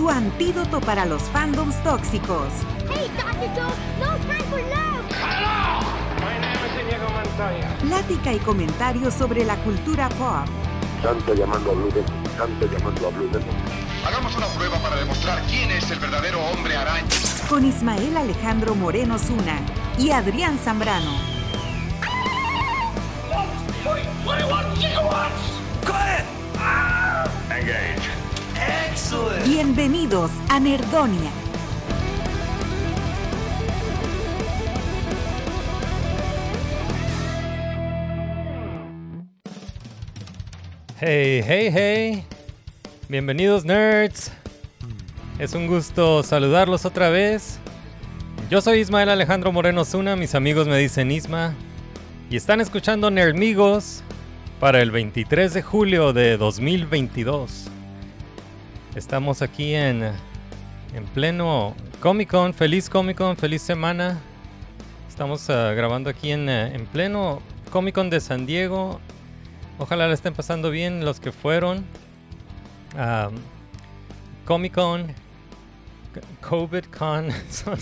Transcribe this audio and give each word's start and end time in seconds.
tu 0.00 0.08
antídoto 0.08 0.80
para 0.80 1.04
los 1.04 1.24
fandoms 1.24 1.76
tóxicos. 1.82 2.48
Hey, 2.88 3.10
Dr. 3.18 3.50
Joe, 3.54 3.70
no 4.00 4.16
time 4.24 4.44
for 4.44 4.62
love. 4.62 5.04
My 6.22 6.38
name 6.40 6.56
is 6.64 6.80
Inigo 6.80 7.06
Montoya. 7.10 7.76
Plática 7.82 8.32
y 8.32 8.38
comentarios 8.38 9.12
sobre 9.12 9.44
la 9.44 9.56
cultura 9.56 10.08
pop. 10.08 10.46
Santo 11.02 11.34
llamando 11.34 11.72
a 11.72 11.74
Blue 11.74 11.90
Demon, 11.90 12.24
Santo 12.34 12.66
llamando 12.66 13.08
a 13.08 13.10
Blue 13.10 13.28
Demon. 13.28 13.54
Hagamos 14.06 14.34
una 14.38 14.46
prueba 14.46 14.78
para 14.78 14.96
demostrar 14.96 15.42
quién 15.50 15.70
es 15.70 15.90
el 15.90 15.98
verdadero 15.98 16.40
hombre 16.46 16.74
araña. 16.78 17.06
Con 17.50 17.66
Ismael 17.66 18.16
Alejandro 18.16 18.74
Moreno 18.74 19.18
Zuna 19.18 19.60
y 19.98 20.12
Adrián 20.12 20.58
Zambrano. 20.58 21.12
Engage. 27.50 28.19
Bienvenidos 29.44 30.30
a 30.48 30.60
Nerdonia. 30.60 31.30
Hey, 41.00 41.42
hey, 41.46 41.70
hey. 41.72 42.24
Bienvenidos 43.08 43.64
nerds. 43.64 44.30
Es 45.38 45.54
un 45.54 45.66
gusto 45.66 46.22
saludarlos 46.22 46.84
otra 46.84 47.08
vez. 47.08 47.58
Yo 48.50 48.60
soy 48.60 48.80
Ismael 48.80 49.08
Alejandro 49.08 49.52
Moreno 49.52 49.84
Zuna, 49.84 50.16
mis 50.16 50.34
amigos 50.34 50.68
me 50.68 50.76
dicen 50.76 51.10
Isma. 51.10 51.54
Y 52.28 52.36
están 52.36 52.60
escuchando 52.60 53.10
Nerdmigos 53.10 54.02
para 54.60 54.82
el 54.82 54.90
23 54.90 55.54
de 55.54 55.62
julio 55.62 56.12
de 56.12 56.36
2022. 56.36 57.70
Estamos 58.96 59.40
aquí 59.40 59.72
en, 59.74 60.02
en 60.02 61.04
pleno 61.14 61.76
Comic 62.00 62.28
Con. 62.28 62.52
Feliz 62.52 62.90
Comic 62.90 63.16
Con, 63.18 63.36
feliz 63.36 63.62
semana. 63.62 64.18
Estamos 65.08 65.48
ah, 65.48 65.72
grabando 65.74 66.10
aquí 66.10 66.32
en, 66.32 66.48
eh, 66.48 66.74
en 66.74 66.86
pleno 66.86 67.40
Comic 67.70 67.94
Con 67.94 68.10
de 68.10 68.18
San 68.18 68.46
Diego. 68.46 69.00
Ojalá 69.78 70.08
la 70.08 70.14
estén 70.14 70.34
pasando 70.34 70.72
bien 70.72 71.04
los 71.04 71.20
que 71.20 71.30
fueron. 71.30 71.84
Comic 74.44 74.74
Con, 74.74 75.14
COVID 76.40 76.84
Con, 76.86 77.28
son, 77.48 77.78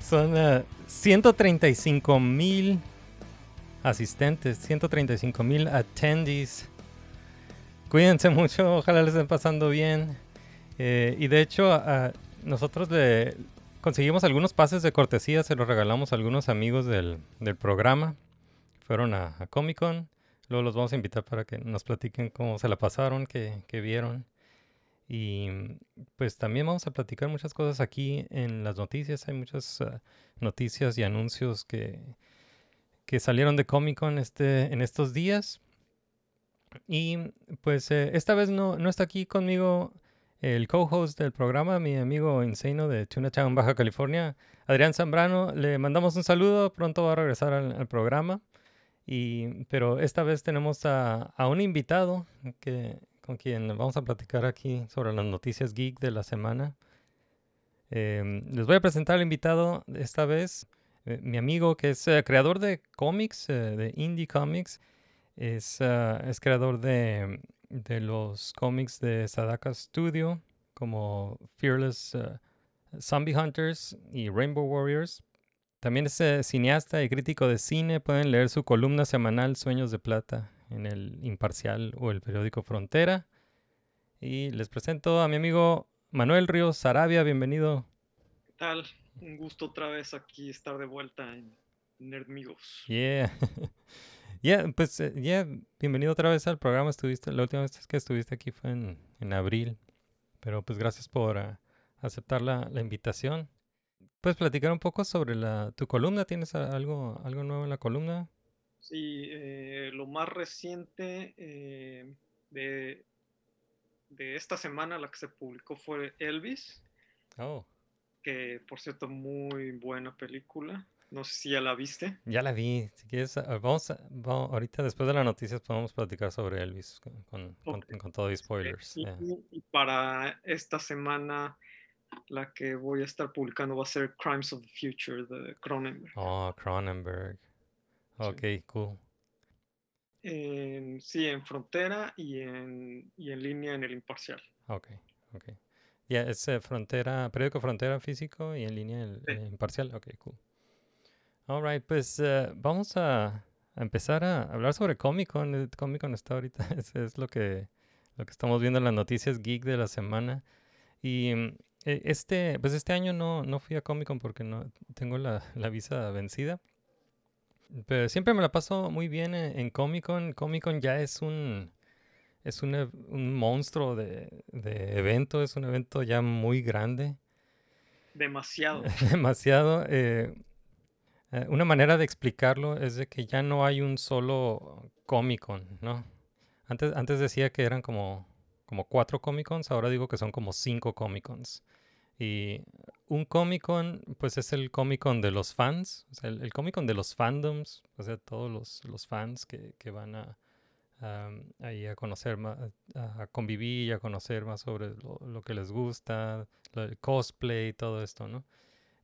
son 0.00 0.34
ah, 0.34 0.62
135 0.86 2.18
mil 2.20 2.80
asistentes, 3.82 4.56
135 4.60 5.42
mil 5.42 5.68
attendees. 5.68 6.70
Cuídense 7.96 8.28
mucho, 8.28 8.76
ojalá 8.76 9.00
les 9.00 9.14
estén 9.14 9.26
pasando 9.26 9.70
bien. 9.70 10.18
Eh, 10.76 11.16
y 11.18 11.28
de 11.28 11.40
hecho, 11.40 11.72
ah, 11.72 12.12
nosotros 12.44 12.90
conseguimos 13.80 14.22
algunos 14.22 14.52
pases 14.52 14.82
de 14.82 14.92
cortesía, 14.92 15.42
se 15.42 15.56
los 15.56 15.66
regalamos 15.66 16.12
a 16.12 16.16
algunos 16.16 16.50
amigos 16.50 16.84
del, 16.84 17.16
del 17.40 17.56
programa. 17.56 18.14
Fueron 18.86 19.14
a, 19.14 19.34
a 19.38 19.46
Comic 19.46 19.78
Con. 19.78 20.10
Luego 20.50 20.62
los 20.62 20.74
vamos 20.74 20.92
a 20.92 20.96
invitar 20.96 21.24
para 21.24 21.46
que 21.46 21.56
nos 21.56 21.84
platiquen 21.84 22.28
cómo 22.28 22.58
se 22.58 22.68
la 22.68 22.76
pasaron, 22.76 23.24
qué, 23.24 23.62
qué 23.66 23.80
vieron. 23.80 24.26
Y 25.08 25.48
pues 26.16 26.36
también 26.36 26.66
vamos 26.66 26.86
a 26.86 26.90
platicar 26.90 27.30
muchas 27.30 27.54
cosas 27.54 27.80
aquí 27.80 28.26
en 28.28 28.62
las 28.62 28.76
noticias. 28.76 29.26
Hay 29.26 29.32
muchas 29.32 29.80
ah, 29.80 30.02
noticias 30.38 30.98
y 30.98 31.02
anuncios 31.02 31.64
que, 31.64 31.98
que 33.06 33.20
salieron 33.20 33.56
de 33.56 33.64
Comic 33.64 33.98
Con 33.98 34.18
este, 34.18 34.70
en 34.70 34.82
estos 34.82 35.14
días. 35.14 35.62
Y 36.86 37.18
pues 37.60 37.90
eh, 37.90 38.10
esta 38.14 38.34
vez 38.34 38.50
no, 38.50 38.76
no 38.76 38.88
está 38.88 39.04
aquí 39.04 39.26
conmigo 39.26 39.92
el 40.40 40.68
co-host 40.68 41.18
del 41.18 41.32
programa, 41.32 41.80
mi 41.80 41.96
amigo 41.96 42.42
Insano 42.44 42.88
de 42.88 43.06
Tunatown, 43.06 43.54
Baja 43.54 43.74
California, 43.74 44.36
Adrián 44.66 44.94
Zambrano. 44.94 45.52
Le 45.52 45.78
mandamos 45.78 46.16
un 46.16 46.24
saludo, 46.24 46.72
pronto 46.72 47.04
va 47.04 47.12
a 47.12 47.16
regresar 47.16 47.52
al, 47.52 47.86
programa. 47.86 48.40
Y, 49.06 49.64
pero 49.66 50.00
esta 50.00 50.22
vez 50.22 50.42
tenemos 50.42 50.84
a, 50.84 51.22
a 51.36 51.48
un 51.48 51.60
invitado 51.60 52.26
que, 52.60 52.98
con 53.26 53.36
quien 53.36 53.68
vamos 53.68 53.96
a 53.96 54.02
platicar 54.02 54.44
aquí 54.44 54.84
sobre 54.88 55.12
las 55.12 55.24
noticias 55.24 55.74
geek 55.74 55.98
de 55.98 56.10
la 56.12 56.22
semana. 56.22 56.76
Em, 57.90 58.42
les 58.52 58.66
voy 58.66 58.76
a 58.76 58.80
presentar 58.80 59.16
al 59.16 59.22
invitado 59.22 59.84
esta 59.94 60.26
vez, 60.26 60.66
eh, 61.04 61.18
mi 61.22 61.36
amigo 61.36 61.76
que 61.76 61.90
es 61.90 62.06
eh, 62.08 62.22
creador 62.24 62.58
de 62.58 62.80
cómics, 62.96 63.48
eh, 63.48 63.52
de 63.52 63.92
indie 63.96 64.26
comics, 64.26 64.80
es, 65.36 65.80
es 65.80 66.40
creador 66.40 66.80
de, 66.80 67.40
de 67.68 68.00
los 68.00 68.52
cómics 68.54 69.00
de 69.00 69.28
Sadaka 69.28 69.72
Studio, 69.74 70.40
como 70.74 71.38
Fearless 71.56 72.14
ah, 72.14 72.40
Zombie 73.00 73.36
Hunters 73.36 73.96
y 74.12 74.28
Rainbow 74.28 74.64
Warriors. 74.64 75.22
También 75.80 76.06
es 76.06 76.20
eh, 76.20 76.42
cineasta 76.42 77.02
y 77.02 77.08
crítico 77.08 77.48
de 77.48 77.58
cine. 77.58 78.00
Pueden 78.00 78.30
leer 78.30 78.48
su 78.48 78.64
columna 78.64 79.04
semanal 79.04 79.56
Sueños 79.56 79.90
de 79.90 79.98
Plata 79.98 80.50
en 80.70 80.86
el 80.86 81.18
Imparcial 81.22 81.94
o 81.98 82.10
el 82.10 82.20
periódico 82.20 82.62
Frontera. 82.62 83.26
Y 84.20 84.50
les 84.50 84.68
presento 84.68 85.20
a 85.20 85.28
mi 85.28 85.36
amigo 85.36 85.88
Manuel 86.10 86.48
Ríos 86.48 86.78
Sarabia. 86.78 87.22
Bienvenido. 87.22 87.84
¿Qué 88.46 88.52
tal? 88.56 88.86
Un 89.20 89.36
gusto 89.36 89.66
otra 89.66 89.88
vez 89.88 90.14
aquí 90.14 90.50
estar 90.50 90.78
de 90.78 90.86
vuelta 90.86 91.34
en 91.34 91.54
Nerdmigos. 91.98 92.84
Yeah. 92.86 93.32
yeah, 94.46 94.64
pues 94.76 95.00
eh, 95.00 95.12
yeah, 95.20 95.44
bienvenido 95.80 96.12
otra 96.12 96.30
vez 96.30 96.46
al 96.46 96.58
programa. 96.58 96.90
Estuviste, 96.90 97.32
la 97.32 97.42
última 97.42 97.62
vez 97.62 97.86
que 97.86 97.96
estuviste 97.96 98.34
aquí 98.34 98.52
fue 98.52 98.70
en, 98.70 98.98
en 99.20 99.32
abril. 99.32 99.76
Pero 100.40 100.62
pues 100.62 100.78
gracias 100.78 101.08
por 101.08 101.38
ah, 101.38 101.60
aceptar 101.98 102.42
la, 102.42 102.68
la 102.70 102.80
invitación. 102.80 103.48
¿Puedes 104.20 104.36
platicar 104.36 104.70
un 104.70 104.78
poco 104.78 105.04
sobre 105.04 105.34
la, 105.34 105.72
tu 105.72 105.88
columna? 105.88 106.24
¿Tienes 106.24 106.54
algo, 106.54 107.20
algo 107.24 107.42
nuevo 107.42 107.64
en 107.64 107.70
la 107.70 107.78
columna? 107.78 108.28
Sí, 108.78 109.28
eh, 109.30 109.90
lo 109.92 110.06
más 110.06 110.28
reciente 110.28 111.34
eh, 111.36 112.14
de, 112.50 113.04
de 114.10 114.36
esta 114.36 114.56
semana, 114.56 114.98
la 114.98 115.10
que 115.10 115.18
se 115.18 115.28
publicó 115.28 115.74
fue 115.76 116.14
Elvis, 116.20 116.84
Oh, 117.38 117.66
que 118.22 118.60
por 118.68 118.80
cierto, 118.80 119.08
muy 119.08 119.72
buena 119.72 120.16
película. 120.16 120.86
No 121.10 121.22
sé 121.24 121.34
si 121.34 121.50
ya 121.50 121.60
la 121.60 121.74
viste. 121.74 122.18
ya 122.24 122.42
la 122.42 122.52
vi. 122.52 122.90
Si 122.94 123.06
quieres, 123.06 123.36
ah, 123.36 123.58
vamos, 123.58 123.90
a- 123.90 123.98
vamos- 124.10 124.50
ahorita 124.52 124.82
después 124.82 125.06
de 125.06 125.14
las 125.14 125.24
noticias 125.24 125.60
podemos 125.60 125.92
platicar 125.92 126.32
sobre 126.32 126.62
Elvis 126.62 126.98
con, 127.00 127.22
con, 127.24 127.54
con- 127.64 127.74
Ok. 127.76 127.96
con 127.96 128.12
todo 128.12 128.30
y 128.30 128.36
spoilers. 128.36 128.96
Y, 128.96 129.04
yeah. 129.04 129.18
y 129.50 129.60
para 129.70 130.40
esta 130.42 130.78
semana, 130.80 131.56
la 132.28 132.52
que 132.52 132.74
voy 132.74 133.02
a 133.02 133.04
estar 133.04 133.32
publicando 133.32 133.76
va 133.76 133.84
a 133.84 133.86
ser 133.86 134.14
Crimes 134.16 134.52
of 134.52 134.62
the 134.62 134.68
Future 134.68 135.24
de 135.26 135.54
Cronenberg. 135.56 136.12
Oh, 136.16 136.52
Cronenberg. 136.56 137.38
Sí. 137.38 138.24
Ok, 138.24 138.42
cool. 138.66 138.98
En- 140.22 141.00
sí, 141.00 141.26
en 141.28 141.44
Frontera 141.46 142.12
y 142.16 142.40
en, 142.40 143.12
y 143.16 143.30
en 143.30 143.42
línea 143.42 143.74
en 143.74 143.84
el 143.84 143.92
Imparcial. 143.92 144.42
Ok, 144.66 144.88
ok. 145.34 145.44
Ya, 146.08 146.22
es 146.22 146.46
eh, 146.48 146.60
Frontera, 146.60 147.30
periódico 147.32 147.60
Frontera 147.60 148.00
físico 148.00 148.56
y 148.56 148.64
en 148.64 148.74
línea 148.74 149.04
el, 149.04 149.16
Sí. 149.18 149.24
eh, 149.32 149.46
imparcial. 149.50 149.94
Ok, 149.94 150.08
cool. 150.18 150.36
All 151.48 151.62
right, 151.62 151.82
pues 151.84 152.18
eh, 152.18 152.50
vamos 152.56 152.96
a, 152.96 153.26
a 153.26 153.82
empezar 153.82 154.24
a 154.24 154.42
hablar 154.44 154.74
sobre 154.74 154.96
Comic 154.96 155.28
Con. 155.30 155.54
Eh, 155.54 155.68
Comic 155.76 156.00
Con 156.00 156.14
está 156.14 156.34
ahorita, 156.34 156.66
es, 156.76 156.94
es 156.96 157.18
lo 157.18 157.28
que, 157.28 157.68
lo 158.16 158.26
que 158.26 158.30
estamos 158.32 158.60
viendo 158.60 158.78
en 158.78 158.84
las 158.84 158.94
noticias 158.94 159.40
geek 159.42 159.64
de 159.64 159.76
la 159.76 159.86
semana. 159.86 160.42
Y 161.02 161.34
mm, 161.36 161.56
eh, 161.86 162.02
este, 162.04 162.58
pues 162.60 162.72
este 162.74 162.92
año 162.94 163.12
no, 163.12 163.44
no 163.44 163.60
fui 163.60 163.76
a 163.76 163.82
Comic 163.82 164.08
Con 164.08 164.18
porque 164.18 164.44
no 164.44 164.70
tengo 164.94 165.18
la, 165.18 165.42
la 165.54 165.68
visa 165.70 166.10
vencida. 166.10 166.60
Pero 167.86 168.08
siempre 168.08 168.32
me 168.34 168.42
la 168.42 168.52
paso 168.52 168.90
muy 168.90 169.08
bien 169.08 169.34
en, 169.34 169.58
en 169.58 169.70
Comic 169.70 170.04
Con. 170.06 170.32
Comic 170.32 170.64
Con 170.64 170.80
ya 170.80 171.00
es 171.00 171.22
un, 171.22 171.72
es 172.44 172.62
un, 172.62 172.74
un 173.08 173.34
monstruo 173.34 173.96
de, 173.96 174.44
de 174.52 174.98
evento, 174.98 175.42
es 175.42 175.56
un 175.56 175.64
evento 175.64 176.02
ya 176.02 176.22
muy 176.22 176.62
grande, 176.62 177.16
Demasiado. 178.14 178.82
demasiado. 179.10 179.84
eh, 179.88 180.34
eh, 181.36 181.46
una 181.48 181.64
manera 181.64 181.96
de 181.96 182.04
explicarlo 182.04 182.76
es 182.76 182.96
de 182.96 183.06
que 183.06 183.26
ya 183.26 183.42
no 183.42 183.64
hay 183.64 183.80
un 183.80 183.98
solo 183.98 184.90
Comic 185.06 185.40
Con, 185.40 185.78
¿no? 185.80 186.04
Antes, 186.66 186.94
antes 186.96 187.20
decía 187.20 187.50
que 187.50 187.64
eran 187.64 187.82
como 187.82 188.26
como 188.66 188.84
cuatro 188.84 189.20
Comic 189.20 189.46
Cons, 189.46 189.70
ahora 189.70 189.88
digo 189.88 190.08
que 190.08 190.18
son 190.18 190.32
como 190.32 190.52
cinco 190.52 190.94
Comic 190.94 191.24
Cons. 191.24 191.62
Y 192.18 192.62
un 193.08 193.24
Comic 193.24 193.62
Con, 193.62 194.02
pues 194.18 194.36
es 194.38 194.52
el 194.52 194.70
Comic 194.70 195.00
Con 195.00 195.20
de 195.20 195.30
los 195.30 195.54
fans, 195.54 196.06
o 196.10 196.14
sea, 196.14 196.30
el, 196.30 196.42
el 196.42 196.52
Comic 196.52 196.74
Con 196.74 196.86
de 196.86 196.94
los 196.94 197.14
fandoms, 197.14 197.84
o 197.96 198.02
sea, 198.02 198.16
todos 198.16 198.50
los, 198.50 198.84
los 198.84 199.06
fans 199.06 199.46
que, 199.46 199.74
que 199.78 199.90
van 199.90 200.16
a, 200.16 200.36
ahí 201.60 201.86
a 201.86 201.94
conocer 201.94 202.36
más, 202.36 202.58
a 202.94 203.26
convivir 203.28 203.88
y 203.88 203.92
a 203.92 203.98
conocer 203.98 204.44
más 204.44 204.62
sobre 204.62 204.94
lo, 204.96 205.42
que 205.42 205.54
les 205.54 205.70
gusta, 205.70 206.46
del 206.72 206.98
cosplay, 206.98 207.72
todo 207.72 208.02
esto, 208.02 208.26
¿no? 208.28 208.44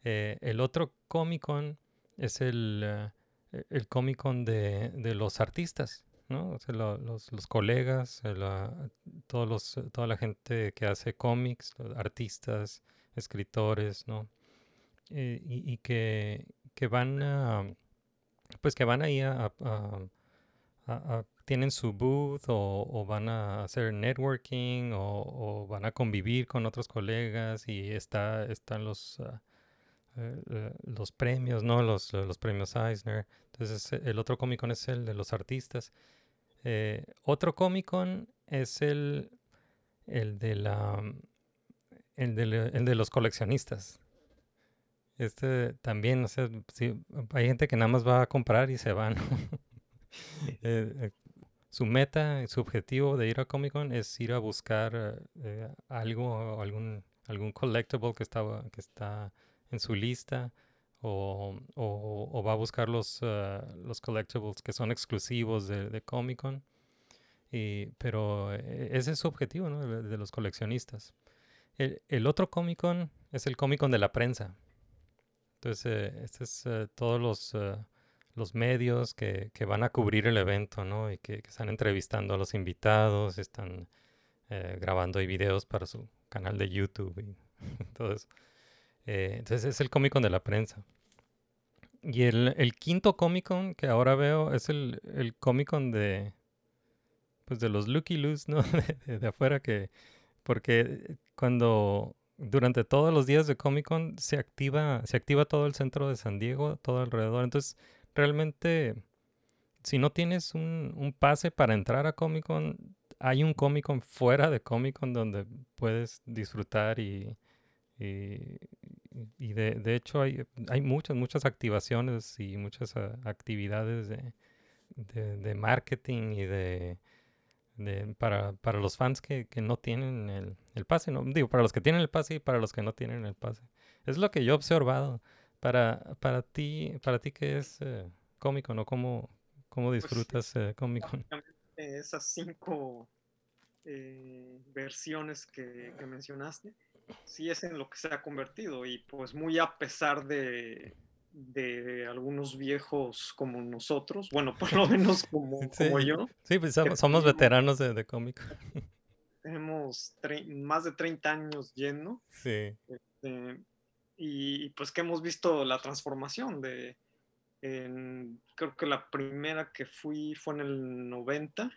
Eh, 0.05 0.39
el 0.41 0.61
otro 0.61 0.93
Comic 1.07 1.43
Con 1.43 1.79
es 2.17 2.41
el, 2.41 2.83
eh, 2.85 3.11
e- 3.53 3.67
el 3.71 3.89
Comic 3.89 4.17
Con 4.17 4.45
de, 4.45 4.91
de 4.91 5.15
los 5.15 5.41
artistas, 5.41 6.05
¿no? 6.29 6.51
O 6.53 6.59
sea, 6.59 6.75
lo- 6.75 6.99
los, 6.99 7.33
los 7.33 7.47
colegas, 7.47 8.21
eh, 8.25 8.35
todos 9.27 9.49
los, 9.49 9.77
eh, 9.79 9.91
toda 9.93 10.07
la 10.07 10.17
gente 10.17 10.73
que 10.75 10.87
hace 10.87 11.15
cómics, 11.15 11.75
artistas, 11.97 12.83
escritores, 13.17 14.07
¿no? 14.09 14.29
Y, 15.11 15.79
que, 15.79 16.47
que 16.75 16.87
van 16.89 17.23
a, 17.23 17.75
pues 18.61 18.75
que 18.75 18.85
van 18.85 19.03
ahí 19.03 19.21
a, 19.23 19.53
a- 20.87 21.25
tienen 21.45 21.71
su 21.71 21.93
booth 21.93 22.45
o, 22.49 23.05
van 23.07 23.29
a 23.29 23.65
hacer 23.65 23.93
networking 23.93 24.93
o, 24.93 25.23
o 25.65 25.67
van 25.67 25.85
a 25.85 25.93
convivir 25.93 26.47
con 26.47 26.67
otros 26.67 26.89
colegas 26.89 27.67
y 27.69 27.91
está, 27.91 28.45
están 28.47 28.85
los, 28.85 29.21
ah, 29.21 29.43
eh, 30.17 30.43
eh, 30.51 30.73
los 30.85 31.11
premios, 31.11 31.63
¿no? 31.63 31.83
Los, 31.83 32.13
los 32.13 32.37
premios 32.37 32.77
Eisner. 32.77 33.27
Entonces, 33.53 33.93
eh, 33.93 34.03
el 34.05 34.19
otro 34.19 34.37
Comic 34.37 34.61
Con 34.61 34.71
es 34.71 34.89
el 34.89 35.07
de 35.07 35.15
los 35.15 35.33
artistas. 35.33 35.93
Eh, 36.65 37.05
otro 37.23 37.55
Comic 37.55 37.87
Con 37.87 38.29
es 38.47 38.83
el, 38.83 39.31
el 40.07 40.39
de 40.39 40.55
la 40.57 41.03
el 42.17 42.35
de, 42.35 42.43
el 42.75 42.85
de 42.85 42.95
los 42.95 43.09
coleccionistas. 43.09 44.01
Este 45.17 45.75
también, 45.75 46.25
o 46.25 46.29
sea, 46.29 46.51
hay 47.33 47.47
gente 47.47 47.69
que 47.69 47.77
nada 47.77 47.89
más 47.89 48.07
va 48.07 48.23
a 48.23 48.27
comprar 48.27 48.71
y 48.71 48.77
se 48.79 48.93
van. 48.93 49.17
su 51.71 51.87
meta, 51.87 52.47
su 52.49 52.61
objetivo 52.61 53.17
de 53.17 53.29
ir 53.29 53.41
a 53.41 53.47
Comic 53.47 53.73
Con 53.73 53.93
es 53.93 54.21
ir 54.21 54.33
a 54.33 54.39
buscar 54.39 55.23
algo, 55.89 56.61
algún, 56.61 57.03
algún 57.29 57.53
collectible 57.53 58.13
que, 58.15 58.23
estaba, 58.23 58.69
que 58.71 58.81
está 58.81 59.33
en 59.73 59.81
su 59.81 59.95
lista 59.97 60.53
o, 61.01 61.59
o- 61.75 62.43
va 62.45 62.53
a 62.53 62.57
buscar 62.57 62.89
los, 62.89 63.19
eh, 63.23 63.61
los 63.85 64.01
collectibles 64.01 64.63
que 64.63 64.73
son 64.73 64.93
exclusivos 64.93 65.67
de, 65.69 65.89
de 65.91 66.03
Comic 66.03 66.41
Con. 66.41 66.63
Y, 67.51 67.87
pero 67.99 68.55
eh, 68.55 68.91
ese 68.93 69.13
es 69.13 69.19
su 69.19 69.29
objetivo, 69.29 69.69
¿no? 69.71 69.81
De, 70.03 70.17
los 70.19 70.31
coleccionistas. 70.31 71.15
El, 71.79 72.03
el 72.09 72.27
otro 72.27 72.51
Comic 72.51 72.79
Con 72.81 73.11
es 73.33 73.47
el 73.47 73.57
Comic 73.57 73.81
Con 73.81 73.91
de 73.91 73.99
la 73.99 74.13
prensa. 74.13 74.55
Entonces, 75.57 75.87
eh, 75.87 76.21
este 76.25 76.45
es 76.45 76.65
eh, 76.67 76.89
todos 76.95 77.21
los, 77.21 77.55
los 78.35 78.55
medios 78.55 79.15
que, 79.15 79.51
que 79.55 79.65
van 79.65 79.83
a 79.85 79.91
cubrir 79.91 80.27
el 80.27 80.37
evento, 80.37 80.85
¿no? 80.85 81.13
Y 81.13 81.19
que, 81.19 81.43
que 81.43 81.51
están 81.51 81.69
entrevistando 81.69 82.35
a 82.35 82.39
los 82.39 82.55
invitados, 82.55 83.39
están 83.39 83.89
eh, 84.51 84.79
grabando 84.81 85.21
videos 85.21 85.67
para 85.67 85.87
su 85.87 86.09
canal 86.29 86.59
de 86.59 86.69
YouTube 86.69 87.19
y 87.21 87.37
todo 87.95 88.13
eso. 88.13 88.29
Eh, 89.07 89.37
entonces 89.39 89.65
es 89.65 89.81
el 89.81 89.91
Comic 89.91 90.13
Con 90.13 90.23
de 90.23 90.31
la 90.31 90.43
prensa. 90.43 90.83
Y 92.03 92.23
el, 92.23 92.75
quinto 92.79 93.17
Comic 93.17 93.47
Con 93.47 93.75
que 93.75 93.87
ahora 93.87 94.15
veo 94.15 94.53
es 94.53 94.69
el, 94.69 95.01
el 95.15 95.35
Comic 95.35 95.69
Con 95.69 95.93
de, 95.93 96.33
pues 97.45 97.61
de 97.61 97.69
los 97.69 97.89
Looky 97.89 98.17
Loos, 98.17 98.49
¿no? 98.49 98.63
De, 99.07 99.27
afuera 99.27 99.61
que, 99.61 99.91
porque 100.43 101.17
cuando 101.35 102.17
durante 102.39 102.85
todos 102.85 103.13
los 103.13 103.27
días 103.27 103.47
de 103.47 103.57
Comic 103.57 103.87
Con 103.87 104.19
se 104.19 104.39
activa, 104.39 105.03
se 105.05 105.17
activa 105.17 105.45
todo 105.45 105.67
el 105.67 105.75
centro 105.75 106.09
de 106.09 106.17
San 106.17 106.39
Diego, 106.39 106.77
todo 106.77 107.01
alrededor. 107.03 107.45
Entonces, 107.45 107.77
realmente, 108.15 108.97
si 109.83 109.99
no 109.99 110.11
tienes 110.11 110.55
un, 110.55 111.15
pase 111.19 111.51
para 111.51 111.75
entrar 111.75 112.07
a 112.07 112.15
Comic 112.15 112.47
Con, 112.47 112.97
hay 113.19 113.43
un 113.45 113.55
Comic 113.55 113.85
Con 113.85 114.01
fuera 114.03 114.51
de 114.51 114.61
Comic 114.61 114.99
Con 114.99 115.13
donde 115.13 115.47
puedes 115.77 116.23
disfrutar 116.27 116.99
y, 116.99 117.37
y 119.39 119.53
de, 119.55 119.73
de 119.77 119.95
hecho 119.97 120.23
hay, 120.23 120.45
hay 120.69 120.81
muchas, 120.81 121.17
muchas 121.17 121.45
activaciones 121.45 122.39
y 122.41 122.57
muchas 122.57 122.97
ah, 122.97 123.19
actividades 123.25 124.09
de, 124.09 124.33
de, 124.97 125.37
de 125.39 125.55
marketing 125.55 126.33
y 126.35 126.45
de, 126.47 126.99
de- 127.77 128.15
para, 128.19 128.53
para 128.55 128.79
los 128.81 128.97
fans 128.97 129.21
que, 129.21 129.47
que 129.49 129.61
no 129.63 129.77
tienen 129.79 130.31
el, 130.31 130.57
el 130.75 130.85
pase, 130.85 131.11
¿no? 131.11 131.25
Digo, 131.25 131.49
para 131.49 131.63
los 131.63 131.73
que 131.73 131.81
tienen 131.81 132.01
el 132.03 132.11
pase 132.11 132.35
y 132.37 132.39
para 132.41 132.59
los 132.59 132.73
que 132.73 132.83
no 132.83 132.95
tienen 132.95 133.25
el 133.27 133.35
pase. 133.35 133.63
Es 134.07 134.19
lo 134.19 134.31
que 134.31 134.45
yo 134.45 134.53
he 134.55 134.57
observado. 134.57 135.23
Para, 135.61 136.17
para 136.21 136.43
ti, 136.43 136.93
para 137.05 137.21
ti 137.21 137.33
que 137.33 137.59
es 137.59 137.79
eh, 137.81 138.11
Comic 138.39 138.67
Con, 138.67 138.77
¿no? 138.77 138.85
¿Cómo, 138.85 139.31
cómo 139.69 139.93
Pues 139.99 140.05
disfrutas 140.05 140.55
eh? 140.57 140.75
Básicamente, 140.99 141.53
esas 141.77 142.27
cinco 142.33 143.09
eh, 143.85 144.61
versiones 144.75 145.47
que, 145.47 145.95
que 145.99 146.07
mencionaste, 146.07 146.75
sí 147.25 147.51
es 147.51 147.65
en 147.65 147.79
lo 147.79 147.89
que 147.89 147.99
se 147.99 148.09
ha 148.09 148.23
convertido 148.23 148.85
y 148.87 148.99
pues 148.99 149.35
muy 149.35 149.59
a 149.59 149.77
pesar 149.79 150.27
de, 150.27 150.95
de 151.33 152.07
algunos 152.07 152.57
viejos 152.57 153.33
como 153.37 153.61
nosotros, 153.63 154.29
bueno, 154.33 154.55
por 154.59 154.73
lo 154.73 154.87
menos 154.87 155.25
como, 155.25 155.59
como 155.77 156.01
yo, 156.01 156.27
Sí, 156.45 156.59
pues 156.59 156.75
somos, 156.75 156.99
somos 156.99 157.25
veteranos 157.25 157.79
de, 157.79 157.95
de 157.95 158.05
Comic 158.05 158.41
Con. 158.47 158.83
tenemos 159.43 160.15
más 160.47 160.85
de 160.85 160.93
30 160.93 161.33
años 161.33 161.73
yendo. 161.75 162.23
Sí, 162.31 162.77
eh, 163.23 163.59
y, 164.17 164.65
y, 164.67 164.71
pues 164.71 164.93
que 164.93 165.01
hemos 165.01 165.21
visto 165.23 165.65
la 165.65 165.79
transformación 165.79 166.61
de, 166.61 166.97
en- 167.61 168.41
creo 168.55 168.77
que 168.77 168.87
la 168.87 169.09
primera 169.11 169.71
que 169.73 169.87
fui 169.87 170.35
fue 170.35 170.55
en 170.55 170.61
el 170.61 171.09
90 171.11 171.71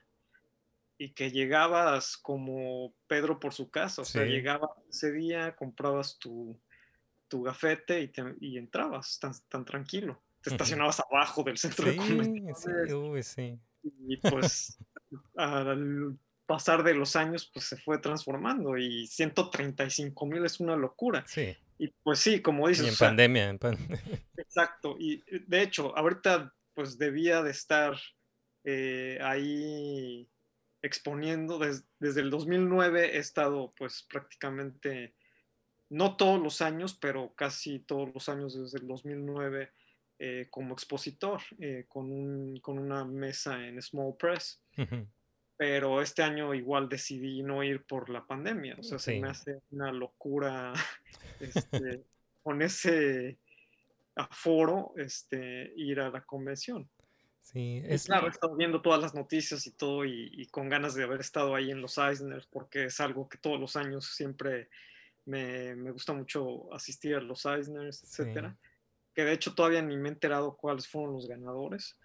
y 0.98 1.14
que 1.14 1.30
llegabas 1.32 2.18
como 2.18 2.94
Pedro 3.08 3.40
por 3.40 3.54
su 3.54 3.70
casa, 3.70 4.02
o 4.02 4.06
sea, 4.06 4.24
llegabas 4.24 4.70
ese 4.90 5.12
día, 5.12 5.56
comprabas 5.56 6.18
tu, 6.20 6.60
tu 7.28 7.44
gafete 7.44 8.02
y, 8.02 8.08
te- 8.10 8.36
y 8.40 8.58
entrabas 8.58 9.20
tan, 9.20 9.34
tan 9.50 9.66
tranquilo. 9.66 10.22
Te 10.42 10.52
estacionabas 10.52 11.00
abajo 11.00 11.44
del 11.44 11.58
centro 11.58 11.86
de 11.86 11.94
sí, 11.94 11.98
convenciones 11.98 12.60
sí, 12.88 12.94
uy, 12.94 13.24
sí. 13.24 13.60
y 13.84 14.18
pues 14.18 14.78
al 15.36 16.18
pasar 16.46 16.84
de 16.84 16.94
los 16.94 17.16
años 17.16 17.50
pues 17.52 17.66
se 17.66 17.78
fue 17.78 17.98
transformando 17.98 18.78
y 18.78 19.08
135 19.08 20.26
mil 20.28 20.46
es 20.46 20.60
una 20.60 20.76
locura. 20.76 21.26
Sí, 21.28 21.56
Y 21.80 21.88
pues 22.04 22.20
sí, 22.20 22.42
como 22.42 22.68
y 22.68 22.72
dices, 22.74 22.88
en 22.88 22.94
o 22.94 22.96
sea, 22.96 23.08
pandemia, 23.10 23.50
en 23.50 23.60
pan- 23.60 23.78
exacto. 24.38 24.96
Y 25.00 25.24
de 25.48 25.62
hecho, 25.62 25.98
ahorita 25.98 26.54
pues 26.74 26.98
debía 26.98 27.42
de 27.42 27.52
estar 27.52 27.98
eh, 28.64 29.18
ahí 29.22 30.30
exponiendo. 30.86 31.58
des- 31.60 31.86
desde 32.00 32.22
el 32.22 32.30
2009 32.30 33.16
he 33.16 33.18
estado 33.18 33.74
pues 33.78 34.04
prácticamente, 34.10 35.16
no 35.90 36.16
todos 36.16 36.42
los 36.42 36.62
años, 36.62 36.96
pero 37.00 37.34
casi 37.36 37.80
todos 37.80 38.14
los 38.14 38.30
años 38.30 38.60
desde 38.60 38.80
el 38.80 38.88
2009 38.88 39.72
eh, 40.20 40.48
como 40.50 40.74
expositor 40.74 41.42
eh, 41.60 41.86
con, 41.90 42.12
un- 42.12 42.60
con 42.62 42.80
una 42.80 43.04
mesa 43.04 43.66
en 43.68 43.82
Small 43.82 44.16
Press. 44.18 44.62
Pero 45.58 46.02
este 46.02 46.22
año 46.22 46.54
igual 46.54 46.90
decidí 46.90 47.42
no 47.42 47.64
ir 47.64 47.86
por 47.86 48.10
la 48.10 48.26
pandemia. 48.26 48.76
O 48.80 48.84
sea, 48.84 49.00
se 49.00 49.12
me 49.22 49.30
hace 49.30 49.62
una 49.72 49.92
locura 49.92 50.74
este, 51.40 52.04
con 52.44 52.62
ese 52.62 53.38
aforo 54.16 54.94
este, 54.98 55.74
ir 55.76 56.00
a 56.00 56.10
la 56.10 56.22
convención. 56.26 56.90
Sí, 57.46 57.82
Y 57.88 57.94
es, 57.94 58.06
claro, 58.06 58.26
he 58.26 58.32
estado 58.32 58.56
viendo 58.56 58.82
todas 58.82 59.00
las 59.02 59.14
noticias 59.14 59.68
y 59.68 59.72
todo 59.72 60.04
y, 60.04 60.30
y 60.34 60.48
con 60.48 60.68
ganas 60.68 60.96
de 60.96 61.04
haber 61.04 61.20
estado 61.22 61.54
ahí 61.54 61.70
en 61.70 61.80
los 61.80 61.98
Eisners 62.00 62.48
porque 62.48 62.86
es 62.86 63.00
algo 63.00 63.30
que 63.30 63.38
todos 63.38 63.60
los 63.60 63.76
años 63.76 64.06
siempre 64.16 64.68
me, 65.26 65.76
me 65.76 65.92
gusta 65.92 66.12
mucho 66.14 66.74
asistir 66.74 67.16
a 67.16 67.22
los 67.22 67.46
Eisners, 67.46 67.98
Sí. 68.00 68.08
etcétera. 68.24 68.56
Que 69.14 69.24
de 69.24 69.34
hecho 69.34 69.54
todavía 69.54 69.82
ni 69.84 69.96
me 69.96 70.10
he 70.10 70.12
enterado 70.12 70.58
cuáles 70.58 70.88
fueron 70.88 71.14
los 71.14 71.28
ganadores. 71.28 71.96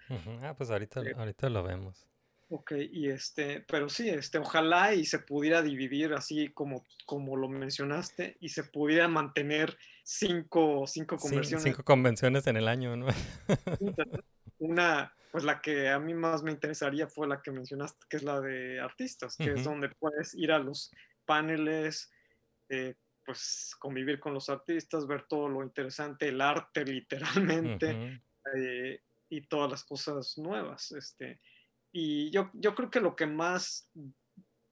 Ah, 0.43 0.55
pues 0.57 0.71
ahorita, 0.71 1.01
Eh, 1.01 1.15
ahorita 1.17 1.49
lo 1.49 1.63
vemos. 1.65 2.07
Ok, 2.51 2.73
y 2.93 3.09
este, 3.09 3.61
pero 3.61 3.89
sí, 3.89 4.09
este, 4.11 4.39
ojalá 4.39 4.93
y 4.95 5.07
se 5.07 5.21
pudiera 5.21 5.63
dividir 5.63 6.13
así 6.15 6.49
como, 6.51 6.85
como 7.07 7.37
lo 7.37 7.49
mencionaste 7.49 8.37
y 8.41 8.49
se 8.51 8.65
pudiera 8.65 9.09
mantener 9.09 9.79
cinco, 10.03 10.85
cinco 10.87 11.17
Cin- 11.17 11.21
conversiones. 11.21 11.63
cinco 11.65 11.83
convenciones 11.85 12.47
en 12.49 12.57
el 12.57 12.69
año, 12.69 12.97
¿no? 12.97 13.07
Una, 14.59 15.13
pues 15.31 15.45
la 15.45 15.61
que 15.61 15.89
a 15.89 15.99
mí 15.99 16.15
más 16.15 16.43
me 16.43 16.51
interesaría 16.51 17.07
fue 17.07 17.29
la 17.29 17.41
que 17.41 17.53
mencionaste, 17.53 18.07
que 18.09 18.17
es 18.17 18.23
la 18.23 18.41
de 18.41 18.81
artistas, 18.81 19.37
que 19.37 19.53
es 19.53 19.65
donde 19.65 19.89
puedes 19.91 20.35
ir 20.35 20.53
a 20.53 20.59
los 20.59 20.91
paneles, 21.25 22.11
eh, 22.69 22.95
pues 23.25 23.77
convivir 23.79 24.19
con 24.19 24.35
los 24.35 24.49
artistas, 24.49 25.07
ver 25.07 25.27
todo 25.29 25.49
lo 25.49 25.63
interesante, 25.63 26.29
el 26.29 26.41
arte 26.41 26.85
literalmente 26.85 28.21
eh, 28.57 29.01
y 29.29 29.41
todas 29.43 29.71
las 29.71 29.85
cosas 29.85 30.37
nuevas. 30.39 30.91
Este, 30.93 31.41
y 31.93 32.31
yo, 32.31 32.51
yo 32.55 32.75
creo 32.75 32.91
que 32.91 33.01
lo 33.01 33.15
que 33.15 33.27
más 33.27 33.89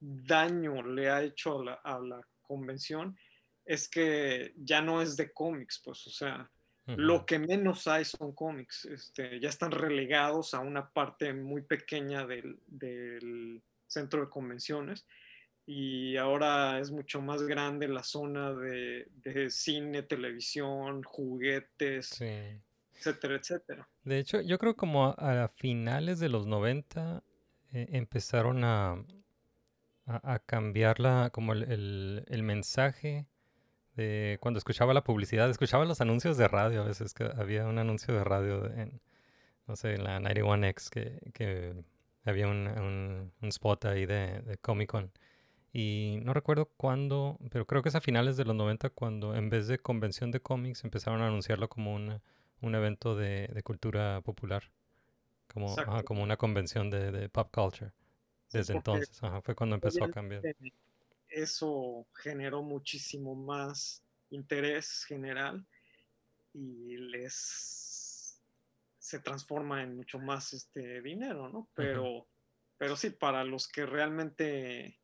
daño 0.01 0.83
le 0.83 1.11
ha 1.11 1.23
hecho 1.23 1.61
a 1.61 1.65
la, 1.65 1.75
a 1.75 1.99
la 2.01 2.21
convención 2.43 3.17
es 3.65 3.89
que 3.89 4.55
ya 4.57 4.81
no 4.81 5.03
es 5.03 5.17
de 5.17 5.33
cómics, 5.33 5.81
pues, 5.85 6.07
o 6.07 6.11
sea, 6.11 6.51
lo 6.97 7.27
que 7.27 7.39
menos 7.39 7.87
hay 7.87 8.05
son 8.05 8.33
cómics. 8.33 8.85
Este, 8.87 9.39
ya 9.41 9.49
están 9.49 9.71
relegados 9.73 10.55
a 10.55 10.61
una 10.61 10.91
parte 10.91 11.33
muy 11.35 11.63
pequeña 11.63 12.27
del, 12.27 12.59
del 12.67 13.63
centro 13.87 14.21
de 14.23 14.29
convenciones 14.31 15.07
y 15.67 16.17
ahora 16.17 16.79
es 16.81 16.91
mucho 16.91 17.21
más 17.21 17.43
grande 17.43 17.89
la 17.89 18.03
zona 18.03 18.53
de, 18.55 19.07
de 19.23 19.51
cine, 19.51 20.03
televisión, 20.03 21.03
juguetes, 21.03 22.07
Sí. 22.09 22.25
etcétera, 22.97 23.37
etcétera. 23.37 23.89
De 24.05 24.19
hecho, 24.19 24.41
yo 24.41 24.59
creo 24.59 24.75
como 24.77 25.07
a, 25.19 25.45
a 25.45 25.49
finales 25.49 26.19
de 26.21 26.31
los 26.31 26.47
90 26.47 27.23
eh, 27.73 27.87
empezaron 27.93 28.65
a, 28.65 28.93
a, 30.07 30.35
a 30.35 30.39
cambiar 30.39 31.01
la, 31.01 31.29
como 31.31 31.53
el, 31.53 31.65
el- 31.71 32.25
el 32.29 32.43
mensaje 32.43 33.27
de 33.99 34.39
cuando 34.41 34.59
escuchaba 34.59 34.95
la 34.95 35.05
publicidad, 35.05 35.51
escuchaba 35.51 35.85
los 35.85 36.01
anuncios 36.01 36.39
de 36.39 36.49
radio 36.49 36.83
a 36.83 36.85
veces, 36.87 37.13
que 37.13 37.25
había 37.37 37.67
un 37.67 37.79
anuncio 37.79 38.15
de 38.15 38.25
radio 38.25 38.65
en, 38.73 39.01
no 39.67 39.77
sé, 39.77 39.95
en 39.97 40.05
la 40.05 40.19
91X 40.21 40.89
que, 40.89 41.31
que 41.35 41.75
había 42.25 42.49
un, 42.49 42.67
un- 42.69 43.33
un 43.43 43.49
spot 43.49 43.85
ahí 43.87 44.07
de, 44.07 44.41
de 44.43 44.57
Comic 44.59 44.91
Con. 44.91 45.11
Y 45.73 46.19
no 46.23 46.33
recuerdo 46.33 46.71
cuándo, 46.77 47.39
pero 47.51 47.67
creo 47.67 47.83
que 47.83 47.91
es 47.91 47.95
a 47.95 48.01
finales 48.01 48.37
de 48.39 48.45
los 48.47 48.55
90 48.57 48.89
cuando 48.91 49.35
en 49.37 49.51
vez 49.51 49.69
de 49.69 49.79
convención 49.79 50.31
de 50.31 50.41
cómics 50.41 50.83
empezaron 50.85 51.21
a 51.21 51.27
anunciarlo 51.27 51.69
como 51.69 51.95
una- 51.95 52.23
un 52.63 52.75
evento 52.75 53.15
de, 53.17 53.49
de 53.49 53.63
cultura 53.63 54.21
popular, 54.23 54.71
como, 55.53 55.67
ajá, 55.73 55.83
Exacto. 55.83 56.05
como 56.07 56.23
una 56.23 56.37
convención 56.37 56.89
de, 56.91 57.13
de 57.13 57.29
pop 57.29 57.51
culture. 57.53 57.93
Desde 58.53 58.75
entonces, 58.75 59.23
ajá, 59.23 59.43
fue 59.43 59.55
cuando 59.55 59.75
empezó 59.77 60.03
a 60.05 60.11
cambiar. 60.11 60.43
Eso 61.29 62.07
generó 62.15 62.63
muchísimo 62.63 63.35
más 63.35 64.03
interés 64.31 65.05
general 65.05 65.67
y 66.53 66.97
les 66.97 68.41
se 68.99 69.21
transforma 69.21 69.83
en 69.83 69.97
mucho 69.97 70.19
más 70.19 70.53
este 70.53 71.01
dinero, 71.01 71.49
¿no? 71.49 71.69
Pero, 71.75 72.27
pero 72.77 72.95
sí, 72.95 73.11
para 73.11 73.43
los 73.43 73.67
que 73.67 73.87
realmente 73.87 74.99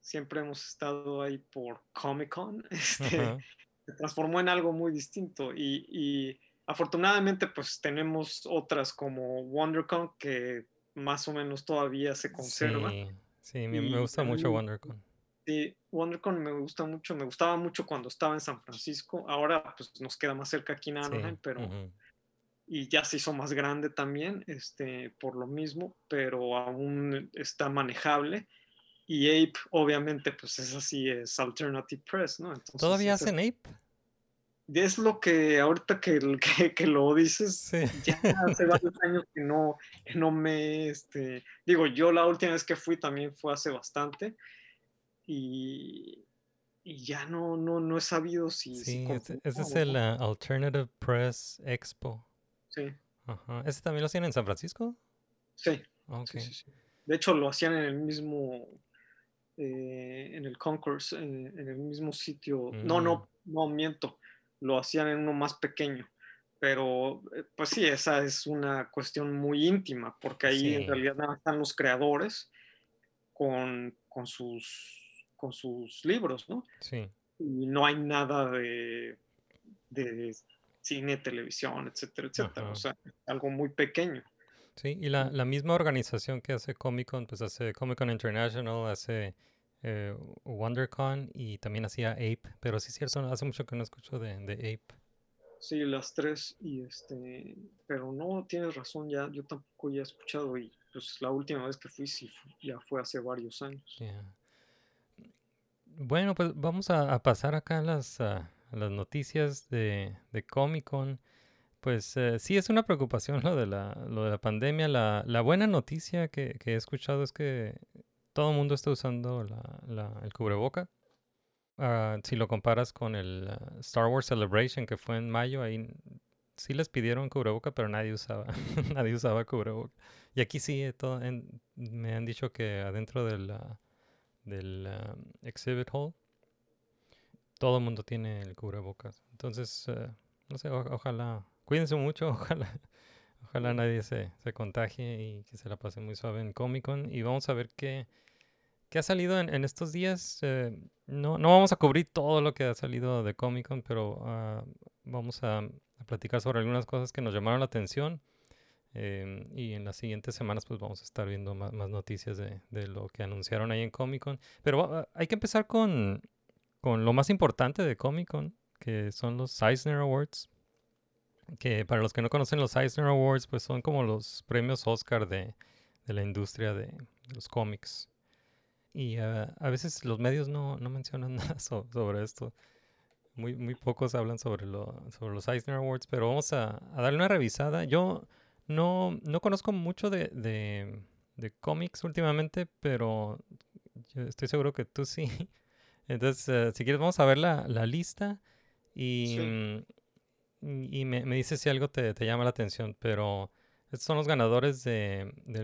siempre 0.00 0.40
hemos 0.40 0.66
estado 0.68 1.22
ahí 1.22 1.38
por 1.38 1.82
Comic 1.92 2.28
Con, 2.28 2.64
este, 2.70 3.38
se 3.86 3.92
transformó 3.96 4.40
en 4.40 4.50
algo 4.50 4.72
muy 4.72 4.92
distinto 4.92 5.54
y, 5.54 5.86
y 5.88 6.40
afortunadamente 6.66 7.46
pues 7.46 7.80
tenemos 7.80 8.42
otras 8.46 8.92
como 8.92 9.40
WonderCon 9.42 10.12
que 10.18 10.66
más 10.94 11.26
o 11.28 11.32
menos 11.32 11.64
todavía 11.64 12.14
se 12.14 12.32
conserva. 12.32 12.90
Sí, 12.90 13.06
sí, 13.40 13.68
me, 13.68 13.98
gusta 13.98 14.22
mucho 14.24 14.50
WonderCon. 14.50 15.02
Sí, 15.46 15.76
WonderCon 15.92 16.42
me 16.42 16.50
gusta 16.50 16.84
mucho, 16.84 17.14
me 17.14 17.24
gustaba 17.24 17.56
mucho 17.56 17.86
cuando 17.86 18.08
estaba 18.08 18.34
en 18.34 18.40
San 18.40 18.60
Francisco, 18.62 19.24
ahora 19.28 19.62
pues 19.76 19.92
nos 20.00 20.16
queda 20.16 20.34
más 20.34 20.48
cerca 20.48 20.72
aquí 20.72 20.90
en 20.90 20.96
Sí, 21.04 21.14
Anaheim, 21.14 21.36
pero 21.40 21.60
ujú. 21.62 21.92
y 22.66 22.88
ya 22.88 23.04
se 23.04 23.18
hizo 23.18 23.32
más 23.32 23.52
grande 23.52 23.88
también, 23.90 24.42
este, 24.48 25.14
por 25.20 25.36
lo 25.36 25.46
mismo, 25.46 25.96
pero 26.08 26.56
aún 26.58 27.30
está 27.34 27.68
manejable. 27.68 28.48
Y 29.06 29.28
Ape, 29.30 29.52
obviamente, 29.70 30.32
pues 30.32 30.58
es 30.58 30.74
así, 30.74 31.08
es 31.08 31.38
Alternative 31.38 32.02
Press, 32.10 32.40
¿no? 32.40 32.48
Entonces, 32.48 32.80
¿Todavía 32.80 33.14
ese- 33.14 33.26
hacen 33.26 33.38
Ape? 33.38 33.76
es 34.74 34.98
lo 34.98 35.20
que 35.20 35.60
ahorita 35.60 36.00
que, 36.00 36.18
que, 36.56 36.74
que 36.74 36.86
lo 36.88 37.14
dices, 37.14 37.56
Sí. 37.60 37.78
ya 38.04 38.20
hace 38.48 38.66
varios 38.66 38.94
años 39.02 39.22
que 39.32 39.42
no, 39.42 39.76
que 40.04 40.18
no 40.18 40.32
me, 40.32 40.88
este, 40.88 41.44
digo, 41.64 41.86
yo 41.86 42.10
la 42.10 42.26
última 42.26 42.50
vez 42.50 42.64
que 42.64 42.74
fui 42.74 42.98
también 42.98 43.32
fue 43.36 43.52
hace 43.52 43.70
bastante 43.70 44.34
y, 45.26 46.26
y 46.84 47.04
ya 47.04 47.26
no, 47.26 47.56
no, 47.56 47.80
no 47.80 47.98
he 47.98 48.00
sabido 48.00 48.50
si, 48.50 48.76
si 48.76 48.84
Sí, 48.84 49.06
ese, 49.10 49.40
ese 49.42 49.62
es 49.62 49.72
el 49.76 49.92
no. 49.94 49.98
ah, 49.98 50.16
Alternative 50.20 50.88
Press 50.98 51.60
Expo. 51.64 52.28
Sí, 52.68 52.82
Ajá. 53.26 53.62
¿Ese 53.66 53.80
también 53.82 54.02
lo 54.02 54.06
hacían 54.06 54.24
en 54.24 54.32
San 54.32 54.44
Francisco? 54.44 54.96
sí, 55.54 55.82
Ok. 56.06 56.30
sí, 56.30 56.40
sí, 56.40 56.54
sí. 56.54 56.72
De 57.04 57.16
hecho, 57.16 57.34
lo 57.34 57.48
hacían 57.48 57.72
en 57.74 57.84
el 57.84 57.94
mismo, 57.96 58.68
eh, 59.56 60.30
en 60.34 60.44
el 60.44 60.58
Concourse, 60.58 61.16
en, 61.16 61.46
en 61.58 61.68
el 61.68 61.76
mismo 61.76 62.12
sitio. 62.12 62.70
No, 62.82 63.00
Mm. 63.00 63.04
no, 63.04 63.28
no 63.44 63.68
miento. 63.68 64.18
Lo 64.60 64.78
hacían 64.78 65.08
en 65.08 65.18
uno 65.18 65.32
más 65.32 65.54
pequeño. 65.54 66.08
Pero, 66.58 67.22
eh, 67.36 67.44
pues 67.54 67.70
sí, 67.70 67.84
esa 67.86 68.24
es 68.24 68.46
una 68.46 68.90
cuestión 68.90 69.36
muy 69.36 69.66
íntima, 69.66 70.16
porque 70.20 70.46
ahí 70.48 70.74
en 70.74 70.86
realidad 70.86 71.14
nada 71.16 71.34
están 71.36 71.58
los 71.58 71.74
creadores 71.74 72.50
con, 73.32 73.96
con, 74.08 74.26
sus, 74.26 75.05
con 75.36 75.52
sus 75.52 76.04
libros, 76.04 76.48
¿no? 76.48 76.64
Sí. 76.80 77.08
Y 77.38 77.66
no 77.66 77.84
hay 77.84 77.96
nada 77.96 78.50
de, 78.50 79.18
de 79.90 80.34
cine, 80.80 81.18
televisión, 81.18 81.88
etcétera, 81.88 82.28
etcétera. 82.28 82.66
Ajá. 82.66 82.72
O 82.72 82.74
sea, 82.74 82.96
algo 83.26 83.50
muy 83.50 83.68
pequeño. 83.68 84.22
Sí, 84.76 84.98
y 85.00 85.08
la, 85.08 85.30
la 85.30 85.44
misma 85.44 85.74
organización 85.74 86.40
que 86.40 86.52
hace 86.52 86.74
Comic 86.74 87.10
Con, 87.10 87.26
pues 87.26 87.42
hace 87.42 87.72
Comic 87.72 87.98
Con 87.98 88.10
International, 88.10 88.90
hace 88.90 89.34
eh, 89.82 90.14
WonderCon 90.44 91.30
y 91.34 91.58
también 91.58 91.84
hacía 91.84 92.12
Ape. 92.12 92.42
Pero 92.60 92.78
sí 92.80 92.88
es 92.88 92.94
cierto, 92.94 93.20
hace 93.20 93.44
mucho 93.44 93.64
que 93.64 93.76
no 93.76 93.82
escucho 93.82 94.18
de, 94.18 94.36
de 94.38 94.54
Ape. 94.54 94.94
Sí, 95.58 95.78
las 95.80 96.12
tres, 96.12 96.54
y 96.60 96.82
este, 96.82 97.56
pero 97.86 98.12
no 98.12 98.44
tienes 98.46 98.74
razón, 98.74 99.08
ya 99.08 99.28
yo 99.32 99.42
tampoco 99.44 99.90
ya 99.90 100.00
he 100.00 100.02
escuchado 100.02 100.58
y 100.58 100.70
pues 100.92 101.16
la 101.20 101.30
última 101.30 101.66
vez 101.66 101.78
que 101.78 101.88
fui 101.88 102.06
sí 102.06 102.30
ya 102.62 102.78
fue 102.80 103.00
hace 103.00 103.20
varios 103.20 103.62
años. 103.62 103.96
Yeah. 103.98 104.22
Bueno, 105.98 106.34
pues 106.34 106.52
vamos 106.54 106.90
a, 106.90 107.22
pasar 107.22 107.54
acá 107.54 107.78
a 107.78 107.82
las, 107.82 108.20
ah, 108.20 108.50
las 108.72 108.90
noticias 108.90 109.68
de, 109.70 110.16
de 110.32 110.42
Comic 110.44 110.84
Con. 110.84 111.20
Pues 111.80 112.16
eh, 112.16 112.38
sí 112.40 112.56
es 112.56 112.70
una 112.70 112.84
preocupación 112.84 113.42
lo 113.42 113.56
de 113.56 113.66
la, 113.66 113.94
lo 114.08 114.24
de 114.24 114.30
la 114.30 114.38
pandemia. 114.38 114.88
La, 114.88 115.24
la 115.26 115.40
buena 115.42 115.66
noticia 115.66 116.28
que, 116.28 116.56
que 116.60 116.74
he 116.74 116.76
escuchado 116.76 117.22
es 117.22 117.32
que 117.32 117.76
todo 118.34 118.50
el 118.52 118.56
mundo 118.56 118.74
está 118.74 118.90
usando 118.90 119.44
la, 119.44 119.80
la- 119.88 120.20
el 120.24 120.32
cubreboca. 120.32 120.90
Ah, 121.78 122.18
si 122.24 122.36
lo 122.36 122.48
comparas 122.48 122.92
con 122.92 123.16
el 123.16 123.48
ah, 123.50 123.74
Star 123.80 124.06
Wars 124.08 124.26
Celebration 124.26 124.86
que 124.86 124.96
fue 124.98 125.16
en 125.18 125.30
mayo, 125.30 125.62
ahí 125.62 125.88
sí 126.56 126.74
les 126.74 126.88
pidieron 126.88 127.28
cubreboca, 127.30 127.72
pero 127.72 127.88
nadie 127.88 128.12
usaba, 128.14 128.46
nadie 128.94 129.14
usaba 129.14 129.44
cubreboca. 129.44 129.94
Y 130.34 130.40
aquí 130.42 130.60
sí, 130.60 130.82
eh, 130.82 130.92
todo 130.92 131.20
me 131.76 132.14
han 132.14 132.24
dicho 132.26 132.52
que 132.52 132.80
adentro 132.82 133.24
del, 133.26 133.50
ah, 133.50 133.78
del 134.46 134.86
ah, 134.86 135.16
exhibit 135.42 135.88
hall 135.92 136.14
todo 137.58 137.78
el 137.78 137.84
mundo 137.84 138.02
tiene 138.02 138.42
el 138.42 138.54
cubrebocas. 138.54 139.24
Entonces, 139.32 139.86
eh, 139.88 140.10
no 140.48 140.58
sé, 140.58 140.70
ojalá, 140.70 141.46
cuídense 141.64 141.96
mucho, 141.96 142.28
ojalá, 142.28 142.78
ojalá 143.42 143.74
nadie 143.74 144.02
se, 144.02 144.32
se 144.42 144.52
contagie 144.52 145.22
y 145.22 145.44
que 145.44 145.56
se 145.56 145.68
la 145.68 145.76
pase 145.76 146.00
muy 146.00 146.16
suave 146.16 146.40
en 146.40 146.52
Comic 146.52 146.84
Con. 146.84 147.12
Y 147.12 147.22
vamos 147.22 147.48
a 147.48 147.54
ver 147.54 147.70
qué, 147.76 148.06
qué 148.88 148.98
ha 148.98 149.02
salido 149.02 149.38
en, 149.40 149.64
estos 149.64 149.92
días. 149.92 150.38
eh, 150.42 150.76
no, 151.06 151.38
no 151.38 151.50
vamos 151.50 151.72
a 151.72 151.76
cubrir 151.76 152.08
todo 152.10 152.40
lo 152.40 152.54
que 152.54 152.64
ha 152.64 152.74
salido 152.74 153.22
de 153.22 153.34
Comic 153.34 153.68
Con, 153.68 153.82
pero 153.82 154.22
ah, 154.26 154.64
vamos 155.04 155.42
a, 155.42 155.58
a 155.58 156.04
platicar 156.06 156.40
sobre 156.40 156.60
algunas 156.60 156.86
cosas 156.86 157.12
que 157.12 157.22
nos 157.22 157.34
llamaron 157.34 157.60
la 157.60 157.66
atención. 157.66 158.20
Em, 158.96 159.44
y 159.54 159.74
en 159.74 159.84
las 159.84 159.96
siguientes 159.96 160.34
semanas 160.34 160.64
pues 160.64 160.80
vamos 160.80 161.00
a 161.02 161.04
estar 161.04 161.28
viendo 161.28 161.54
más, 161.54 161.72
noticias 161.72 162.38
de, 162.38 162.60
lo 162.88 163.08
que 163.08 163.22
anunciaron 163.22 163.70
ahí 163.70 163.82
en 163.82 163.90
Comic 163.90 164.22
Con. 164.22 164.40
Pero 164.62 164.82
ah, 164.94 165.08
hay 165.14 165.26
que 165.26 165.34
empezar 165.34 165.66
con, 165.66 166.22
con 166.80 167.04
lo 167.04 167.12
más 167.12 167.28
importante 167.30 167.82
de 167.82 167.96
Comic 167.96 168.28
Con, 168.28 168.56
que 168.80 169.12
son 169.12 169.36
los 169.36 169.60
Eisner 169.62 169.96
Awards. 169.96 170.48
Que 171.58 171.84
para 171.84 172.02
los 172.02 172.12
que 172.12 172.22
no 172.22 172.28
conocen 172.30 172.58
los 172.58 172.74
Eisner 172.74 173.06
Awards, 173.06 173.46
pues 173.46 173.62
son 173.62 173.82
como 173.82 174.02
los 174.02 174.42
premios 174.48 174.86
Oscar 174.86 175.28
de, 175.28 175.54
de 176.06 176.12
la 176.14 176.22
industria 176.22 176.72
de 176.74 176.92
los 177.34 177.48
cómics. 177.48 178.08
Y 178.92 179.18
ah, 179.18 179.54
a 179.60 179.68
veces 179.68 180.04
los 180.04 180.18
medios 180.18 180.48
no, 180.48 180.78
no 180.78 180.88
mencionan 180.88 181.34
nada 181.36 181.58
so- 181.58 181.86
sobre 181.92 182.22
esto. 182.22 182.54
Muy, 183.34 183.54
muy 183.54 183.74
pocos 183.74 184.14
hablan 184.14 184.38
sobre, 184.38 184.64
lo, 184.64 185.04
sobre 185.10 185.34
los 185.34 185.46
Eisner 185.46 185.76
Awards, 185.76 186.06
pero 186.06 186.28
vamos 186.28 186.54
a 186.54 186.80
darle 186.96 187.18
una 187.18 187.28
revisada. 187.28 187.84
Yo 187.84 188.26
no, 188.66 189.18
no 189.22 189.40
conozco 189.40 189.72
mucho 189.72 190.10
de, 190.10 190.28
de, 190.32 191.00
de 191.36 191.50
cómics 191.60 192.04
últimamente, 192.04 192.66
pero 192.80 193.38
yo 194.14 194.22
estoy 194.22 194.48
seguro 194.48 194.72
que 194.72 194.84
tú 194.84 195.04
sí. 195.04 195.28
Entonces, 196.08 196.48
eh, 196.48 196.72
si 196.74 196.84
quieres, 196.84 197.00
vamos 197.00 197.18
a 197.20 197.24
ver 197.24 197.38
la, 197.38 197.66
la 197.68 197.86
lista 197.86 198.40
y, 198.94 199.34
Sí. 199.36 199.40
mm, 199.40 199.78
y 200.62 201.00
y 201.00 201.04
me, 201.04 201.24
me 201.26 201.36
dices 201.36 201.60
si 201.60 201.68
algo 201.68 201.88
te, 201.90 202.14
te 202.14 202.24
llama 202.26 202.44
la 202.44 202.50
atención. 202.50 202.96
Pero 202.98 203.50
estos 203.90 204.02
son 204.04 204.16
los 204.16 204.28
ganadores 204.28 204.82
de, 204.84 205.32
de 205.44 205.62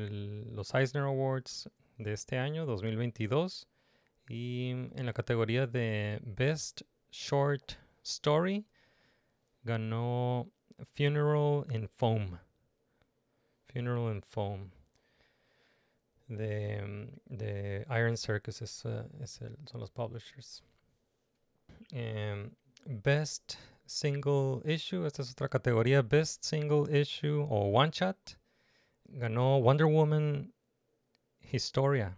los 0.52 0.74
Eisner 0.74 1.04
Awards 1.04 1.70
de 1.98 2.12
este 2.12 2.38
año, 2.38 2.66
2022. 2.66 3.68
Y 4.28 4.70
en 4.70 5.06
la 5.06 5.12
categoría 5.12 5.66
de 5.66 6.20
Best 6.22 6.82
Short 7.10 7.72
Story 8.04 8.66
ganó 9.62 10.50
Funeral 10.92 11.64
in 11.70 11.88
Foam. 11.88 12.38
Funeral 13.72 14.10
in 14.12 14.22
Foam. 14.22 14.70
de, 16.28 17.08
de 17.26 17.84
Iron 17.90 18.16
Circus 18.16 18.62
es, 18.62 18.84
es 19.20 19.40
el- 19.42 19.56
son 19.66 19.80
los 19.80 19.90
publishers. 19.90 20.62
Em, 21.90 22.50
best 22.86 23.56
Single 23.84 24.62
Issue, 24.64 25.04
esta 25.06 25.20
es 25.22 25.32
otra 25.32 25.48
categoría, 25.48 26.00
Best 26.02 26.44
Single 26.44 26.86
Issue 26.98 27.42
o 27.50 27.70
One 27.70 27.90
Shot. 27.92 28.38
Ganó 29.08 29.60
Wonder 29.60 29.86
Woman 29.86 30.54
Historia, 31.52 32.16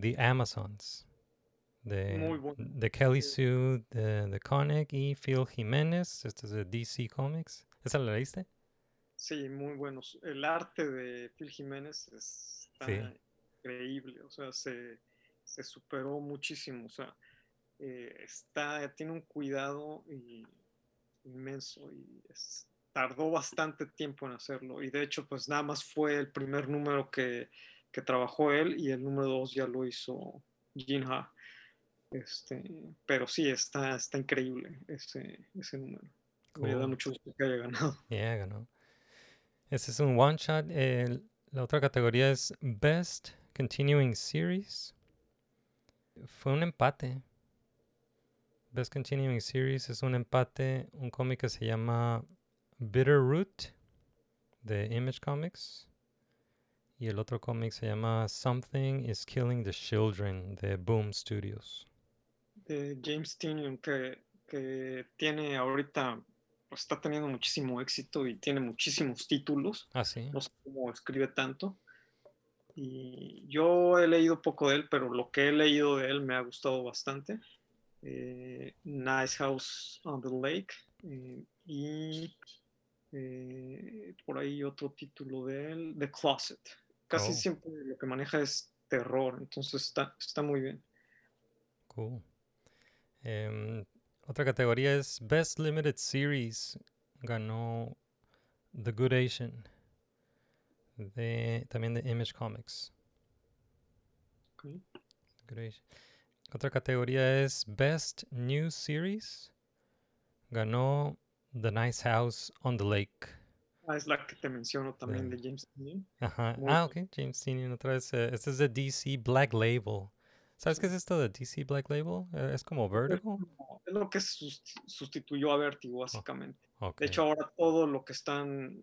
The 0.00 0.16
Amazons, 0.18 1.04
de, 1.82 2.16
bueno. 2.40 2.54
de 2.56 2.90
Kelly 2.90 3.20
Sue, 3.20 3.84
de, 3.90 4.26
de 4.28 4.40
Koenig 4.40 4.88
y 4.94 5.14
Phil 5.16 5.44
Jiménez. 5.46 6.24
Este 6.24 6.46
es 6.46 6.52
de 6.52 6.64
DC 6.64 7.08
Comics. 7.10 7.66
¿Esa 7.84 7.98
la 7.98 8.12
leíste? 8.12 8.46
Sí, 9.24 9.48
muy 9.48 9.74
buenos. 9.74 10.18
El 10.22 10.44
arte 10.44 10.86
de 10.86 11.30
Phil 11.30 11.48
Jiménez 11.48 12.08
es- 12.12 12.70
Sí. 12.84 13.00
increíble, 13.56 14.20
o 14.20 14.28
sea, 14.28 14.52
se, 14.52 15.00
se 15.42 15.62
superó 15.62 16.20
muchísimo, 16.20 16.84
o 16.84 16.90
sea, 16.90 17.16
eh, 17.78 18.14
está, 18.18 18.94
tiene 18.94 19.12
un 19.12 19.22
cuidado 19.22 20.04
y- 20.10 20.44
inmenso 21.22 21.90
y 21.90 22.22
es- 22.28 22.68
tardó 22.92 23.30
bastante 23.30 23.86
tiempo 23.86 24.26
en 24.26 24.32
hacerlo 24.32 24.82
y 24.82 24.90
de 24.90 25.02
hecho 25.02 25.26
pues 25.26 25.48
nada 25.48 25.62
más 25.62 25.82
fue 25.82 26.16
el 26.18 26.30
primer 26.30 26.68
número 26.68 27.10
que, 27.10 27.48
que 27.90 28.02
trabajó 28.02 28.52
él 28.52 28.78
y 28.78 28.90
el 28.90 29.02
número 29.02 29.28
dos 29.28 29.54
ya 29.54 29.66
lo 29.66 29.86
hizo 29.86 30.44
Jin 30.74 31.04
Ha. 31.10 31.32
Este, 32.10 32.62
pero 33.06 33.26
sí, 33.26 33.48
está, 33.48 33.96
está 33.96 34.18
increíble 34.18 34.80
ese, 34.86 35.48
ese 35.54 35.78
número. 35.78 36.06
Me 36.60 36.74
da 36.74 36.86
mucho 36.86 37.08
gusto 37.10 37.34
que 37.36 37.44
haya 37.44 37.56
ganado. 37.56 38.04
Yeah, 38.10 38.36
ganó. 38.36 38.68
Ese 39.74 39.90
es 39.90 39.98
un 39.98 40.16
one 40.16 40.36
shot. 40.36 40.66
La 41.50 41.64
otra 41.64 41.80
categoría 41.80 42.30
es 42.30 42.54
Best 42.60 43.30
Continuing 43.56 44.14
Series. 44.14 44.94
Fue 46.26 46.52
un 46.52 46.62
empate. 46.62 47.20
Best 48.70 48.92
Continuing 48.92 49.40
Series 49.40 49.90
es 49.90 50.04
un 50.04 50.14
empate. 50.14 50.88
Un 50.92 51.10
cómic 51.10 51.40
que 51.40 51.48
se 51.48 51.66
llama 51.66 52.24
Bitter 52.78 53.18
Root 53.18 53.72
de 54.62 54.94
Image 54.94 55.18
Comics. 55.18 55.88
Y 57.00 57.08
el 57.08 57.18
otro 57.18 57.40
cómic 57.40 57.72
se 57.72 57.86
llama 57.86 58.28
Something 58.28 59.00
is 59.10 59.26
Killing 59.26 59.64
the 59.64 59.72
Children 59.72 60.54
de 60.54 60.76
Boom 60.76 61.12
Studios. 61.12 61.88
de 62.54 62.96
James 63.02 63.36
que, 63.36 65.04
tiene 65.16 65.56
ahorita, 65.56 66.22
está 66.74 67.00
teniendo 67.00 67.28
muchísimo 67.28 67.80
éxito 67.80 68.26
y 68.26 68.36
tiene 68.36 68.60
muchísimos 68.60 69.26
títulos. 69.28 69.88
Ah, 69.92 70.04
sí. 70.04 70.30
No 70.30 70.40
sé 70.40 70.50
cómo 70.62 70.90
escribe 70.92 71.28
tanto. 71.28 71.78
Y 72.76 73.44
yo 73.48 73.98
he 73.98 74.08
leído 74.08 74.42
poco 74.42 74.68
de 74.68 74.76
él, 74.76 74.88
pero 74.90 75.12
lo 75.12 75.30
que 75.30 75.48
he 75.48 75.52
leído 75.52 75.96
de 75.96 76.08
él 76.10 76.22
me 76.22 76.34
ha 76.34 76.40
gustado 76.40 76.82
bastante. 76.82 77.38
Eh, 78.02 78.74
nice 78.84 79.36
House 79.38 80.00
on 80.04 80.20
the 80.20 80.28
Lake. 80.30 80.74
eh, 81.04 81.42
y 81.66 82.36
eh, 83.12 84.14
por 84.26 84.38
ahí 84.38 84.62
otro 84.64 84.90
título 84.90 85.46
de 85.46 85.70
él, 85.72 85.94
The 85.98 86.10
Closet. 86.10 86.60
Casi 87.06 87.30
Oh. 87.30 87.34
siempre 87.34 87.70
lo 87.84 87.96
que 87.96 88.06
maneja 88.06 88.40
es 88.40 88.72
terror, 88.88 89.36
entonces 89.40 89.82
está, 89.82 90.16
está 90.18 90.42
muy 90.42 90.60
bien. 90.60 90.82
Cool. 91.86 92.20
Em, 93.22 93.84
otra 94.26 94.44
categoría 94.44 94.94
es 94.96 95.18
Best 95.22 95.58
Limited 95.58 95.96
Series. 95.96 96.78
Ganó 97.20 97.96
The 98.82 98.92
Good 98.92 99.12
Asian. 99.12 99.68
De, 100.96 101.66
también 101.70 101.94
de 101.94 102.08
Image 102.08 102.32
Comics. 102.32 102.92
Ok. 104.54 104.62
The 105.46 105.54
Good 105.54 105.58
Asian. 105.68 105.84
Otra 106.52 106.70
categoría 106.70 107.40
es 107.42 107.64
Best 107.66 108.24
New 108.30 108.70
Series. 108.70 109.52
Ganó 110.50 111.18
The 111.60 111.72
Nice 111.72 112.02
House 112.04 112.52
on 112.60 112.76
the 112.76 112.84
Lake. 112.84 113.28
Ah, 113.86 113.96
es 113.96 114.06
la 114.06 114.24
que 114.26 114.36
te 114.36 114.48
menciono 114.48 114.94
también 114.94 115.28
De- 115.28 115.36
de 115.36 115.42
James 115.42 115.66
Tynion. 115.74 116.06
Ajá. 116.20 116.54
Muy 116.58 116.72
Ah, 116.72 116.84
ok. 116.84 116.96
James 117.14 117.38
Tynion 117.40 117.72
otra 117.72 117.92
vez. 117.92 118.12
eh, 118.14 118.30
este 118.32 118.50
es 118.50 118.58
de 118.58 118.68
DC 118.68 119.18
Black 119.18 119.52
Label. 119.52 120.08
¿Sabes 120.64 120.80
qué 120.80 120.86
es 120.86 120.92
esto 120.94 121.18
de 121.18 121.28
DC 121.28 121.64
Black 121.64 121.90
Label? 121.90 122.24
Eh, 122.32 122.52
es 122.54 122.64
como 122.64 122.88
Vertigo. 122.88 123.38
Es 123.84 123.92
lo 123.92 124.08
que 124.08 124.18
susti- 124.18 124.80
sustituyó 124.86 125.52
a 125.52 125.58
Vértigo, 125.58 125.98
básicamente. 125.98 126.58
Ok. 126.78 127.00
De 127.00 127.04
hecho, 127.06 127.20
ahora 127.24 127.52
todo 127.54 127.86
lo 127.86 128.02
que 128.02 128.14
están, 128.14 128.80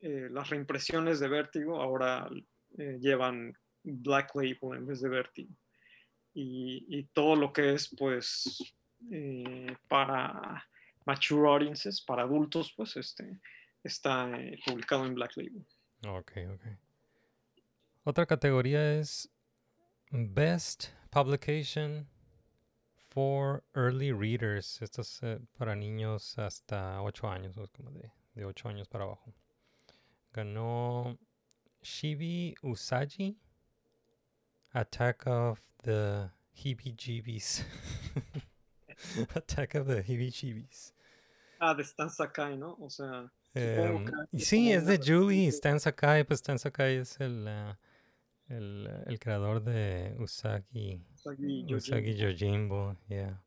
eh, 0.00 0.28
las 0.30 0.48
reimpresiones 0.50 1.18
de 1.18 1.26
Vértigo, 1.26 1.82
ahora 1.82 2.30
eh, 2.78 2.98
llevan 3.00 3.52
Black 3.82 4.32
Label 4.36 4.78
en 4.78 4.86
vez 4.86 5.00
de 5.00 5.08
Vértigo. 5.08 5.50
Y, 6.34 6.86
y 6.88 7.02
todo 7.12 7.34
lo 7.34 7.52
que 7.52 7.74
es, 7.74 7.92
pues, 7.98 8.72
eh, 9.10 9.76
para 9.88 10.64
mature 11.04 11.48
audiences, 11.48 12.00
para 12.00 12.22
adultos, 12.22 12.72
pues, 12.76 12.96
este, 12.96 13.40
está 13.82 14.30
publicado 14.64 15.04
en 15.04 15.16
Black 15.16 15.36
Label. 15.36 15.66
Ok, 16.06 16.32
ok. 16.54 16.62
Otra 18.04 18.24
categoría 18.24 19.00
es 19.00 19.28
Best 20.12 20.90
Publication 21.14 22.08
for 23.08 23.62
Early 23.76 24.10
Readers. 24.10 24.80
Esto 24.82 25.02
es 25.02 25.20
eh, 25.22 25.38
para 25.56 25.76
niños 25.76 26.36
hasta 26.38 27.00
8 27.00 27.28
años, 27.28 27.54
como 27.70 27.92
de, 27.92 28.10
de 28.34 28.44
8 28.44 28.68
años 28.68 28.88
para 28.88 29.04
abajo. 29.04 29.32
Ganó 30.32 31.16
Shibi 31.82 32.56
Usagi, 32.64 33.36
Attack 34.72 35.28
of 35.28 35.60
the 35.84 36.28
Heebie-Jeebies. 36.56 37.64
Attack 39.36 39.76
of 39.76 39.86
the 39.86 40.02
Heebie-Jeebies. 40.02 40.94
Ah, 41.60 41.74
de 41.74 41.84
Stan 41.84 42.10
Sakai, 42.10 42.56
¿no? 42.56 42.76
O 42.80 42.90
sea, 42.90 43.30
Em, 43.54 44.04
y 44.32 44.40
sí, 44.40 44.72
es 44.72 44.84
de 44.84 44.98
Julie 44.98 45.46
Stan 45.46 45.78
Sakai. 45.78 46.24
Pues 46.24 46.40
Stan 46.40 46.58
Sakai 46.58 46.96
es 46.96 47.20
el, 47.20 47.46
ah, 47.46 47.78
el, 48.48 48.88
el 49.06 49.18
creador 49.18 49.62
de 49.62 50.14
Usagi, 50.18 51.00
Usagi 51.14 51.64
Yojimbo. 51.66 51.76
Usagi 51.76 52.14
Yojimbo. 52.14 52.96
Yeah. 53.08 53.42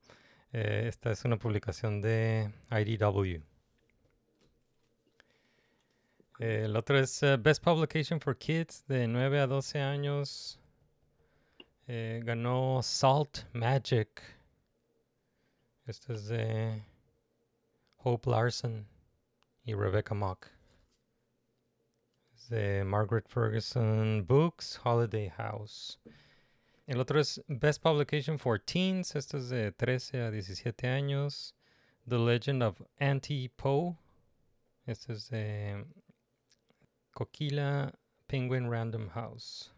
Eh, 0.53 0.86
esta 0.88 1.12
es 1.12 1.23
una 1.25 1.38
publicación 1.38 2.01
de 2.01 2.51
IDW. 2.71 3.43
Eh, 6.39 6.63
el 6.65 6.75
otro 6.75 6.99
es 6.99 7.21
eh, 7.23 7.38
Best 7.38 7.63
Publication 7.63 8.19
for 8.19 8.38
Kids 8.38 8.86
de 8.88 9.07
9 9.07 9.39
a 9.39 9.47
12 9.47 9.81
años. 9.81 10.60
Eh, 11.88 12.21
ganó 12.23 12.81
Salt 12.83 13.45
Magic. 13.53 14.21
Este 15.86 16.13
es 16.13 16.27
de 16.27 16.83
Hope 17.97 18.29
Larson 18.29 18.86
y 19.63 19.73
Rebecca 19.73 20.13
Mock. 20.13 20.57
De 22.49 22.83
Margaret 22.86 23.27
Ferguson 23.27 24.25
Books, 24.25 24.79
Holiday 24.83 25.29
House. 25.38 25.99
El 26.86 27.01
otro 27.01 27.19
es 27.19 27.41
Best 27.47 27.81
Publication 27.81 28.39
for 28.39 28.60
Teens. 28.60 29.15
Esto 29.15 29.38
es 29.38 29.49
de 29.49 29.73
13 29.73 30.21
a 30.21 30.31
17 30.31 30.88
años. 30.88 31.53
The 32.07 32.17
Legend 32.17 32.63
of 32.63 32.81
Auntie 32.99 33.49
Poe. 33.49 33.97
Este 34.86 35.12
es 35.12 35.29
de 35.29 35.86
Coquila 37.12 37.93
Penguin 38.27 38.71
Random 38.71 39.10
House. 39.10 39.73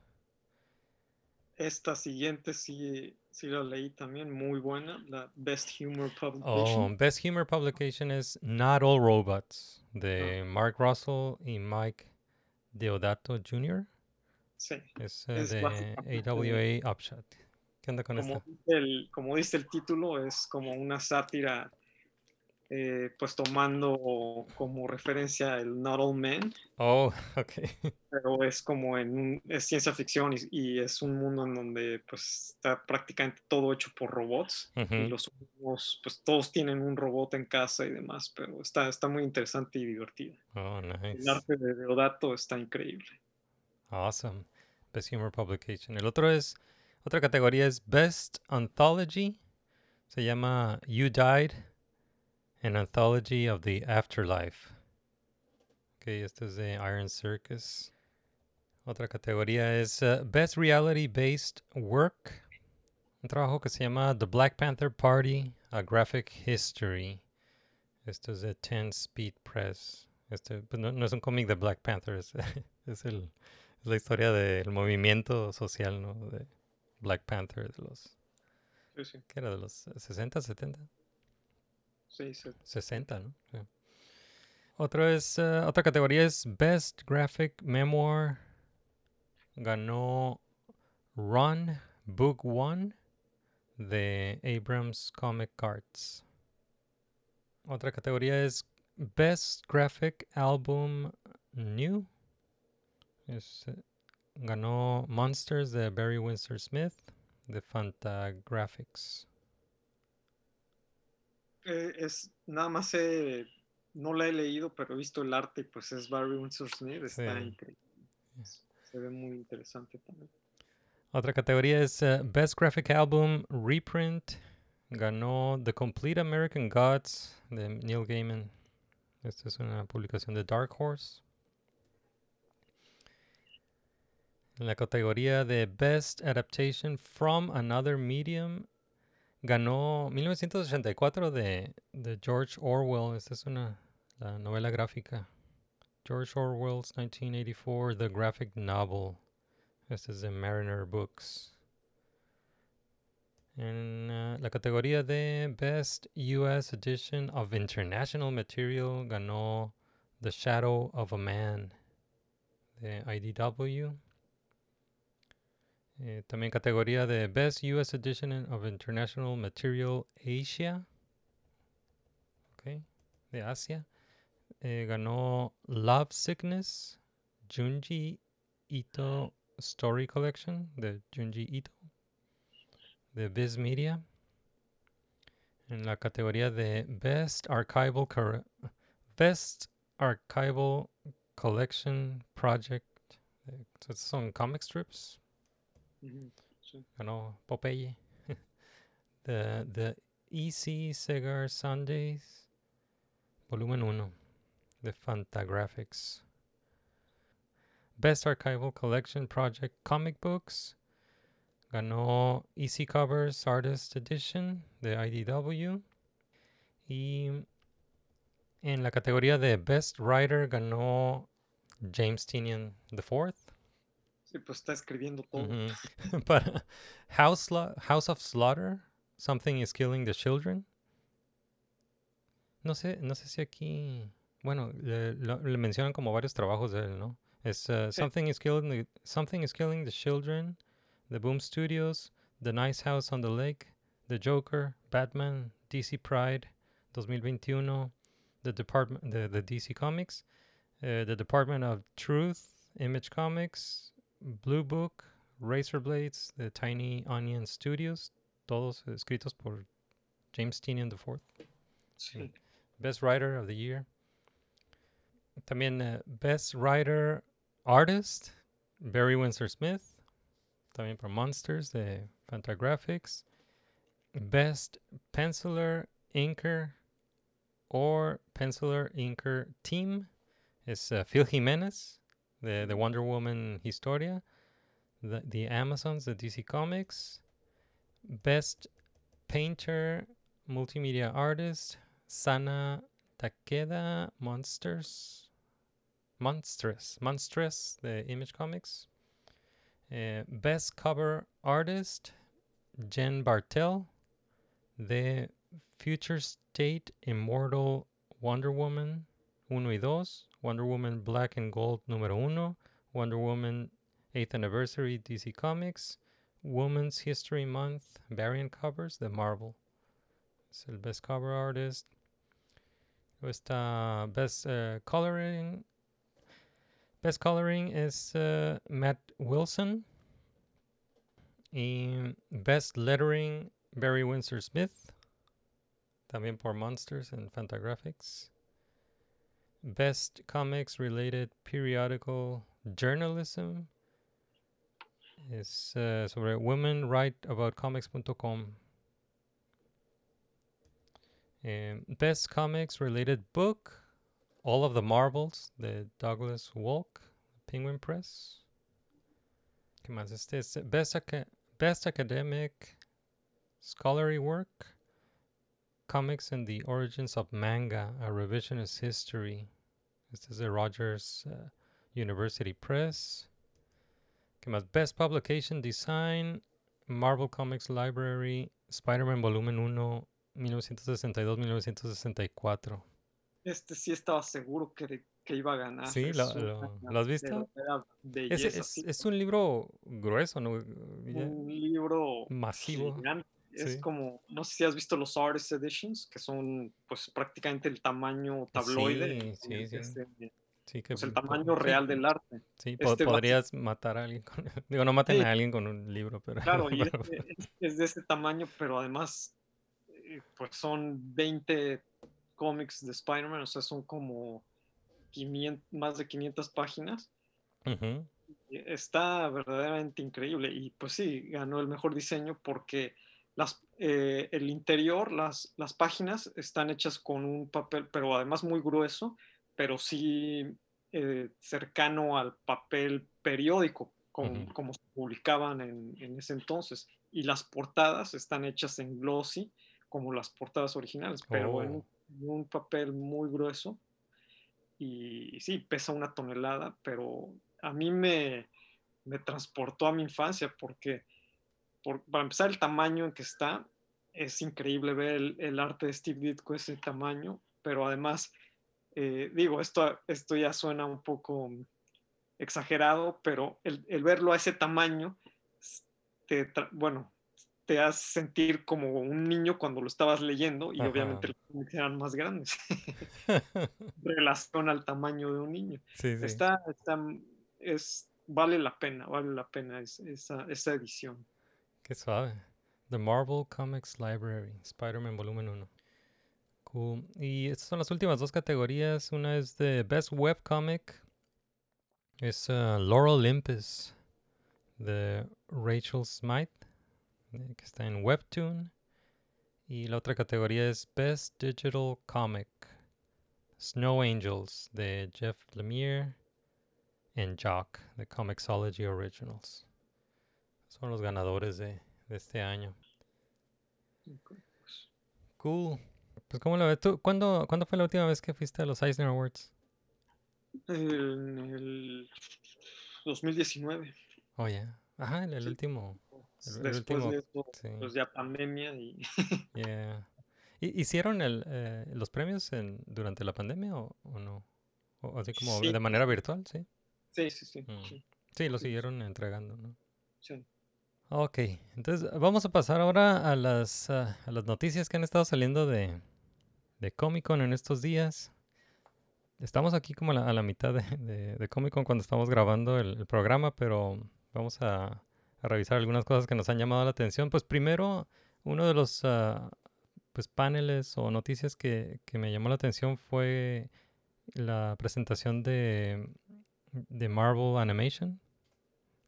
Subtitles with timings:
[1.55, 6.93] Esta siguiente sí, sí la leí también, muy buena, la Best Humor Publication.
[6.93, 10.45] Oh, Best Humor Publication es Not All Robots de ah.
[10.45, 12.08] Mark Russell y Mike
[12.71, 13.85] Deodato Jr.
[14.57, 15.61] Sí, Es, Es de
[16.25, 17.25] AWA Upshot.
[17.81, 18.51] ¿Qué onda con como esta?
[18.67, 21.71] el, como dice el título, es como una sátira,
[22.69, 27.53] eh, pues tomando como referencia el Not All Men, Oh, ok.
[28.09, 32.55] pero es como en es ciencia ficción y, y es un mundo en donde pues
[32.55, 37.45] está prácticamente todo hecho por robots y los humanos pues todos tienen un robot en
[37.45, 40.37] casa y demás, pero está, está muy interesante y divertida.
[40.55, 40.79] Oh,
[41.11, 41.29] El nice.
[41.29, 43.07] arte de Deodato está increíble.
[43.91, 44.45] Awesome.
[44.93, 45.97] Best Humor Publication.
[45.97, 46.55] El otro es,
[47.03, 49.39] otra categoría es Best Anthology.
[50.07, 51.51] Se llama You Died,
[52.61, 54.73] an Anthology of the Afterlife.
[56.01, 57.91] Ok, este es de Iron Circus.
[58.85, 62.41] Otra categoría es uh, Best Reality Based Work.
[63.21, 67.21] Un trabajo que se llama The Black Panther Party, A Graphic History.
[68.05, 70.07] Esto es de 10 Speed Press.
[70.29, 72.33] Este, pues no, no es un cómic de Black Panther, es,
[72.85, 73.31] es el,
[73.81, 76.13] es la historia del movimiento social, ¿no?
[76.29, 76.47] De
[76.99, 78.17] Black Panther de los,
[78.95, 79.23] Sí, sí.
[79.27, 79.49] ¿qué era?
[79.49, 80.79] De los 60, 70.
[82.09, 82.49] Sí, sí.
[82.63, 83.33] 60, ¿no?
[83.51, 83.59] Sí.
[84.77, 88.37] Otro es, eh, otra categoría es Best Graphic Memoir.
[89.55, 90.39] Ganó
[91.15, 92.93] Run Book One
[93.77, 96.23] de Abrams Comic Arts.
[97.65, 101.11] Otra categoría es Best Graphic Album
[101.53, 102.05] New.
[103.27, 103.39] Eh,
[104.35, 106.93] ganó Monsters de Barry Windsor Smith
[107.47, 109.27] de Fantagraphics.
[111.69, 112.91] Eh, es nada más
[113.93, 117.35] no la he leído, pero he visto el arte pues es Barry Windsor Smith, está
[117.37, 117.43] Sí.
[117.43, 117.79] increíble.
[118.91, 120.29] Se ve muy interesante también.
[121.11, 124.31] Otra categoría es eh, Best Graphic Album Reprint.
[124.91, 128.49] Ganó The Complete American Gods de Neil Gaiman.
[129.21, 131.21] Esta es una publicación de Dark Horse.
[134.57, 138.65] En la categoría de Best Adaptation from Another Medium,
[139.41, 143.15] ganó 1984 de, de George Orwell.
[143.15, 143.79] Esta es una
[144.19, 145.27] la novela gráfica.
[146.05, 149.17] George Orwell's 1984, The Graphic Novel.
[149.89, 151.55] Este es de Mariner Books.
[153.55, 159.73] En uh, la categoría de Best US Edition of International Material ganó
[160.21, 161.73] The Shadow of a Man
[162.81, 163.97] de IDW.
[166.01, 170.85] Eh, también categoría de Best US Edition of International Material Asia.
[172.53, 172.81] Ok,
[173.31, 173.85] de Asia.
[174.61, 176.99] Eh, ganó Love Sickness,
[177.49, 178.19] Junji
[178.69, 181.71] Ito Story Collection de Junji Ito
[183.13, 184.01] de Viz Media.
[185.69, 188.07] En la categoría de Best Archival
[189.17, 190.89] Best Archival
[191.35, 192.85] Collection Project.
[193.47, 195.19] eh, so- Son comic strips.
[196.97, 197.95] Ganó Popeye.
[199.23, 199.95] the, the
[200.31, 202.47] EC Cigar Sundays.
[203.49, 204.11] Volumen 1
[204.83, 206.21] de Fantagraphics.
[207.97, 210.75] Best Archival Collection Project Comic Books.
[211.73, 215.81] Ganó EC Covers Artist Edition de IDW.
[216.87, 217.45] Y
[218.61, 221.27] en la categoría de Best Writer ganó
[221.91, 223.33] James Tinian IV.
[224.31, 225.43] Sí, pues está escribiendo todo.
[225.43, 225.73] Ujú.
[226.25, 226.65] Para
[227.09, 228.79] House, Sla- House of Slaughter,
[229.17, 230.65] Something is Killing the Children.
[232.63, 234.11] No sé, no sé si aquí,
[234.43, 237.17] bueno, le, le mencionan como varios trabajos de él, ¿no?
[237.43, 237.91] Es uh.
[237.91, 240.57] Something is Killing the Something is Killing the Children,
[241.09, 242.11] The Boom Studios,
[242.41, 243.67] The Nice House on the Lake,
[244.09, 246.47] The Joker, Batman, DC Pride,
[246.93, 247.91] 2021,
[248.43, 250.23] The Department, the, the DC Comics,
[250.83, 255.03] uh, The Department of Truth, Image Comics, Blue Book,
[255.39, 258.11] Razor Blades, The Tiny Onion Studios,
[258.47, 259.65] todos escritos por
[260.33, 261.19] James Tinian IV.
[261.97, 262.29] Sí.
[262.79, 263.85] Best Writer of the Year.
[265.45, 267.23] También eh, Best Writer
[267.65, 268.31] Artist,
[268.81, 269.95] Barry Windsor Smith.
[270.77, 273.23] También por Monsters de Fantagraphics.
[274.29, 274.77] Best
[275.13, 276.73] Penciler, Inker,
[277.69, 280.07] or Penciler, Inker Team
[280.65, 281.99] es eh, Phil Jimenez
[282.43, 284.21] de, de Wonder Woman Historia.
[285.01, 287.19] The, the Amazons the DC Comics.
[288.23, 288.67] Best
[289.27, 290.05] Painter,
[290.49, 292.81] Multimedia Artist, Sana
[293.17, 295.29] Takeda Monsters.
[296.19, 296.97] Monstrous.
[297.01, 298.87] Monstrous the Image Comics.
[299.91, 302.11] Eh, Best Cover Artist,
[302.89, 303.87] Jen Bartel
[304.79, 305.27] the
[305.77, 307.85] Future State Immortal
[308.21, 309.05] Wonder Woman
[309.49, 312.55] 1 y 2, Wonder Woman Black and Gold número 1,
[312.93, 313.71] Wonder Woman
[314.13, 315.97] 8th Anniversary DC Comics,
[316.43, 319.55] Women's History Month variant covers de Marvel.
[320.51, 321.87] Es el Best Cover Artist.
[323.21, 325.63] Luego está Best eh, Coloring.
[327.01, 329.83] Best Coloring es eh, Matt Wilson.
[331.51, 334.91] Y Best Lettering, Barry Windsor Smith.
[336.13, 338.29] También por Monsters and Fantagraphics.
[339.63, 342.45] Best Comics Related Periodical
[342.75, 343.67] Journalism.
[345.31, 348.55] Es eh, sobre womenwriteaboutcomics.com.
[351.43, 353.73] Eh, Best Comics Related Book.
[354.43, 357.01] All of the Marvels the Douglas Walk,
[357.47, 358.37] Penguin Press.
[359.83, 360.09] ¿Qué más?
[360.69, 361.25] Best, Aca-
[361.57, 362.77] Best Academic
[363.59, 364.67] Scholarly Work.
[365.93, 369.49] Comics and the Origins of Manga, a Revisionist History.
[370.13, 371.49] Este es de Rogers uh,
[371.99, 373.27] University Press.
[374.39, 374.63] ¿Qué más?
[374.71, 376.41] Best Publication Design,
[376.87, 382.83] Marvel Comics Library, Spider-Man Volumen 1, 1962-1964.
[383.43, 385.87] Este sí estaba seguro que, que iba a ganar.
[385.87, 387.49] Sí, lo- lo- ¿lo has visto?
[387.55, 387.63] Es,
[388.03, 390.51] belleza, es- sí, es un libro grueso, ¿no?
[390.51, 392.95] Un libro masivo.
[392.95, 393.27] gigante.
[393.51, 393.81] Es Sí.
[393.81, 398.47] como, no sé si has visto los Artist Editions, que son pues prácticamente el tamaño
[398.51, 399.35] tabloide.
[399.35, 399.75] Sí, sí, sí.
[399.75, 400.07] este,
[400.65, 402.41] Sí, que pues el tamaño real del arte.
[402.59, 404.45] Sí, Este podrías matar a alguien con...
[404.69, 406.41] Digo, no maten a alguien con un libro, pero...
[406.41, 407.01] Claro, y pero-
[407.37, 409.33] es, es de ese tamaño, pero además,
[409.87, 411.81] eh, pues son 20
[412.35, 414.43] cómics de Spider-Man, o sea, son como
[415.09, 417.09] 500, más de 500 páginas.
[418.49, 422.95] Está verdaderamente increíble y pues sí, ganó el mejor diseño porque
[423.39, 428.59] las, eh, el interior, las, las páginas están hechas con un papel, pero además muy
[428.59, 429.15] grueso,
[429.55, 430.43] pero sí
[430.91, 434.53] eh, cercano al papel periódico, como, Ujú.
[434.53, 436.89] como se publicaban en, en ese entonces.
[437.11, 439.49] Y las portadas están hechas en glossy,
[439.87, 441.73] como las portadas originales, pero en, Oh.
[441.75, 441.85] un-
[442.21, 443.79] en un papel muy grueso.
[444.77, 448.49] Y sí, pesa una tonelada, pero a mí me,
[449.05, 451.05] me transportó a mi infancia porque,
[451.83, 453.67] por- para empezar, el tamaño en que está,
[454.13, 458.31] es increíble ver el, el arte de Steve Ditko ese tamaño, pero además,
[458.95, 461.51] eh, digo, esto, esto ya suena un poco
[462.37, 465.19] exagerado, pero el, el verlo a ese tamaño,
[466.25, 467.13] te, bueno,
[467.65, 470.89] te hace sentir como un niño cuando lo estabas leyendo y Ajá.
[470.89, 472.57] obviamente los cómics eran más grandes
[473.27, 475.81] en relación al tamaño de un niño.
[475.95, 476.25] sí, sí.
[476.25, 476.97] Está, está,
[477.59, 481.25] es, vale la pena, vale la pena es- esa, esa edición.
[481.89, 482.33] Qué suave.
[482.91, 485.67] The Marvel Comics Library, Spider-Man Volumen 1.
[486.63, 487.03] Cool.
[487.19, 489.11] Y estas son las últimas dos categorías.
[489.11, 490.93] Una es de Best Webcomic.
[492.21, 493.95] Es uh, Laurel Olympus
[494.77, 496.67] de Rachel Smythe,
[497.33, 498.71] eh, que está en Webtoon.
[499.67, 502.47] Y la otra categoría es Best Digital Comic.
[503.59, 506.13] Snow Angels de Jeff Lemire
[507.15, 509.65] and Jock de Comixology Originals.
[510.69, 512.73] Son los ganadores de, de este año.
[515.37, 515.79] Cool.
[516.27, 516.99] Pues, ¿cómo lo ves tú?
[517.01, 519.51] ¿Cuándo, ¿Cuándo fue la última vez que fuiste a los Eisner Awards?
[520.67, 522.09] En el
[523.05, 523.93] 2019,
[524.35, 524.79] Oh, ya.
[524.97, 525.49] Ajá, el, el Sí.
[525.49, 525.99] último.
[526.11, 527.67] El- el después último, de eso, sí.
[527.79, 529.01] pues ya pandemia y
[529.53, 530.07] Yeah.
[530.61, 534.45] ¿Y- ¿Hicieron el, eh, los premios en, durante la pandemia o, o no?
[535.01, 535.71] O así como Sí.
[535.71, 536.65] de manera virtual, sí.
[537.11, 537.83] sí, sí, sí, Mm.
[537.87, 538.03] sí,
[538.35, 539.75] Sí, lo siguieron entregando, ¿no?
[540.19, 540.45] sí.
[541.11, 541.39] Ok,
[541.75, 545.65] entonces vamos a pasar ahora a las, ah, a las noticias que han estado saliendo
[545.65, 545.99] de,
[546.77, 548.31] de Comic Con en estos días.
[549.39, 553.55] Estamos aquí como a la, mitad de, de, Comic Con cuando estamos grabando el, programa,
[553.55, 555.01] pero vamos a,
[555.41, 557.31] revisar algunas cosas que nos han llamado la atención.
[557.31, 558.07] Pues primero,
[558.43, 559.49] uno de los ah,
[560.13, 563.71] pues paneles o noticias que, que me llamó la atención fue
[564.35, 566.07] la presentación de,
[566.71, 568.19] de Marvel Animation.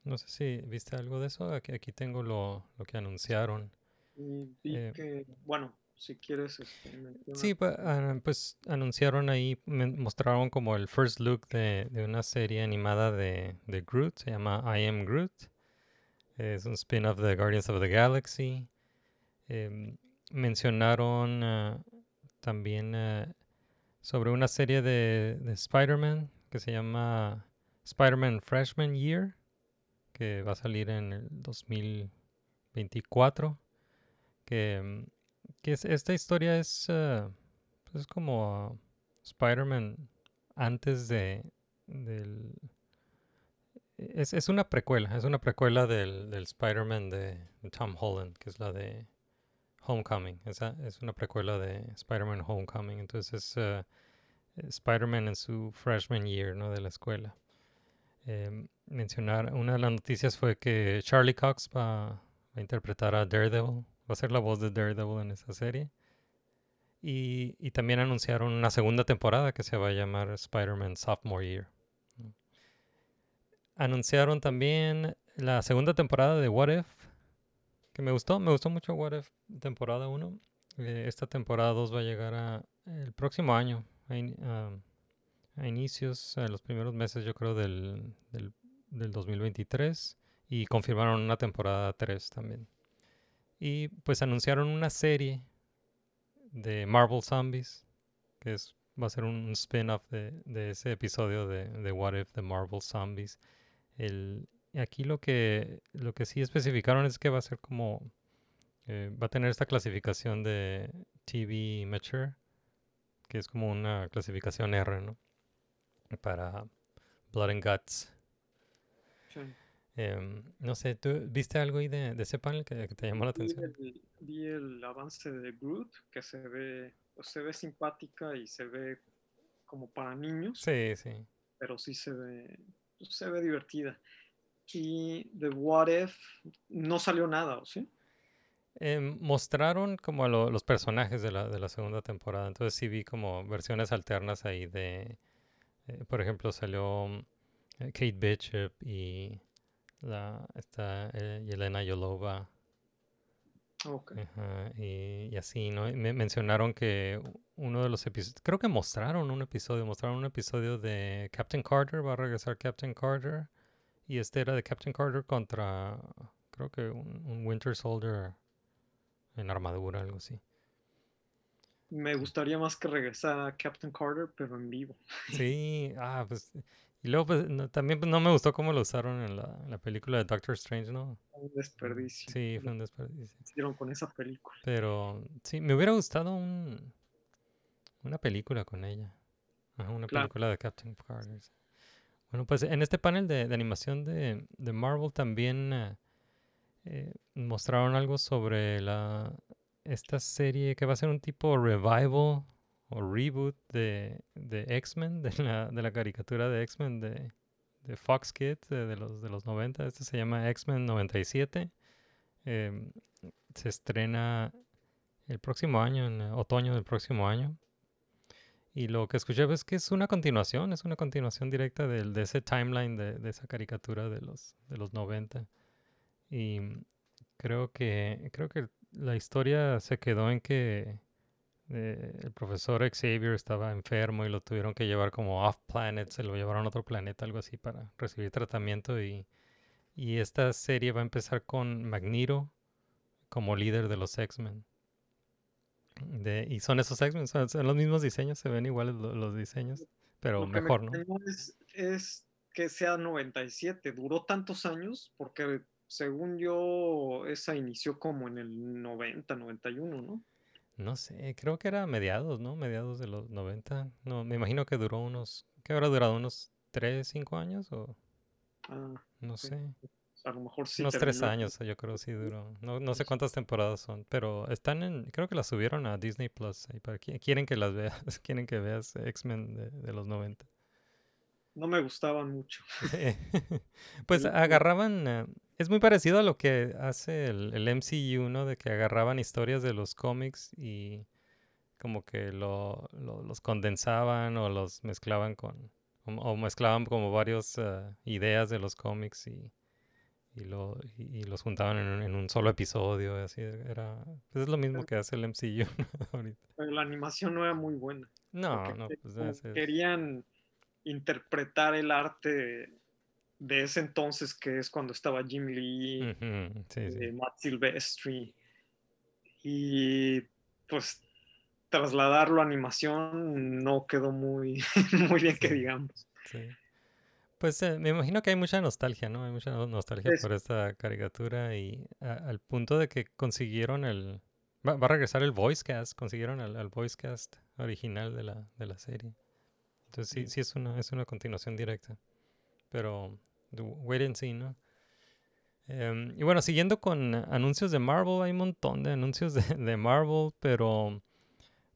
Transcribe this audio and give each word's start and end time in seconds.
No 0.04 0.18
sé 0.18 0.28
si 0.28 0.58
viste 0.68 0.96
algo 0.96 1.20
de 1.20 1.28
eso. 1.28 1.54
Aquí, 1.54 1.72
aquí 1.74 1.92
tengo 1.92 2.24
lo, 2.24 2.66
lo 2.78 2.86
que 2.86 2.98
anunciaron. 2.98 3.72
Y 4.16 4.46
vi 4.64 4.76
Eh, 4.76 4.92
que, 4.96 5.26
bueno, 5.46 5.74
si 5.96 6.16
quieres, 6.18 6.60
este, 6.60 7.36
Sí, 7.36 7.54
pa- 7.54 7.76
ah, 7.78 8.20
pues 8.24 8.58
anunciaron 8.68 9.30
ahí, 9.30 9.60
men- 9.66 10.02
mostraron 10.02 10.50
como 10.50 10.76
el 10.76 10.88
first 10.88 11.20
look 11.20 11.48
de, 11.50 11.88
de 11.92 12.04
una 12.04 12.24
serie 12.24 12.64
animada 12.64 13.12
de, 13.12 13.56
de 13.68 13.82
Groot, 13.82 14.18
se 14.18 14.32
llama 14.32 14.64
I 14.78 14.86
Am 14.88 15.06
Groot. 15.06 15.32
Es 16.38 16.66
un 16.66 16.74
spin-off 16.74 17.20
de 17.20 17.36
Guardians 17.36 17.70
of 17.70 17.80
the 17.80 17.88
Galaxy. 17.88 18.68
Em, 19.48 19.98
mencionaron 20.32 21.44
ah, 21.44 21.84
también 22.40 22.96
ah, 22.96 23.34
sobre 24.02 24.32
una 24.32 24.48
serie 24.48 24.82
de, 24.82 25.38
de 25.42 25.54
Spider-Man 25.54 26.32
que 26.50 26.60
se 26.60 26.72
llama 26.72 27.46
Spider-Man 27.84 28.42
Freshman 28.42 28.96
Year, 28.96 29.36
que 30.22 30.44
va 30.44 30.52
a 30.52 30.56
salir 30.56 30.92
en 30.92 31.14
el 31.14 31.28
2024. 31.32 33.58
Que, 34.46 35.08
que 35.64 35.72
es- 35.72 35.86
esta 35.86 36.14
historia 36.14 36.60
es, 36.60 36.86
ah, 36.90 37.32
pues, 37.92 38.06
como 38.06 38.78
Spider-Man 39.24 40.10
antes 40.56 41.08
de 41.08 41.44
del 41.88 42.54
es, 43.98 44.34
es 44.34 44.50
una 44.50 44.70
precuela, 44.70 45.18
es 45.18 45.24
una 45.24 45.40
precuela 45.40 45.88
del, 45.88 46.30
del 46.30 46.44
Spider-Man 46.44 47.10
de, 47.10 47.40
Tom 47.72 47.96
Holland, 48.00 48.38
que 48.38 48.52
es 48.52 48.60
la 48.60 48.72
de 48.72 49.08
Homecoming. 49.84 50.40
Esa 50.46 50.76
es 50.86 51.02
una 51.02 51.14
precuela 51.14 51.58
de 51.58 51.80
Spider-Man 51.96 52.44
Homecoming. 52.46 53.00
Entonces 53.00 53.34
es 53.34 53.58
ah, 53.58 53.88
Spider-Man 54.56 55.30
en 55.30 55.36
su 55.36 55.72
freshman 55.74 56.28
year, 56.28 56.56
¿no? 56.56 56.70
De 56.72 56.80
la 56.82 56.90
escuela. 56.90 57.36
Em, 58.26 58.68
mencionar, 58.86 59.54
una 59.54 59.74
de 59.74 59.80
las 59.80 59.92
noticias 59.92 60.38
fue 60.38 60.58
que 60.58 61.00
Charlie 61.04 61.34
Cox 61.34 61.70
va, 61.76 62.22
a 62.54 62.62
interpretar 62.62 63.16
a 63.16 63.26
Daredevil, 63.26 63.86
va 64.10 64.14
a 64.14 64.16
ser 64.16 64.32
la 64.32 64.40
voz 64.40 64.60
de 64.60 64.70
Daredevil 64.70 65.22
en 65.22 65.32
esa 65.32 65.54
serie. 65.54 65.90
Y, 67.02 67.72
también 67.72 68.00
anunciaron 68.00 68.54
una 68.54 68.70
segunda 68.70 69.06
temporada 69.06 69.54
que 69.54 69.64
se 69.64 69.76
va 69.76 69.88
a 69.88 69.92
llamar 69.92 70.30
Spider-Man 70.30 70.98
Sophomore 70.98 71.48
Year. 71.48 71.68
Anunciaron 73.76 74.40
también 74.40 75.18
la 75.36 75.64
segunda 75.64 75.96
temporada 75.96 76.40
de 76.40 76.48
What 76.48 76.70
If, 76.70 76.86
que 77.94 78.04
me 78.04 78.12
gustó, 78.12 78.40
me 78.40 78.52
gustó 78.52 78.70
mucho 78.70 78.94
What 78.94 79.14
If 79.14 79.30
temporada 79.60 80.08
1. 80.08 80.40
Eh, 80.78 81.06
esta 81.08 81.26
temporada 81.26 81.72
2 81.72 81.94
va 81.94 82.00
a 82.00 82.04
llegar 82.04 82.66
el 82.86 83.14
próximo 83.14 83.56
año, 83.56 83.84
a- 85.58 85.68
inicios, 85.68 86.38
a 86.38 86.48
los 86.48 86.62
primeros 86.62 86.94
meses 86.94 87.26
yo 87.26 87.34
creo 87.34 87.54
del, 87.56 88.16
del, 88.32 88.54
del 88.90 89.12
2023. 89.12 90.18
Y 90.50 90.66
confirmaron 90.66 91.22
una 91.22 91.38
temporada 91.38 91.94
3 91.94 92.30
también. 92.30 92.68
Y 93.60 93.90
pues 93.90 94.22
anunciaron 94.22 94.68
una 94.70 94.90
serie 94.90 95.44
de 96.52 96.86
Marvel 96.86 97.22
Zombies, 97.22 97.86
que 98.40 98.54
es, 98.54 98.76
va 99.02 99.08
a 99.08 99.10
ser 99.10 99.24
un 99.26 99.52
spin-off 99.54 100.04
de, 100.10 100.32
de 100.46 100.72
ese 100.72 100.92
episodio 100.94 101.48
de, 101.48 101.92
What 101.92 102.16
If, 102.16 102.32
de 102.34 102.42
Marvel 102.42 102.82
Zombies. 102.82 103.40
El, 103.98 104.48
aquí 104.76 105.04
lo 105.04 105.20
que, 105.20 105.82
lo 105.94 106.14
que 106.14 106.26
sí 106.26 106.42
especificaron 106.42 107.06
es 107.06 107.20
que 107.20 107.30
va 107.30 107.40
a 107.40 107.42
ser 107.44 107.60
como, 107.60 108.12
eh, 108.88 109.12
va 109.22 109.28
a 109.28 109.30
tener 109.32 109.50
esta 109.52 109.66
clasificación 109.68 110.44
de 110.44 110.92
TV 111.26 111.86
Mature, 111.88 112.36
que 113.30 113.40
es 113.40 113.48
como 113.48 113.72
una 113.72 114.10
clasificación 114.10 114.74
R, 114.76 115.02
¿no? 115.02 115.18
Para 116.18 116.66
Blood 117.34 117.52
and 117.52 117.64
Guts. 117.64 118.12
Sí. 119.34 119.42
Em, 119.96 120.44
no 120.60 120.76
sé, 120.76 120.96
¿tú 120.96 121.10
viste 121.30 121.58
algo 121.60 121.78
ahí 121.78 121.88
de, 121.88 122.14
de 122.16 122.24
ese 122.24 122.40
panel 122.40 122.66
que, 122.66 122.88
que 122.90 122.96
te 122.96 123.08
llamó 123.08 123.24
la 123.26 123.32
Vi 123.36 123.46
atención? 123.46 123.66
el, 123.66 124.02
vi 124.20 124.46
el 124.48 124.84
avance 124.84 125.32
de 125.32 125.52
Groot, 125.54 125.92
que 126.12 126.22
se 126.22 126.38
ve, 126.48 126.96
se 127.22 127.42
ve 127.42 127.54
simpática 127.54 128.36
y 128.36 128.48
se 128.48 128.66
ve 128.66 129.02
como 129.66 129.92
para 129.92 130.16
niños, 130.16 130.68
Sí, 130.68 130.96
sí. 130.96 131.28
pero 131.58 131.78
sí 131.78 131.94
se 131.96 132.14
ve, 132.14 132.60
se 133.02 133.30
ve 133.30 133.42
divertida. 133.42 134.00
Y 134.74 135.30
de 135.34 135.50
What 135.50 135.90
If 135.90 136.18
no 136.70 137.00
salió 137.00 137.28
nada, 137.28 137.60
¿o 137.60 137.66
sí? 137.66 137.90
Em, 138.80 139.18
mostraron 139.22 139.96
como 139.98 140.26
a 140.26 140.30
lo- 140.30 140.50
los 140.50 140.64
personajes 140.66 141.22
de 141.22 141.32
la, 141.32 141.48
de 141.48 141.60
la 141.60 141.70
segunda 141.70 142.02
temporada, 142.02 142.48
entonces 142.48 142.74
sí 142.78 142.88
vi 142.90 143.04
como 143.06 143.46
versiones 143.48 143.92
alternas 143.92 144.44
ahí 144.46 144.66
de, 144.66 145.18
eh, 146.00 146.06
por 146.08 146.22
ejemplo, 146.22 146.52
salió 146.52 147.08
eh, 147.80 147.92
Kate 147.94 148.12
Bishop 148.14 148.74
y 148.84 149.40
la, 150.02 150.48
esta 150.56 151.10
eh, 151.14 151.44
Yelena 151.46 151.84
Yolova 151.84 152.50
Ok. 153.86 154.14
ajá, 154.18 154.72
y, 154.78 155.30
y 155.32 155.38
así, 155.38 155.72
¿no? 155.72 155.90
Y 155.90 155.94
me 155.94 156.14
mencionaron 156.14 156.74
que 156.74 157.20
uno 157.56 157.82
de 157.84 157.90
los 157.90 158.06
episodios, 158.06 158.36
creo 158.44 158.60
que 158.60 158.68
mostraron 158.68 159.32
un 159.32 159.42
episodio, 159.42 159.86
mostraron 159.86 160.18
un 160.20 160.26
episodio 160.26 160.78
de 160.78 161.30
Captain 161.34 161.64
Carter, 161.64 162.06
va 162.06 162.14
a 162.14 162.16
regresar 162.16 162.58
Captain 162.58 162.94
Carter, 162.94 163.50
y 164.08 164.20
este 164.20 164.42
era 164.42 164.54
de 164.54 164.64
Captain 164.64 164.94
Carter 164.94 165.26
contra, 165.26 166.00
creo 166.52 166.70
que 166.70 166.90
un, 166.90 167.26
un 167.26 167.46
Winter 167.48 167.76
Soldier 167.76 168.34
en 169.36 169.50
armadura, 169.50 170.02
algo 170.02 170.18
así. 170.18 170.40
Me 171.92 172.16
gustaría 172.16 172.58
más 172.58 172.76
que 172.76 172.88
regresara 172.88 173.56
Captain 173.58 173.92
Carter, 173.92 174.30
pero 174.36 174.56
en 174.56 174.70
vivo. 174.70 174.96
Sí, 175.38 175.94
ah, 176.00 176.26
pues, 176.28 176.52
y 177.04 177.08
luego 177.10 177.26
pues 177.28 177.50
no- 177.50 177.70
también 177.70 178.00
pues, 178.00 178.10
no 178.10 178.20
me 178.20 178.32
gustó 178.32 178.54
cómo 178.54 178.74
lo 178.74 178.82
usaron 178.82 179.22
en 179.22 179.36
la, 179.38 179.60
en 179.64 179.72
la 179.72 179.78
película 179.78 180.18
de 180.18 180.24
Doctor 180.24 180.54
Strange, 180.56 180.92
¿no? 180.92 181.18
Un 181.34 181.52
desperdicio. 181.56 182.32
Sí, 182.32 182.60
fue 182.62 182.72
un 182.72 182.80
desperdicio. 182.80 183.38
hicieron 183.42 183.74
con 183.74 183.92
esa 183.92 184.10
película. 184.10 184.56
Pero 184.64 185.24
sí, 185.44 185.60
me 185.62 185.74
hubiera 185.74 185.92
gustado 185.92 186.34
un, 186.34 186.94
una 188.04 188.18
película 188.18 188.66
con 188.66 188.86
ella. 188.86 189.14
Ajá, 189.78 189.92
una 189.92 190.08
Claro. 190.08 190.28
película 190.28 190.50
de 190.50 190.58
Captain 190.58 190.96
Carter. 190.96 191.42
sí. 191.42 191.52
Bueno, 192.32 192.46
pues 192.46 192.64
en 192.64 192.82
este 192.82 192.98
panel 192.98 193.28
de, 193.28 193.48
de 193.48 193.54
animación 193.54 194.06
de, 194.06 194.46
de 194.58 194.74
Marvel 194.74 195.12
también 195.12 195.74
eh, 195.74 195.98
eh, 196.86 197.14
mostraron 197.36 197.96
algo 197.96 198.18
sobre 198.18 198.80
la 198.82 199.34
esta 199.84 200.20
serie 200.20 200.76
que 200.76 200.86
va 200.86 200.94
a 200.94 200.96
ser 200.96 201.10
un 201.10 201.20
tipo 201.20 201.58
revival 201.58 202.44
o 202.90 203.02
reboot 203.02 203.56
de, 203.70 204.20
de 204.36 204.66
X-Men, 204.78 205.22
de 205.24 205.44
la, 205.44 205.70
de 205.70 205.82
la 205.82 205.92
caricatura 205.92 206.50
de 206.50 206.64
X-Men 206.64 207.00
de, 207.00 207.32
de 207.84 207.96
Fox 207.96 208.34
Kids 208.34 208.68
de, 208.70 208.96
los, 208.96 209.22
de 209.22 209.30
los 209.30 209.46
90. 209.46 209.86
Este 209.86 210.04
se 210.04 210.18
llama 210.18 210.50
X-Men 210.50 210.86
97. 210.86 211.72
Em, 212.46 212.92
se 213.56 213.70
estrena 213.70 214.54
el 215.28 215.40
próximo 215.40 215.82
año, 215.82 216.08
en 216.08 216.22
otoño 216.22 216.74
del 216.74 216.84
próximo 216.84 217.28
año. 217.28 217.58
Y 218.74 218.88
lo 218.88 219.08
que 219.08 219.18
escuché 219.18 219.52
es 219.52 219.66
que 219.66 219.76
es 219.76 219.92
una 219.92 220.08
continuación, 220.08 220.72
es 220.72 220.86
una 220.86 220.96
continuación 220.96 221.50
directa 221.50 221.88
del, 221.88 222.14
de 222.14 222.22
ese 222.22 222.42
timeline 222.42 222.96
de, 222.96 223.20
de 223.20 223.30
esa 223.30 223.46
caricatura 223.48 224.10
de 224.10 224.22
los, 224.22 224.56
de 224.70 224.78
los 224.78 224.94
90. 224.94 225.46
Y 226.30 226.60
creo 227.38 227.72
que, 227.72 228.30
creo 228.32 228.48
que 228.48 228.70
la 228.94 229.16
historia 229.16 229.80
se 229.80 230.00
quedó 230.00 230.32
en 230.32 230.40
que 230.42 231.00
eh, 231.70 232.20
el 232.24 232.32
profesor 232.34 232.90
Xavier 232.90 233.34
estaba 233.34 233.72
enfermo 233.72 234.26
y 234.26 234.30
lo 234.30 234.42
tuvieron 234.42 234.74
que 234.74 234.88
llevar 234.88 235.12
como 235.12 235.48
off 235.48 235.58
planet, 235.68 236.10
se 236.10 236.24
lo 236.24 236.36
llevaron 236.36 236.66
a 236.66 236.70
otro 236.70 236.84
planeta, 236.86 237.26
algo 237.26 237.40
así, 237.40 237.58
para 237.58 237.92
recibir 237.98 238.32
tratamiento. 238.32 239.02
Y, 239.02 239.28
y 239.96 240.20
esta 240.20 240.54
serie 240.54 240.92
va 240.94 241.02
a 241.02 241.04
empezar 241.04 241.44
con 241.46 241.84
Magneto 241.86 242.52
como 243.30 243.56
líder 243.58 243.88
de 243.90 243.98
los 243.98 244.18
X-Men. 244.18 244.66
De, 246.06 246.48
y 246.50 246.60
son 246.60 246.80
esos 246.80 247.02
X-Men, 247.02 247.28
son, 247.28 247.48
son 247.48 247.68
los 247.68 247.76
mismos 247.76 248.02
diseños, 248.02 248.40
se 248.40 248.50
ven 248.50 248.66
iguales 248.66 248.96
lo- 248.96 249.14
los 249.14 249.36
diseños, 249.36 249.86
pero 250.20 250.42
Lo 250.42 250.48
que 250.48 250.60
me 250.62 250.62
mejor, 250.62 250.84
¿no? 250.84 250.92
Es, 251.28 251.56
es 251.74 252.26
que 252.54 252.70
sea 252.70 252.98
97. 252.98 253.92
Duró 253.92 254.24
tantos 254.24 254.66
años 254.66 255.14
porque 255.18 255.62
según 255.92 256.38
yo 256.38 257.26
esa 257.28 257.54
inició 257.54 258.00
como 258.00 258.30
en 258.30 258.38
el 258.38 258.82
90, 258.82 259.36
91, 259.36 260.02
¿no? 260.02 260.24
No 260.78 260.96
sé, 260.96 261.36
creo 261.38 261.60
que 261.60 261.68
era 261.68 261.86
mediados, 261.86 262.40
¿no? 262.40 262.56
Mediados 262.56 262.98
de 262.98 263.08
los 263.08 263.30
90. 263.30 263.92
No, 264.06 264.24
me 264.24 264.36
imagino 264.36 264.66
que 264.66 264.78
duró 264.78 265.00
unos, 265.00 265.46
¿qué 265.64 265.74
habrá 265.74 265.88
durado? 265.90 266.16
¿Unos 266.16 266.50
3, 266.72 267.06
5 267.10 267.38
años? 267.38 267.72
O 267.74 267.96
Ah, 268.70 268.94
no 269.20 269.36
sé. 269.36 269.60
a 270.24 270.32
lo 270.32 270.40
mejor 270.40 270.68
sí. 270.70 270.82
unos 270.82 270.94
3 270.98 271.18
terminó. 271.20 271.32
años, 271.34 271.60
yo 271.60 271.76
creo 271.76 271.98
sí 271.98 272.14
duró. 272.14 272.56
No, 272.62 272.80
no 272.80 272.94
sé 272.96 273.00
Pues- 273.00 273.08
cuántas 273.10 273.34
temporadas 273.34 273.82
son, 273.82 274.06
pero 274.08 274.48
están 274.50 274.82
en, 274.84 275.06
creo 275.12 275.28
que 275.28 275.36
las 275.36 275.48
subieron 275.48 275.86
a 275.88 275.98
Disney 275.98 276.30
Plus. 276.30 276.70
ahí 276.70 276.80
para 276.80 276.98
qui- 277.00 277.20
quieren 277.20 277.46
que 277.46 277.58
las 277.58 277.74
veas, 277.74 277.94
quieren 278.24 278.48
que 278.48 278.60
veas 278.60 278.96
X-Men 278.96 279.56
de, 279.56 279.70
de 279.72 279.92
los 279.94 280.08
90. 280.08 280.46
No 281.54 281.68
me 281.68 281.82
gustaban 281.82 282.32
mucho. 282.32 282.64
Pues 284.08 284.24
agarraban, 284.26 285.28
es 285.62 285.70
muy 285.70 285.80
parecido 285.80 286.20
a 286.20 286.24
lo 286.24 286.38
que 286.38 286.76
hace 286.80 287.26
el, 287.26 287.54
el 287.54 287.68
MCU, 287.68 288.30
¿no? 288.30 288.46
De 288.46 288.58
que 288.58 288.70
agarraban 288.72 289.20
historias 289.20 289.64
de 289.64 289.74
los 289.74 289.96
cómics 289.96 290.52
y 290.58 291.06
como 291.80 292.04
que 292.06 292.32
lo, 292.32 292.88
lo- 292.94 293.24
los 293.24 293.42
condensaban 293.42 294.38
o 294.38 294.50
los 294.50 294.84
mezclaban 294.84 295.36
con, 295.36 295.72
o, 296.06 296.12
o 296.14 296.38
mezclaban 296.38 296.86
como 296.86 297.12
varias 297.12 297.60
ideas 298.06 298.50
de 298.50 298.60
los 298.60 298.76
cómics 298.76 299.28
y, 299.28 299.52
y, 300.36 300.46
lo, 300.46 300.78
y, 300.98 301.24
los 301.24 301.42
juntaban 301.42 301.78
en 301.78 301.88
un, 301.88 302.04
en 302.04 302.16
un 302.16 302.30
solo 302.30 302.50
episodio, 302.50 303.20
y 303.20 303.24
así 303.24 303.42
era, 303.42 304.04
pues 304.32 304.44
es 304.44 304.50
lo 304.50 304.58
mismo 304.58 304.86
que 304.86 304.96
hace 304.96 305.16
el 305.16 305.26
MCU 305.26 305.66
ahorita. 306.14 306.40
Pero 306.56 306.72
la 306.72 306.82
animación 306.82 307.36
no 307.36 307.44
era 307.44 307.54
muy 307.54 307.76
buena. 307.76 308.10
No, 308.32 308.76
no, 308.76 308.88
pues 309.02 309.18
es- 309.18 309.42
querían 309.54 310.24
interpretar 310.84 311.76
el 311.76 311.92
arte 311.92 312.70
de 313.42 313.64
ese 313.64 313.80
entonces 313.80 314.36
que 314.36 314.60
es 314.60 314.70
cuando 314.70 314.94
estaba 314.94 315.24
Jim 315.28 315.48
Lee, 315.48 316.12
Ujú, 316.12 316.64
sí, 316.70 316.92
sí. 316.92 317.04
eh, 317.06 317.12
Matt 317.12 317.38
Silvestri 317.40 318.36
y 319.44 320.22
pues 320.68 321.02
trasladarlo 321.70 322.42
a 322.42 322.46
animación 322.46 323.64
no 323.64 323.88
quedó 323.88 324.12
muy, 324.12 324.64
muy 325.10 325.22
bien 325.22 325.38
que 325.38 325.48
digamos. 325.50 326.08
Sí. 326.26 326.38
Pues 327.40 327.60
eh, 327.64 327.80
me 327.80 327.90
imagino 327.90 328.22
que 328.22 328.30
hay 328.30 328.36
mucha 328.36 328.62
nostalgia, 328.62 329.10
¿no? 329.10 329.26
Hay 329.26 329.32
mucha 329.32 329.50
no- 329.50 329.66
nostalgia 329.66 330.12
por 330.22 330.32
esta 330.34 330.76
caricatura 330.76 331.58
y 331.58 331.84
a- 332.00 332.14
al 332.30 332.40
punto 332.40 332.78
de 332.78 332.88
que 332.88 333.06
consiguieron 333.16 333.86
el... 333.86 334.22
Va, 334.68 334.76
va 334.76 334.86
a 334.86 334.90
regresar 334.90 335.24
el 335.24 335.32
voice 335.32 335.64
cast, 335.64 335.96
consiguieron 335.98 336.40
el, 336.42 336.56
el 336.56 336.68
voice 336.68 336.96
cast 336.96 337.38
original 337.58 338.16
de 338.16 338.22
la, 338.24 338.46
de 338.58 338.66
la 338.68 338.78
serie. 338.78 339.16
Entonces 339.88 340.10
sí, 340.14 340.28
sí 340.28 340.42
es 340.42 340.56
una, 340.56 340.80
es 340.80 340.92
una 340.92 341.06
continuación 341.06 341.56
directa. 341.58 341.98
Pero 342.70 343.18
wait 343.52 344.02
and 344.02 344.16
see, 344.16 344.34
¿no? 344.34 344.56
Em, 345.68 346.14
y 346.18 346.24
bueno, 346.24 346.42
siguiendo 346.42 346.80
con 346.80 347.16
anuncios 347.16 347.72
de 347.72 347.80
Marvel, 347.80 348.22
hay 348.22 348.32
un 348.32 348.38
montón 348.38 348.84
de 348.84 348.92
anuncios 348.92 349.34
de, 349.34 349.78
Marvel, 349.78 350.32
pero 350.40 351.02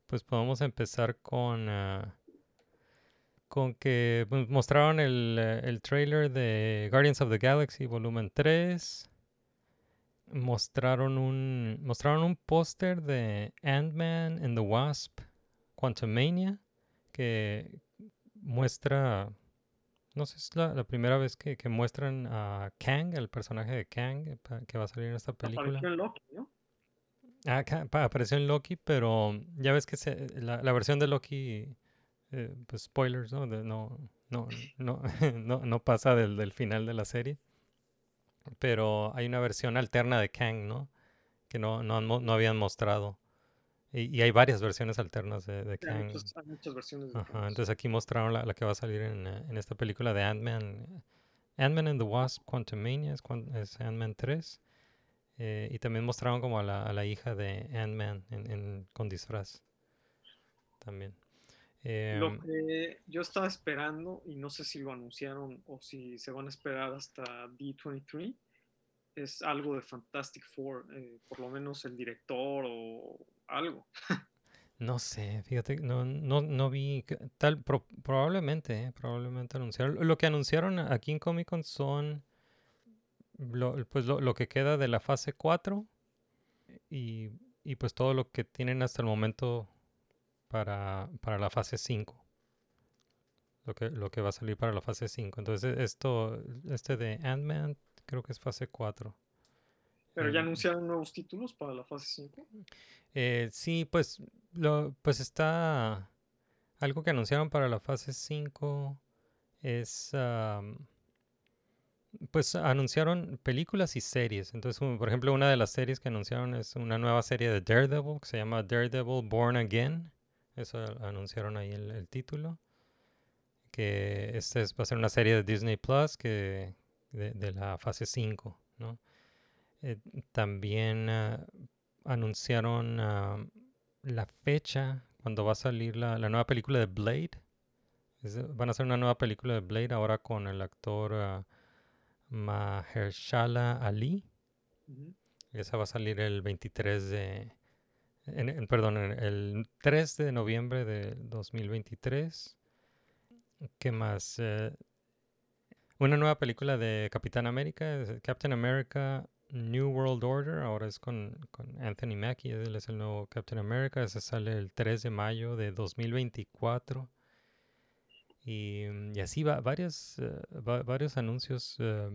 pues 0.07 0.23
podemos 0.23 0.61
empezar 0.61 1.17
con... 1.17 1.67
ah, 1.69 2.15
con 3.47 3.73
que 3.73 4.25
pues, 4.27 4.49
mostraron 4.49 4.99
el, 4.99 5.37
eh, 5.39 5.61
el 5.63 5.81
trailer 5.81 6.29
de 6.29 6.89
Guardians 6.91 7.21
of 7.21 7.29
the 7.29 7.37
Galaxy 7.37 7.85
volumen 7.85 8.29
3. 8.33 9.09
Mostraron 10.33 11.17
un, 11.17 11.79
mostraron 11.81 12.23
un 12.23 12.35
póster 12.35 13.01
de 13.01 13.53
Ant-Man 13.63 14.43
and 14.43 14.55
the 14.55 14.61
Wasp 14.61 15.21
Quantumania 15.75 16.59
que 17.11 17.79
muestra, 18.41 19.31
no 20.15 20.25
sé, 20.25 20.37
es 20.37 20.55
la, 20.55 20.73
la 20.73 20.83
primera 20.83 21.17
vez 21.17 21.35
que, 21.37 21.57
que 21.57 21.69
muestran 21.69 22.27
a 22.27 22.71
Kang, 22.77 23.13
el 23.15 23.29
personaje 23.29 23.71
de 23.71 23.85
Kang 23.85 24.27
eh, 24.27 24.37
que 24.67 24.77
va 24.77 24.85
a 24.85 24.87
salir 24.87 25.09
en 25.09 25.15
esta 25.15 25.33
película. 25.33 25.67
Apareció 25.79 25.89
en 25.89 25.97
Loki, 25.97 26.21
¿no? 26.33 26.49
Ah, 27.45 27.63
apareció 28.03 28.37
en 28.37 28.47
Loki, 28.47 28.75
pero 28.75 29.39
ya 29.57 29.71
ves 29.71 29.85
que 29.85 29.97
se- 29.97 30.27
la, 30.41 30.63
la 30.63 30.71
versión 30.71 30.97
de 30.99 31.07
Loki, 31.07 31.75
eh, 32.31 32.55
pues 32.67 32.83
spoilers, 32.83 33.31
¿no? 33.31 33.45
De- 33.45 33.63
no, 33.63 33.99
no, 34.29 34.47
no, 34.77 35.01
no, 35.35 35.59
no 35.65 35.79
pasa 35.83 36.15
del, 36.15 36.37
del 36.37 36.51
final 36.53 36.85
de 36.85 36.93
la 36.95 37.05
serie. 37.05 37.37
pero 38.59 39.15
hay 39.15 39.25
una 39.25 39.39
versión 39.39 39.77
alterna 39.77 40.19
de 40.19 40.29
Kang, 40.29 40.67
¿no? 40.67 40.89
Que 41.47 41.59
no, 41.59 41.83
no, 41.83 42.01
no 42.01 42.33
habían 42.33 42.57
mostrado. 42.57 43.17
Y, 43.95 44.15
y 44.17 44.21
hay 44.21 44.31
varias 44.31 44.61
versiones 44.61 44.99
alternas 44.99 45.45
de, 45.47 45.63
de 45.63 45.77
Kang. 45.79 46.07
muchas, 46.07 46.35
hay 46.37 46.45
muchas 46.45 46.73
versiones 46.75 47.13
de 47.13 47.21
Ajá, 47.21 47.23
Kang. 47.23 47.47
entonces 47.47 47.69
aquí 47.71 47.87
mostraron 47.87 48.33
la, 48.33 48.43
la 48.45 48.53
que 48.53 48.65
va 48.65 48.71
a 48.71 48.75
salir 48.75 49.01
en, 49.01 49.25
eh, 49.27 49.45
en 49.49 49.57
esta 49.57 49.75
película 49.75 50.13
de 50.13 50.23
Ant-Man. 50.23 51.03
Ant-Man 51.57 51.87
and 51.87 51.99
the 51.99 52.05
Wasp 52.05 52.43
Quantumania 52.45 53.13
es, 53.13 53.21
es 53.55 53.79
Ant-Man 53.81 54.15
3. 54.15 54.61
eh, 55.39 55.69
y 55.71 55.79
también 55.79 56.05
mostraron 56.05 56.41
como 56.41 56.59
a 56.59 56.63
la, 56.63 56.83
a 56.83 56.93
la 56.93 57.05
hija 57.05 57.35
de 57.35 57.69
Ant-Man 57.77 58.25
en, 58.31 58.51
en- 58.51 58.87
con 58.93 59.09
disfraz. 59.09 59.63
También. 60.79 61.13
Lo 62.09 62.31
Em, 62.31 62.39
que 62.39 63.01
yo 63.07 63.21
estaba 63.21 63.47
esperando, 63.47 64.21
y 64.25 64.35
no 64.35 64.49
sé 64.49 64.63
si 64.63 64.79
lo 64.79 64.91
anunciaron 64.91 65.61
o 65.65 65.79
si 65.81 66.17
se 66.17 66.31
van 66.31 66.45
a 66.45 66.49
esperar 66.49 66.93
hasta 66.93 67.47
D23, 67.49 68.35
es 69.15 69.41
algo 69.41 69.75
de 69.75 69.81
Fantastic 69.81 70.43
Four, 70.45 70.87
eh, 70.95 71.19
por 71.27 71.39
lo 71.39 71.49
menos 71.49 71.85
el 71.85 71.95
director 71.97 72.65
o 72.67 73.25
algo. 73.47 73.85
No 74.79 74.99
sé, 74.99 75.41
fíjate, 75.43 75.77
no, 75.77 76.03
no, 76.05 76.41
no 76.41 76.69
vi 76.69 77.03
tal, 77.37 77.61
pro- 77.63 77.85
probablemente, 78.03 78.83
eh, 78.85 78.91
probablemente 78.93 79.57
anunciaron. 79.57 80.05
Lo 80.05 80.17
que 80.17 80.25
anunciaron 80.27 80.79
aquí 80.79 81.11
en 81.11 81.19
Comic 81.19 81.47
Con 81.47 81.63
son 81.63 82.23
lo, 83.37 83.75
pues 83.87 84.05
lo, 84.05 84.19
lo 84.21 84.33
que 84.33 84.47
queda 84.47 84.77
de 84.77 84.87
la 84.87 84.99
fase 84.99 85.33
4 85.33 85.85
y, 86.89 87.29
y 87.63 87.75
pues 87.75 87.93
todo 87.93 88.13
lo 88.13 88.31
que 88.31 88.43
tienen 88.43 88.81
hasta 88.81 89.01
el 89.01 89.07
momento 89.07 89.67
para, 90.49 91.09
para 91.21 91.39
la 91.39 91.49
fase 91.51 91.77
5. 91.77 92.25
Lo 93.65 93.75
que, 93.75 93.89
lo 93.89 94.09
que 94.11 94.21
va 94.21 94.29
a 94.29 94.31
salir 94.31 94.55
para 94.55 94.71
la 94.71 94.79
fase 94.81 95.09
5. 95.09 95.41
Entonces 95.41 95.77
esto, 95.77 96.41
este 96.69 96.95
de 96.95 97.19
Ant-Man 97.21 97.77
creo 98.05 98.23
que 98.23 98.31
es 98.31 98.39
fase 98.39 98.67
4. 98.69 99.13
Pero 100.15 100.29
ya 100.31 100.39
anunciaron 100.39 100.87
nuevos 100.87 101.13
títulos 101.13 101.53
para 101.53 101.73
la 101.75 101.83
fase 101.83 102.07
5. 102.07 102.47
Eh, 103.15 103.49
sí, 103.51 103.85
pues, 103.85 104.21
lo, 104.51 104.95
pues 105.01 105.19
está 105.19 106.11
algo 106.79 107.03
que 107.03 107.11
anunciaron 107.11 107.49
para 107.49 107.69
la 107.69 107.79
fase 107.79 108.13
5 108.13 108.99
es, 109.61 110.13
am, 110.13 110.85
pues 112.31 112.55
anunciaron 112.55 113.39
películas 113.41 113.95
y 113.95 114.01
series. 114.01 114.53
Entonces, 114.53 114.79
por 114.79 115.07
ejemplo, 115.07 115.33
una 115.33 115.49
de 115.49 115.57
las 115.57 115.71
series 115.71 115.99
que 115.99 116.09
anunciaron 116.09 116.55
es 116.55 116.75
una 116.75 116.97
nueva 116.97 117.21
serie 117.23 117.49
de 117.49 117.61
Daredevil 117.61 118.19
que 118.21 118.27
se 118.27 118.37
llama 118.37 118.63
Daredevil 118.63 119.27
Born 119.27 119.55
Again. 119.55 120.11
Eso 120.55 120.79
anunciaron 121.01 121.57
ahí 121.57 121.71
el, 121.71 121.91
el 121.91 122.07
título. 122.09 122.59
Que 123.71 124.37
esta 124.37 124.61
es, 124.61 124.73
va 124.73 124.83
a 124.83 124.85
ser 124.85 124.97
una 124.97 125.09
serie 125.09 125.35
de 125.35 125.43
Disney 125.43 125.77
Plus 125.77 126.17
que 126.17 126.75
de, 127.11 127.31
de 127.31 127.51
la 127.53 127.77
fase 127.77 128.05
5, 128.05 128.59
¿no? 128.77 128.99
Eh, 129.81 129.97
también 130.31 131.09
ah, 131.09 131.45
anunciaron 132.05 132.97
la 134.03 134.25
fecha 134.43 135.03
cuando 135.21 135.43
va 135.45 135.53
a 135.53 135.55
salir 135.55 135.95
la, 135.95 136.17
la 136.19 136.29
nueva 136.29 136.45
película 136.47 136.79
de 136.79 136.85
Blade. 136.85 137.31
Es- 138.23 138.55
van 138.55 138.69
a 138.69 138.71
hacer 138.71 138.85
una 138.85 138.97
nueva 138.97 139.17
película 139.17 139.53
de 139.55 139.59
Blade 139.61 139.93
ahora 139.93 140.17
con 140.17 140.47
el 140.47 140.61
actor 140.61 141.13
ah, 141.15 141.45
Mahershala 142.29 143.73
Ali. 143.73 144.25
Esa 145.53 145.77
va 145.77 145.83
a 145.83 145.87
salir 145.87 146.19
el 146.19 146.41
23 146.43 147.09
de... 147.09 147.51
en- 148.27 148.49
en- 148.49 148.67
perdón, 148.67 148.97
el 148.97 149.67
3 149.81 150.17
de 150.17 150.31
noviembre 150.31 150.85
de 150.85 151.15
2023. 151.15 152.57
¿Qué 153.79 153.91
más? 153.91 154.37
Eh, 154.39 154.71
una 155.99 156.17
nueva 156.17 156.37
película 156.39 156.77
de 156.77 157.09
Capitán 157.11 157.47
América, 157.47 157.97
es 158.01 158.21
Captain 158.21 158.53
America 158.53 159.27
New 159.55 159.89
World 159.89 160.23
Order, 160.23 160.59
ahora 160.59 160.87
es 160.87 160.99
con, 160.99 161.37
con 161.51 161.81
Anthony 161.81 162.15
Mackie, 162.15 162.51
él 162.51 162.75
es 162.75 162.89
el 162.89 162.97
nuevo 162.97 163.27
Captain 163.27 163.57
America, 163.59 164.03
ese 164.03 164.21
sale 164.21 164.51
el 164.57 164.71
3 164.71 165.01
de 165.03 165.09
mayo 165.09 165.55
de 165.55 165.71
2024. 165.71 167.09
Y, 168.43 168.83
y 169.15 169.19
así 169.21 169.43
va, 169.43 169.59
varios, 169.61 170.19
eh, 170.19 170.41
va- 170.61 170.83
varios 170.83 171.17
anuncios. 171.17 171.75
eh, 171.79 172.09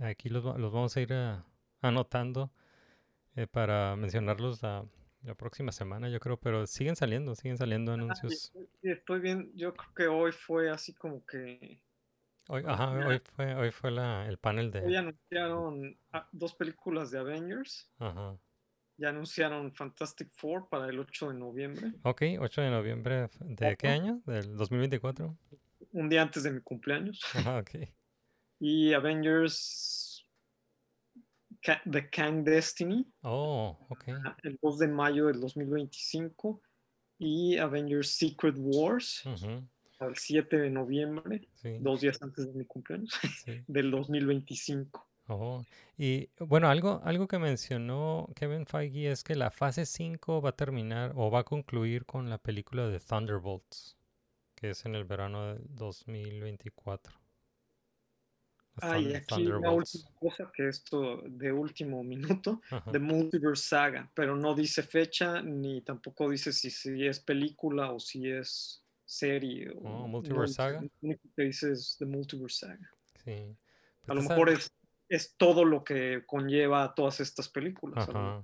aquí 0.00 0.28
los, 0.28 0.44
los 0.58 0.72
vamos 0.72 0.96
a 0.96 1.00
ir 1.00 1.08
eh, 1.12 1.36
anotando 1.80 2.50
para 3.50 3.96
mencionarlos 3.96 4.62
la, 4.62 4.84
la 5.22 5.34
próxima 5.34 5.72
semana, 5.72 6.08
yo 6.10 6.20
creo, 6.20 6.38
pero 6.38 6.66
siguen 6.66 6.96
saliendo, 6.96 7.34
siguen 7.34 7.56
saliendo 7.56 7.92
Ah, 7.92 7.94
anuncios. 7.94 8.52
estoy 8.82 9.20
bien, 9.20 9.50
yo 9.54 9.74
creo 9.74 9.94
que 9.94 10.06
hoy 10.06 10.32
fue 10.32 10.70
así 10.70 10.92
como 10.94 11.24
que 11.24 11.80
Hoy, 12.48 12.62
ajá, 12.66 12.90
hoy 13.06 13.20
fue, 13.36 13.54
hoy 13.54 13.70
fue 13.70 13.90
la, 13.90 14.26
el 14.26 14.38
panel 14.38 14.72
hoy 14.74 14.92
de... 14.92 14.96
anunciaron 14.98 15.98
ah, 16.12 16.28
dos 16.32 16.54
películas 16.54 17.10
de 17.10 17.18
Avengers, 17.18 17.90
Ajá. 17.98 18.36
ya 18.96 19.10
anunciaron 19.10 19.72
Fantastic 19.74 20.30
Four 20.32 20.68
para 20.68 20.86
el 20.88 20.98
8 20.98 21.28
de 21.28 21.34
noviembre, 21.38 21.92
Ok, 22.02 22.22
8 22.40 22.62
de 22.62 22.70
noviembre, 22.70 23.28
¿de 23.40 23.76
qué 23.76 23.88
año? 23.88 24.22
¿Del 24.26 24.56
2024? 24.56 25.36
un 25.92 26.08
día 26.08 26.22
antes 26.22 26.42
de 26.42 26.50
mi 26.50 26.60
cumpleaños, 26.60 27.20
Ajá, 27.34 27.58
ok. 27.58 27.70
y 28.60 28.92
Avengers 28.92 30.26
Ca- 31.62 31.82
The 31.90 32.10
Kang 32.10 32.42
Destiny, 32.44 33.06
Oh, 33.22 33.76
ok. 33.88 34.04
el 34.42 34.58
2 34.60 34.78
de 34.78 34.88
mayo 34.88 35.26
del 35.26 35.40
2025, 35.40 36.60
y 37.18 37.56
Avengers 37.56 38.08
Secret 38.16 38.56
Wars, 38.58 39.22
ujú, 39.26 39.68
el 40.08 40.16
7 40.16 40.58
de 40.58 40.70
noviembre, 40.70 41.48
Sí, 41.54 41.78
dos 41.80 42.00
días 42.00 42.20
antes 42.22 42.46
de 42.46 42.52
mi 42.52 42.64
cumpleaños, 42.64 43.12
sí. 43.44 43.62
del 43.66 43.90
2025. 43.90 45.08
Oh, 45.28 45.64
y 45.96 46.28
bueno, 46.40 46.68
algo, 46.68 47.00
algo 47.04 47.28
que 47.28 47.38
mencionó 47.38 48.28
Kevin 48.34 48.66
Feige 48.66 49.10
es 49.10 49.22
que 49.22 49.34
la 49.36 49.50
fase 49.50 49.86
5 49.86 50.42
va 50.42 50.50
a 50.50 50.56
terminar 50.56 51.12
o 51.14 51.30
va 51.30 51.40
a 51.40 51.44
concluir 51.44 52.04
con 52.04 52.28
la 52.28 52.38
película 52.38 52.88
de 52.88 52.98
Thunderbolts, 52.98 53.96
que 54.56 54.70
es 54.70 54.84
en 54.84 54.94
el 54.94 55.04
verano 55.04 55.54
del 55.54 55.62
2024. 55.68 57.14
Los 58.74 58.84
Ah, 58.84 58.98
y 58.98 59.14
aquí 59.14 59.46
una 59.46 59.70
última 59.70 60.10
cosa 60.18 60.50
que 60.52 60.68
esto 60.68 61.22
de 61.26 61.52
último 61.52 62.02
minuto, 62.02 62.60
Ajá. 62.70 62.90
The 62.90 62.98
Multiverse 62.98 63.68
Saga, 63.68 64.10
pero 64.14 64.34
no 64.34 64.54
dice 64.54 64.82
fecha 64.82 65.42
ni 65.42 65.82
tampoco 65.82 66.28
dice 66.30 66.52
si, 66.52 66.70
si 66.70 67.06
es 67.06 67.20
película 67.20 67.92
o 67.92 68.00
si 68.00 68.28
es 68.28 68.81
serie. 69.12 69.70
O, 69.70 69.78
Oh, 69.80 69.98
no 70.00 70.08
Multiverse 70.08 70.54
Saga. 70.54 70.80
Lo 70.82 70.90
único 71.02 71.22
que 71.36 71.42
dice 71.44 71.72
es 71.72 71.96
The 71.98 72.06
Multiverse 72.06 72.66
Saga. 72.66 72.90
Sí. 73.24 73.56
A 74.08 74.14
lo 74.14 74.22
mejor 74.22 74.48
es, 74.50 74.72
es 75.08 75.34
todo 75.36 75.64
lo 75.64 75.84
que 75.84 76.24
conlleva 76.26 76.94
todas 76.94 77.20
estas 77.20 77.48
películas. 77.48 78.08
Ajá. 78.08 78.42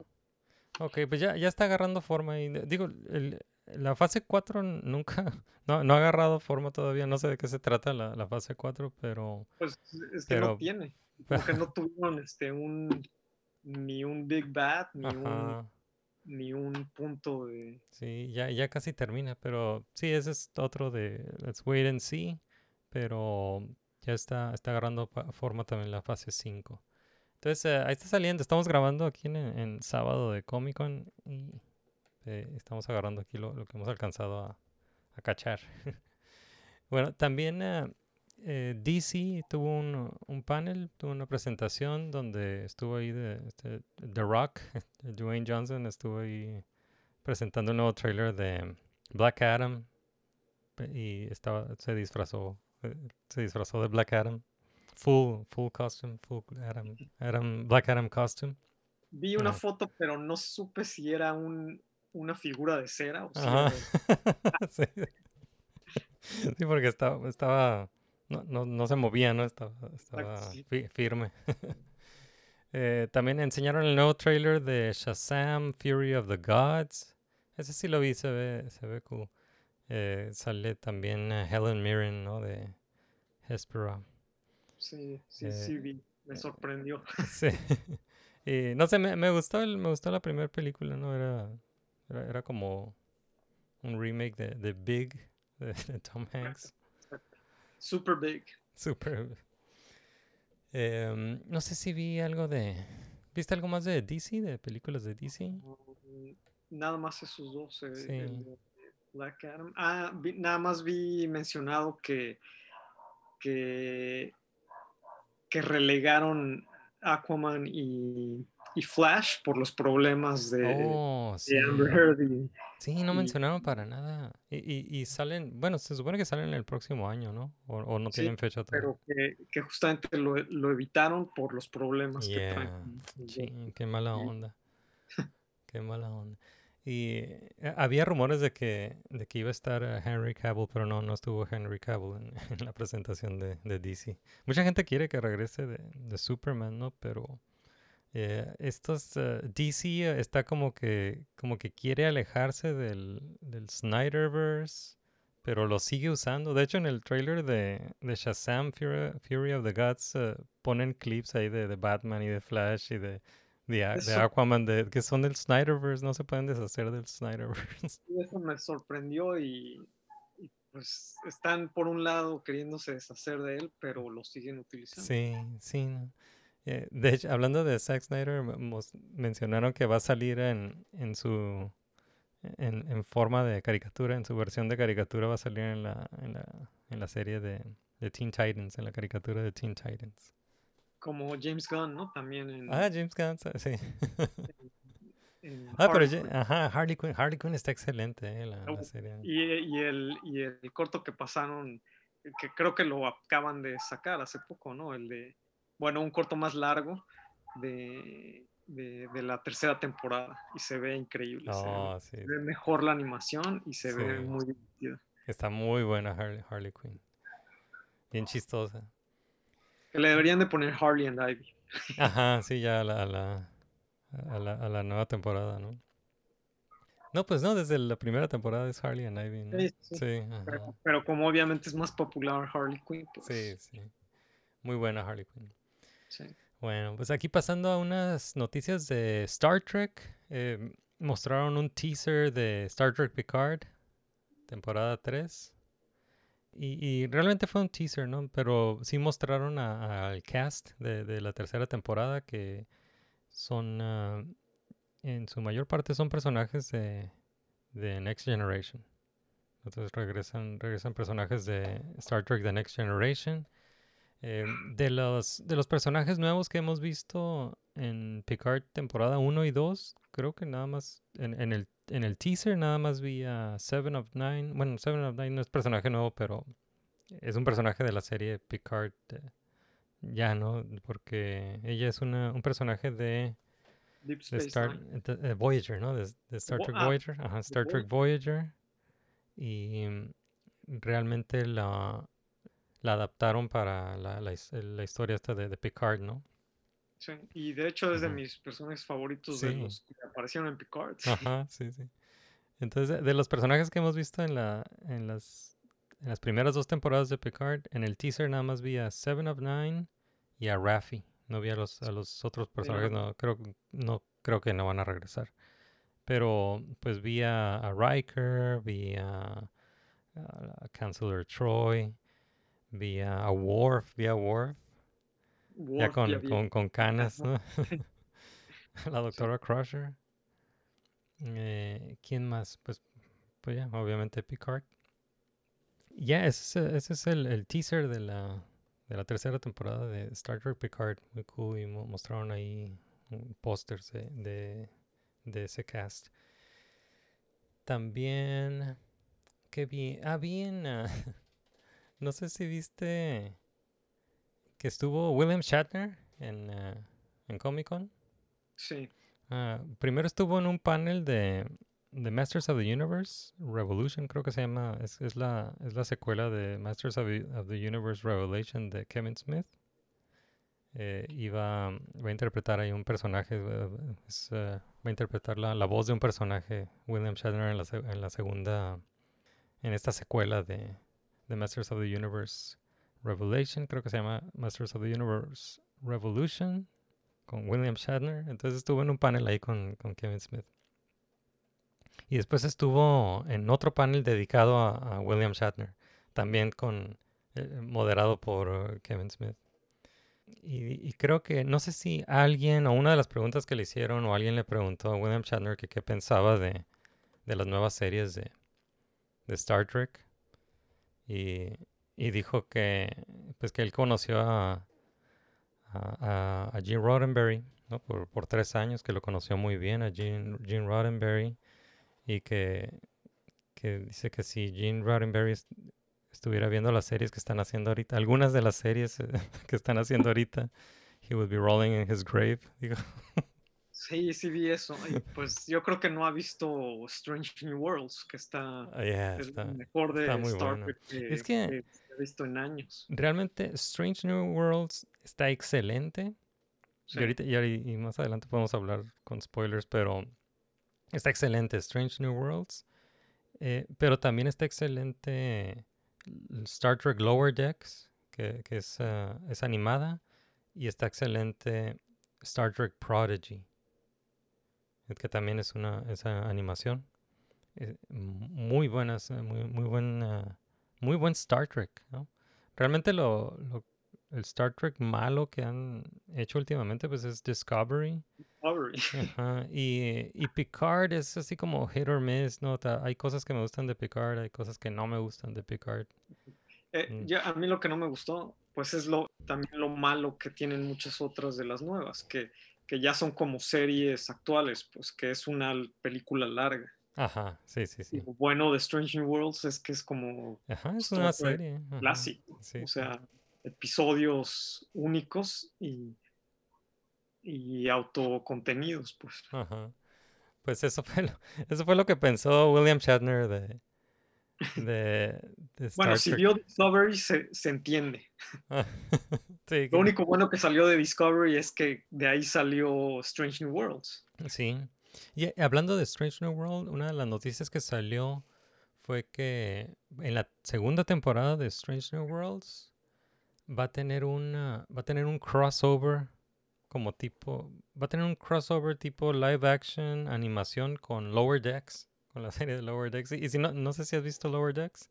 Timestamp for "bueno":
36.91-37.13, 125.61-125.79, 205.79-206.01, 236.61-236.97, 274.55-274.79, 498.15-498.51, 515.77-515.97, 520.07-520.29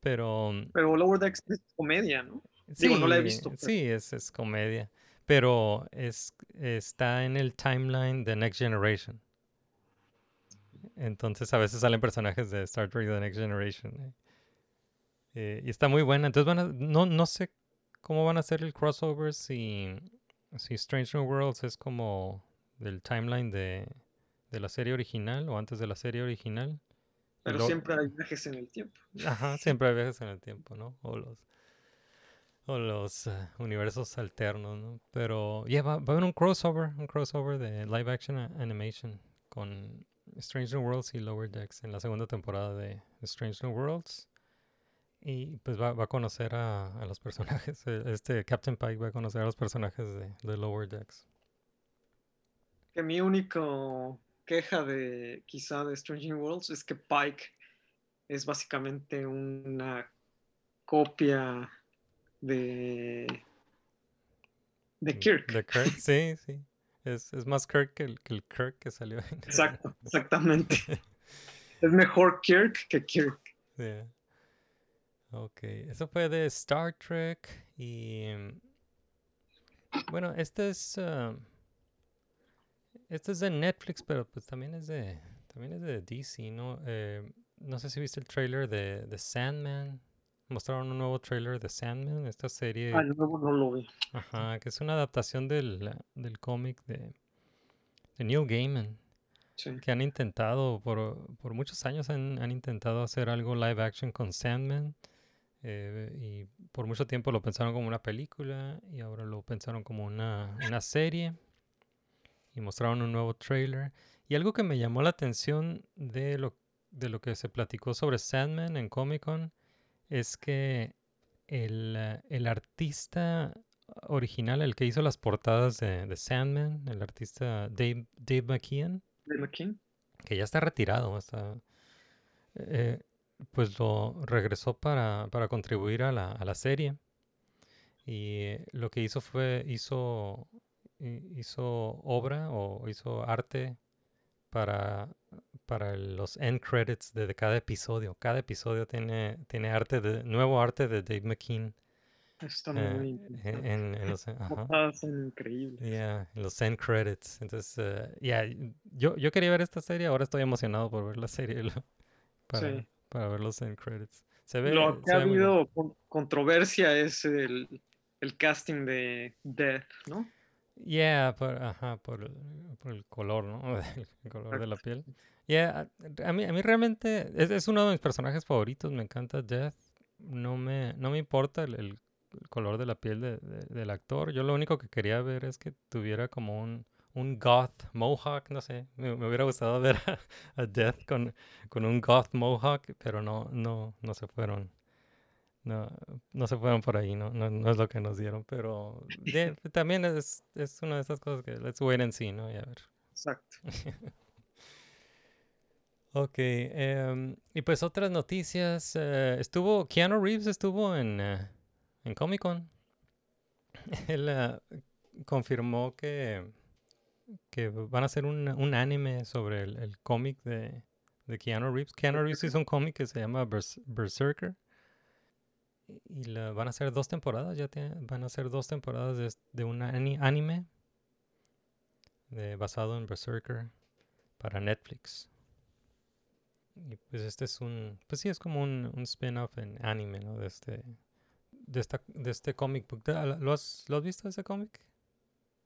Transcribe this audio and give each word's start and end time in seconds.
pero 0.00 0.52
Pero 0.72 0.96
Lower 0.96 1.18
Decks 1.18 1.42
es 1.48 1.60
comedia, 1.76 2.22
¿no? 2.22 2.42
Digo, 2.66 2.96
no 2.98 3.06
la 3.06 3.16
he 3.18 3.22
visto, 3.22 3.50
pero- 3.50 3.60
Sí, 3.60 3.86
es, 3.86 4.12
es 4.12 4.30
comedia. 4.32 4.90
Pero 5.26 5.86
es, 5.90 6.32
está 6.54 7.24
en 7.24 7.36
el 7.36 7.54
timeline 7.54 8.24
de 8.24 8.36
Next 8.36 8.58
Generation. 8.60 9.20
Entonces 10.96 11.52
a 11.52 11.58
veces 11.58 11.80
salen 11.80 12.00
personajes 12.00 12.50
de 12.50 12.62
Star 12.62 12.88
Trek 12.88 13.06
The 13.08 13.20
Next 13.20 13.38
Generation. 13.38 14.14
eh. 15.34 15.60
Y 15.64 15.68
está 15.70 15.88
muy 15.88 16.02
buena. 16.02 16.28
Entonces 16.28 16.46
van 16.46 16.58
a- 16.58 16.72
no, 16.72 17.04
no 17.06 17.26
sé 17.26 17.50
cómo 18.00 18.24
van 18.24 18.36
a 18.36 18.40
hacer 18.40 18.62
el 18.62 18.72
crossover 18.72 19.34
si, 19.34 19.88
si 20.56 20.74
Strange 20.74 21.18
New 21.18 21.26
Worlds 21.26 21.64
es 21.64 21.76
como 21.76 22.42
del 22.78 23.02
timeline 23.02 23.50
de, 23.50 23.86
de 24.50 24.60
la 24.60 24.68
serie 24.68 24.92
original 24.94 25.48
o 25.48 25.58
antes 25.58 25.78
de 25.78 25.86
la 25.86 25.96
serie 25.96 26.22
original. 26.22 26.80
Pero 27.42 27.58
lo- 27.58 27.66
siempre 27.66 27.94
hay 27.94 28.06
viajes 28.08 28.46
en 28.46 28.54
el 28.54 28.68
tiempo. 28.68 28.98
Ajá, 29.26 29.58
siempre 29.58 29.88
hay 29.88 29.94
viajes 29.94 30.20
en 30.20 30.28
el 30.28 30.40
tiempo, 30.40 30.74
¿no? 30.76 30.96
O 31.02 31.16
los, 31.16 31.38
o 32.66 32.78
los 32.78 33.28
eh, 33.28 33.48
universos 33.58 34.18
alternos, 34.18 34.78
¿no? 34.78 35.00
Pero 35.12 35.66
ya 35.66 35.82
va, 35.82 35.94
a 35.94 35.96
haber 35.96 36.24
un 36.24 36.32
crossover, 36.32 36.90
un 36.98 37.06
crossover 37.06 37.58
de 37.58 37.86
live 37.86 38.12
action 38.12 38.38
animation 38.60 39.20
con 39.48 40.04
Strange 40.36 40.74
New 40.74 40.84
Worlds 40.84 41.14
y 41.14 41.20
Lower 41.20 41.48
Decks 41.48 41.84
en 41.84 41.92
la 41.92 42.00
segunda 42.00 42.26
temporada 42.26 42.74
de 42.74 43.00
Strange 43.22 43.64
New 43.64 43.74
Worlds. 43.74 44.28
Y 45.20 45.56
pues 45.58 45.80
va, 45.80 45.92
va 45.92 46.04
a 46.04 46.08
conocer 46.08 46.54
a, 46.54 46.88
a 47.00 47.06
los 47.06 47.20
personajes, 47.20 47.86
eh, 47.86 48.02
este 48.06 48.44
Captain 48.44 48.76
Pike 48.76 48.96
va 48.96 49.08
a 49.08 49.12
conocer 49.12 49.42
a 49.42 49.44
los 49.44 49.56
personajes 49.56 50.14
de, 50.14 50.34
de 50.42 50.56
Lower 50.56 50.88
Decks. 50.88 51.26
Que 52.92 53.02
mi 53.02 53.20
único 53.20 54.18
queja 54.44 54.82
de 54.82 55.44
quizá 55.46 55.84
de 55.84 55.94
Strange 55.94 56.26
New 56.26 56.38
Worlds 56.38 56.70
es 56.70 56.82
que 56.82 56.96
Pike 56.96 57.44
es 58.28 58.44
básicamente 58.44 59.26
una 59.26 60.10
copia 60.84 61.70
de 62.46 63.26
de 65.00 65.18
Kirk. 65.18 65.52
De 65.52 65.64
Kirk, 65.64 65.92
sí, 65.98 66.36
sí. 66.44 66.60
Es, 67.04 67.32
es 67.32 67.46
más 67.46 67.66
Kirk 67.66 67.94
que 67.94 68.04
el, 68.04 68.20
que 68.20 68.34
el 68.34 68.42
Kirk 68.44 68.78
que 68.78 68.90
salió 68.90 69.18
en... 69.18 69.38
Exacto, 69.38 69.96
exactamente. 70.04 70.76
es 71.80 71.92
mejor 71.92 72.40
Kirk 72.42 72.86
que 72.88 73.04
Kirk. 73.04 73.40
Yeah. 73.76 74.08
Ok, 75.30 75.64
eso 75.64 76.08
fue 76.08 76.28
de 76.28 76.46
Star 76.46 76.94
Trek 76.94 77.66
y 77.76 78.32
mm, 78.34 78.60
bueno, 80.10 80.32
este 80.34 80.70
es 80.70 80.96
ah, 80.98 81.36
este 83.08 83.32
es 83.32 83.40
de 83.40 83.50
Netflix, 83.50 84.02
pero 84.02 84.26
pues 84.26 84.46
también 84.46 84.74
es 84.74 84.86
de 84.86 85.20
también 85.52 85.74
es 85.74 85.82
de 85.82 86.00
DC, 86.00 86.50
¿no? 86.50 86.80
Eh, 86.86 87.22
no 87.58 87.78
sé 87.78 87.90
si 87.90 88.00
viste 88.00 88.20
el 88.20 88.26
trailer 88.26 88.68
de, 88.68 89.06
de 89.06 89.18
Sandman. 89.18 90.00
Mostraron 90.48 90.90
un 90.92 90.98
nuevo 90.98 91.18
trailer 91.18 91.58
de 91.58 91.68
Sandman, 91.68 92.26
esta 92.26 92.48
serie, 92.48 92.92
Ah, 92.94 93.02
no, 93.02 93.14
no 93.38 93.50
lo 93.52 93.72
vi. 93.72 93.86
ajá, 94.12 94.60
que 94.60 94.68
es 94.68 94.80
una 94.80 94.92
adaptación 94.92 95.48
del, 95.48 95.90
del 96.14 96.38
cómic 96.38 96.84
de, 96.86 97.12
de 98.16 98.24
Neil 98.24 98.46
Gaiman 98.46 98.96
Sí. 99.56 99.70
que 99.80 99.90
han 99.90 100.02
intentado, 100.02 100.80
por, 100.80 101.34
por 101.38 101.54
muchos 101.54 101.84
años 101.86 102.10
han, 102.10 102.40
han 102.42 102.52
intentado 102.52 103.02
hacer 103.02 103.30
algo 103.30 103.54
live 103.54 103.82
action 103.82 104.12
con 104.12 104.32
Sandman. 104.32 104.94
eh, 105.62 106.12
y 106.20 106.44
por 106.72 106.86
mucho 106.86 107.06
tiempo 107.06 107.32
lo 107.32 107.40
pensaron 107.42 107.72
como 107.72 107.88
una 107.88 108.02
película 108.02 108.78
y 108.92 109.00
ahora 109.00 109.24
lo 109.24 109.42
pensaron 109.42 109.82
como 109.82 110.04
una, 110.04 110.56
una 110.66 110.80
serie. 110.80 111.34
Y 112.54 112.60
mostraron 112.60 113.02
un 113.02 113.12
nuevo 113.12 113.34
trailer. 113.34 113.92
Y 114.28 114.34
algo 114.34 114.52
que 114.52 114.62
me 114.62 114.78
llamó 114.78 115.02
la 115.02 115.10
atención 115.10 115.82
de 115.96 116.38
lo, 116.38 116.54
de 116.90 117.08
lo 117.08 117.20
que 117.20 117.34
se 117.34 117.48
platicó 117.48 117.94
sobre 117.94 118.18
Sandman 118.18 118.76
en 118.76 118.88
Comic 118.88 119.24
Con 119.24 119.52
es 120.08 120.36
que 120.36 120.94
el, 121.48 121.94
eh, 121.96 122.20
el 122.28 122.46
artista 122.46 123.54
original, 124.08 124.62
el 124.62 124.74
que 124.74 124.84
hizo 124.84 125.02
las 125.02 125.16
portadas 125.18 125.78
de, 125.78 126.06
de 126.06 126.16
Sandman, 126.16 126.86
el 126.88 127.02
artista 127.02 127.68
Dave, 127.68 128.06
Dave 128.16 128.42
McKean. 128.42 129.02
que 130.24 130.36
ya 130.36 130.44
está 130.44 130.60
retirado, 130.60 131.16
está, 131.18 131.56
eh, 132.54 133.00
pues 133.52 133.78
lo 133.78 134.14
regresó 134.26 134.74
para, 134.78 135.28
para 135.30 135.48
contribuir 135.48 136.02
a 136.02 136.12
la, 136.12 136.32
a 136.32 136.44
la 136.44 136.54
serie. 136.54 136.96
Y 138.04 138.56
lo 138.72 138.90
que 138.90 139.02
hizo 139.02 139.20
fue, 139.20 139.64
hizo, 139.66 140.48
hi- 140.98 141.22
hizo 141.36 141.64
obra 142.04 142.50
o 142.50 142.88
hizo 142.88 143.28
arte 143.28 143.76
para, 144.56 145.06
para 145.66 145.94
los 145.98 146.38
end 146.38 146.60
credits 146.62 147.12
de, 147.12 147.26
de 147.26 147.34
cada 147.34 147.58
episodio. 147.58 148.14
Cada 148.14 148.38
episodio 148.38 148.86
tiene, 148.86 149.36
tiene 149.48 149.68
arte 149.68 150.00
de, 150.00 150.24
nuevo 150.24 150.62
arte 150.62 150.88
de 150.88 151.02
Dave 151.02 151.20
McKean. 151.20 151.74
Está 152.40 152.70
eh, 152.70 152.94
muy 152.94 153.20
en, 153.44 153.66
en- 153.66 153.94
en 153.96 154.08
los, 154.08 154.26
ajá. 154.28 154.48
Portadas 154.48 155.00
son 155.00 155.26
increíbles. 155.26 155.78
Yeah, 155.86 156.30
los 156.34 156.58
end 156.62 156.78
credits. 156.78 157.42
Entonces, 157.42 157.74
eh, 157.76 158.16
yeah, 158.22 158.46
yo, 158.92 159.14
yo 159.18 159.30
quería 159.30 159.50
ver 159.50 159.60
esta 159.60 159.82
serie, 159.82 160.06
ahora 160.06 160.24
estoy 160.24 160.40
emocionado 160.40 160.90
por 160.90 161.04
ver 161.06 161.18
la 161.18 161.28
serie 161.28 161.62
lo- 161.62 161.84
para, 162.46 162.70
Sí. 162.78 162.86
para 163.10 163.28
ver 163.28 163.40
los 163.40 163.60
end 163.60 163.76
credits. 163.76 164.24
Se 164.46 164.62
ve, 164.62 164.70
Lo 164.74 165.02
que 165.02 165.10
se 165.10 165.12
ha 165.16 165.18
bien. 165.18 165.28
habido 165.28 165.66
con- 165.74 165.94
controversia 166.08 166.96
es 166.96 167.26
el, 167.26 167.82
el 168.22 168.36
casting 168.38 168.86
de 168.86 169.34
Death, 169.42 169.84
¿no? 170.08 170.26
Yeah, 170.84 171.34
por, 171.38 171.62
ajá, 171.62 171.96
por, 171.98 172.22
el- 172.22 172.76
por 172.78 172.92
el 172.92 173.04
color, 173.06 173.44
¿no? 173.44 173.60
El 174.24 174.30
color 174.30 174.58
de 174.58 174.66
la 174.66 174.76
piel. 174.76 175.04
Yeah, 175.46 175.88
a, 176.24 176.32
mí, 176.32 176.44
a 176.44 176.52
mí 176.52 176.62
realmente 176.62 177.30
es, 177.36 177.50
es 177.50 177.68
uno 177.68 177.84
de 177.86 177.92
mis 177.92 178.00
personajes 178.00 178.44
favoritos, 178.44 178.92
me 178.92 179.02
encanta 179.02 179.42
Death. 179.42 179.74
No 180.18 180.56
me, 180.56 180.94
no 180.94 181.10
me 181.10 181.18
importa 181.18 181.64
el, 181.64 181.98
color 182.50 182.78
de 182.78 182.86
la 182.86 182.94
piel 182.96 183.20
de- 183.20 183.38
de- 183.38 183.66
del 183.74 183.90
actor. 183.90 184.32
Yo 184.32 184.42
lo 184.42 184.54
único 184.54 184.78
que 184.78 184.88
quería 184.88 185.22
ver 185.22 185.44
es 185.44 185.58
que 185.58 185.72
tuviera 185.88 186.28
como 186.28 186.60
un, 186.62 186.84
un 187.14 187.38
goth 187.38 187.84
mohawk, 187.92 188.50
no 188.50 188.60
sé. 188.60 188.86
Me, 188.96 189.16
me 189.16 189.26
hubiera 189.28 189.44
gustado 189.44 189.80
ver 189.80 189.96
a, 190.06 190.18
a 190.62 190.66
Death 190.66 191.04
con, 191.06 191.34
con 191.68 191.84
un 191.84 192.00
goth 192.00 192.28
mohawk, 192.32 192.82
pero 192.98 193.22
no, 193.22 193.48
no, 193.52 193.94
no 194.02 194.14
se 194.14 194.26
fueron. 194.26 194.70
No, 195.66 195.90
no 196.32 196.46
se 196.46 196.56
fueron 196.56 196.80
por 196.80 196.96
ahí, 196.96 197.16
no, 197.16 197.30
no, 197.30 197.50
no 197.50 197.70
es 197.72 197.76
lo 197.76 197.88
que 197.88 197.98
nos 198.00 198.16
dieron, 198.16 198.44
pero 198.44 199.04
de- 199.18 199.56
también 199.72 200.04
es, 200.04 200.44
es 200.54 200.80
una 200.80 200.94
de 200.94 201.00
esas 201.00 201.18
cosas 201.18 201.42
que 201.44 201.56
let's 201.58 201.80
wait 201.80 202.00
and 202.00 202.12
see, 202.12 202.30
¿no? 202.30 202.48
Y 202.50 202.54
a 202.56 202.62
ver. 202.62 202.78
Exacto. 203.10 203.56
Ok, 206.12 206.34
em, 206.38 207.36
y 207.52 207.60
pues 207.62 207.82
otras 207.82 208.10
noticias. 208.10 208.92
eh, 208.96 209.36
estuvo, 209.38 209.86
Keanu 209.86 210.18
Reeves 210.22 210.46
estuvo 210.46 210.96
en, 210.96 211.20
eh, 211.20 211.46
en 212.04 212.14
Comic 212.14 212.40
Con. 212.40 212.70
Él 214.08 214.26
eh, 214.30 214.58
confirmó 215.26 215.94
que, 215.94 216.42
que 217.50 217.68
van 217.68 218.02
a 218.02 218.06
hacer 218.06 218.24
un, 218.24 218.48
un 218.48 218.72
anime 218.74 219.26
sobre 219.26 219.64
el, 219.64 219.76
el 219.78 219.98
cómic 219.98 220.38
de, 220.42 220.82
de 221.26 221.38
Keanu 221.38 221.70
Reeves. 221.70 221.92
Keanu 221.92 222.22
Reeves 222.22 222.44
hizo 222.44 222.56
un 222.56 222.64
cómic 222.64 222.94
que 222.96 223.06
se 223.06 223.20
llama 223.20 223.44
Bers- 223.44 223.82
Berserker. 223.84 224.54
Y 226.08 226.24
la, 226.24 226.52
van 226.52 226.66
a 226.68 226.70
hacer 226.70 226.92
dos 226.92 227.08
temporadas, 227.08 227.56
ya 227.56 227.68
van 228.00 228.24
a 228.24 228.28
ser 228.28 228.50
dos 228.50 228.66
temporadas 228.68 229.38
de, 229.52 229.64
un 229.64 229.82
ani- 229.82 230.18
anime 230.20 230.66
de- 232.30 232.54
basado 232.56 232.96
en 232.96 233.06
Berserker 233.06 233.68
para 234.38 234.60
Netflix. 234.60 235.28
Y 236.76 236.96
pues 236.96 237.22
este 237.22 237.44
es 237.46 237.60
un, 237.60 237.98
pues 238.06 238.20
sí, 238.20 238.28
es 238.28 238.38
como 238.38 238.62
un, 238.62 238.90
un 238.94 239.02
spin-off 239.04 239.56
en 239.58 239.84
anime, 239.84 240.20
¿no? 240.20 240.36
De 240.38 240.46
este, 240.46 240.84
de 241.52 241.80
esta, 241.80 242.02
de 242.08 242.30
este 242.30 242.54
comic 242.54 242.88
book. 242.88 243.02
¿Te- 243.04 243.14
¿Lo 243.38 243.52
has, 243.52 243.84
lo 243.88 243.98
has 243.98 244.04
visto 244.04 244.28
ese 244.28 244.44
cómic? 244.44 244.80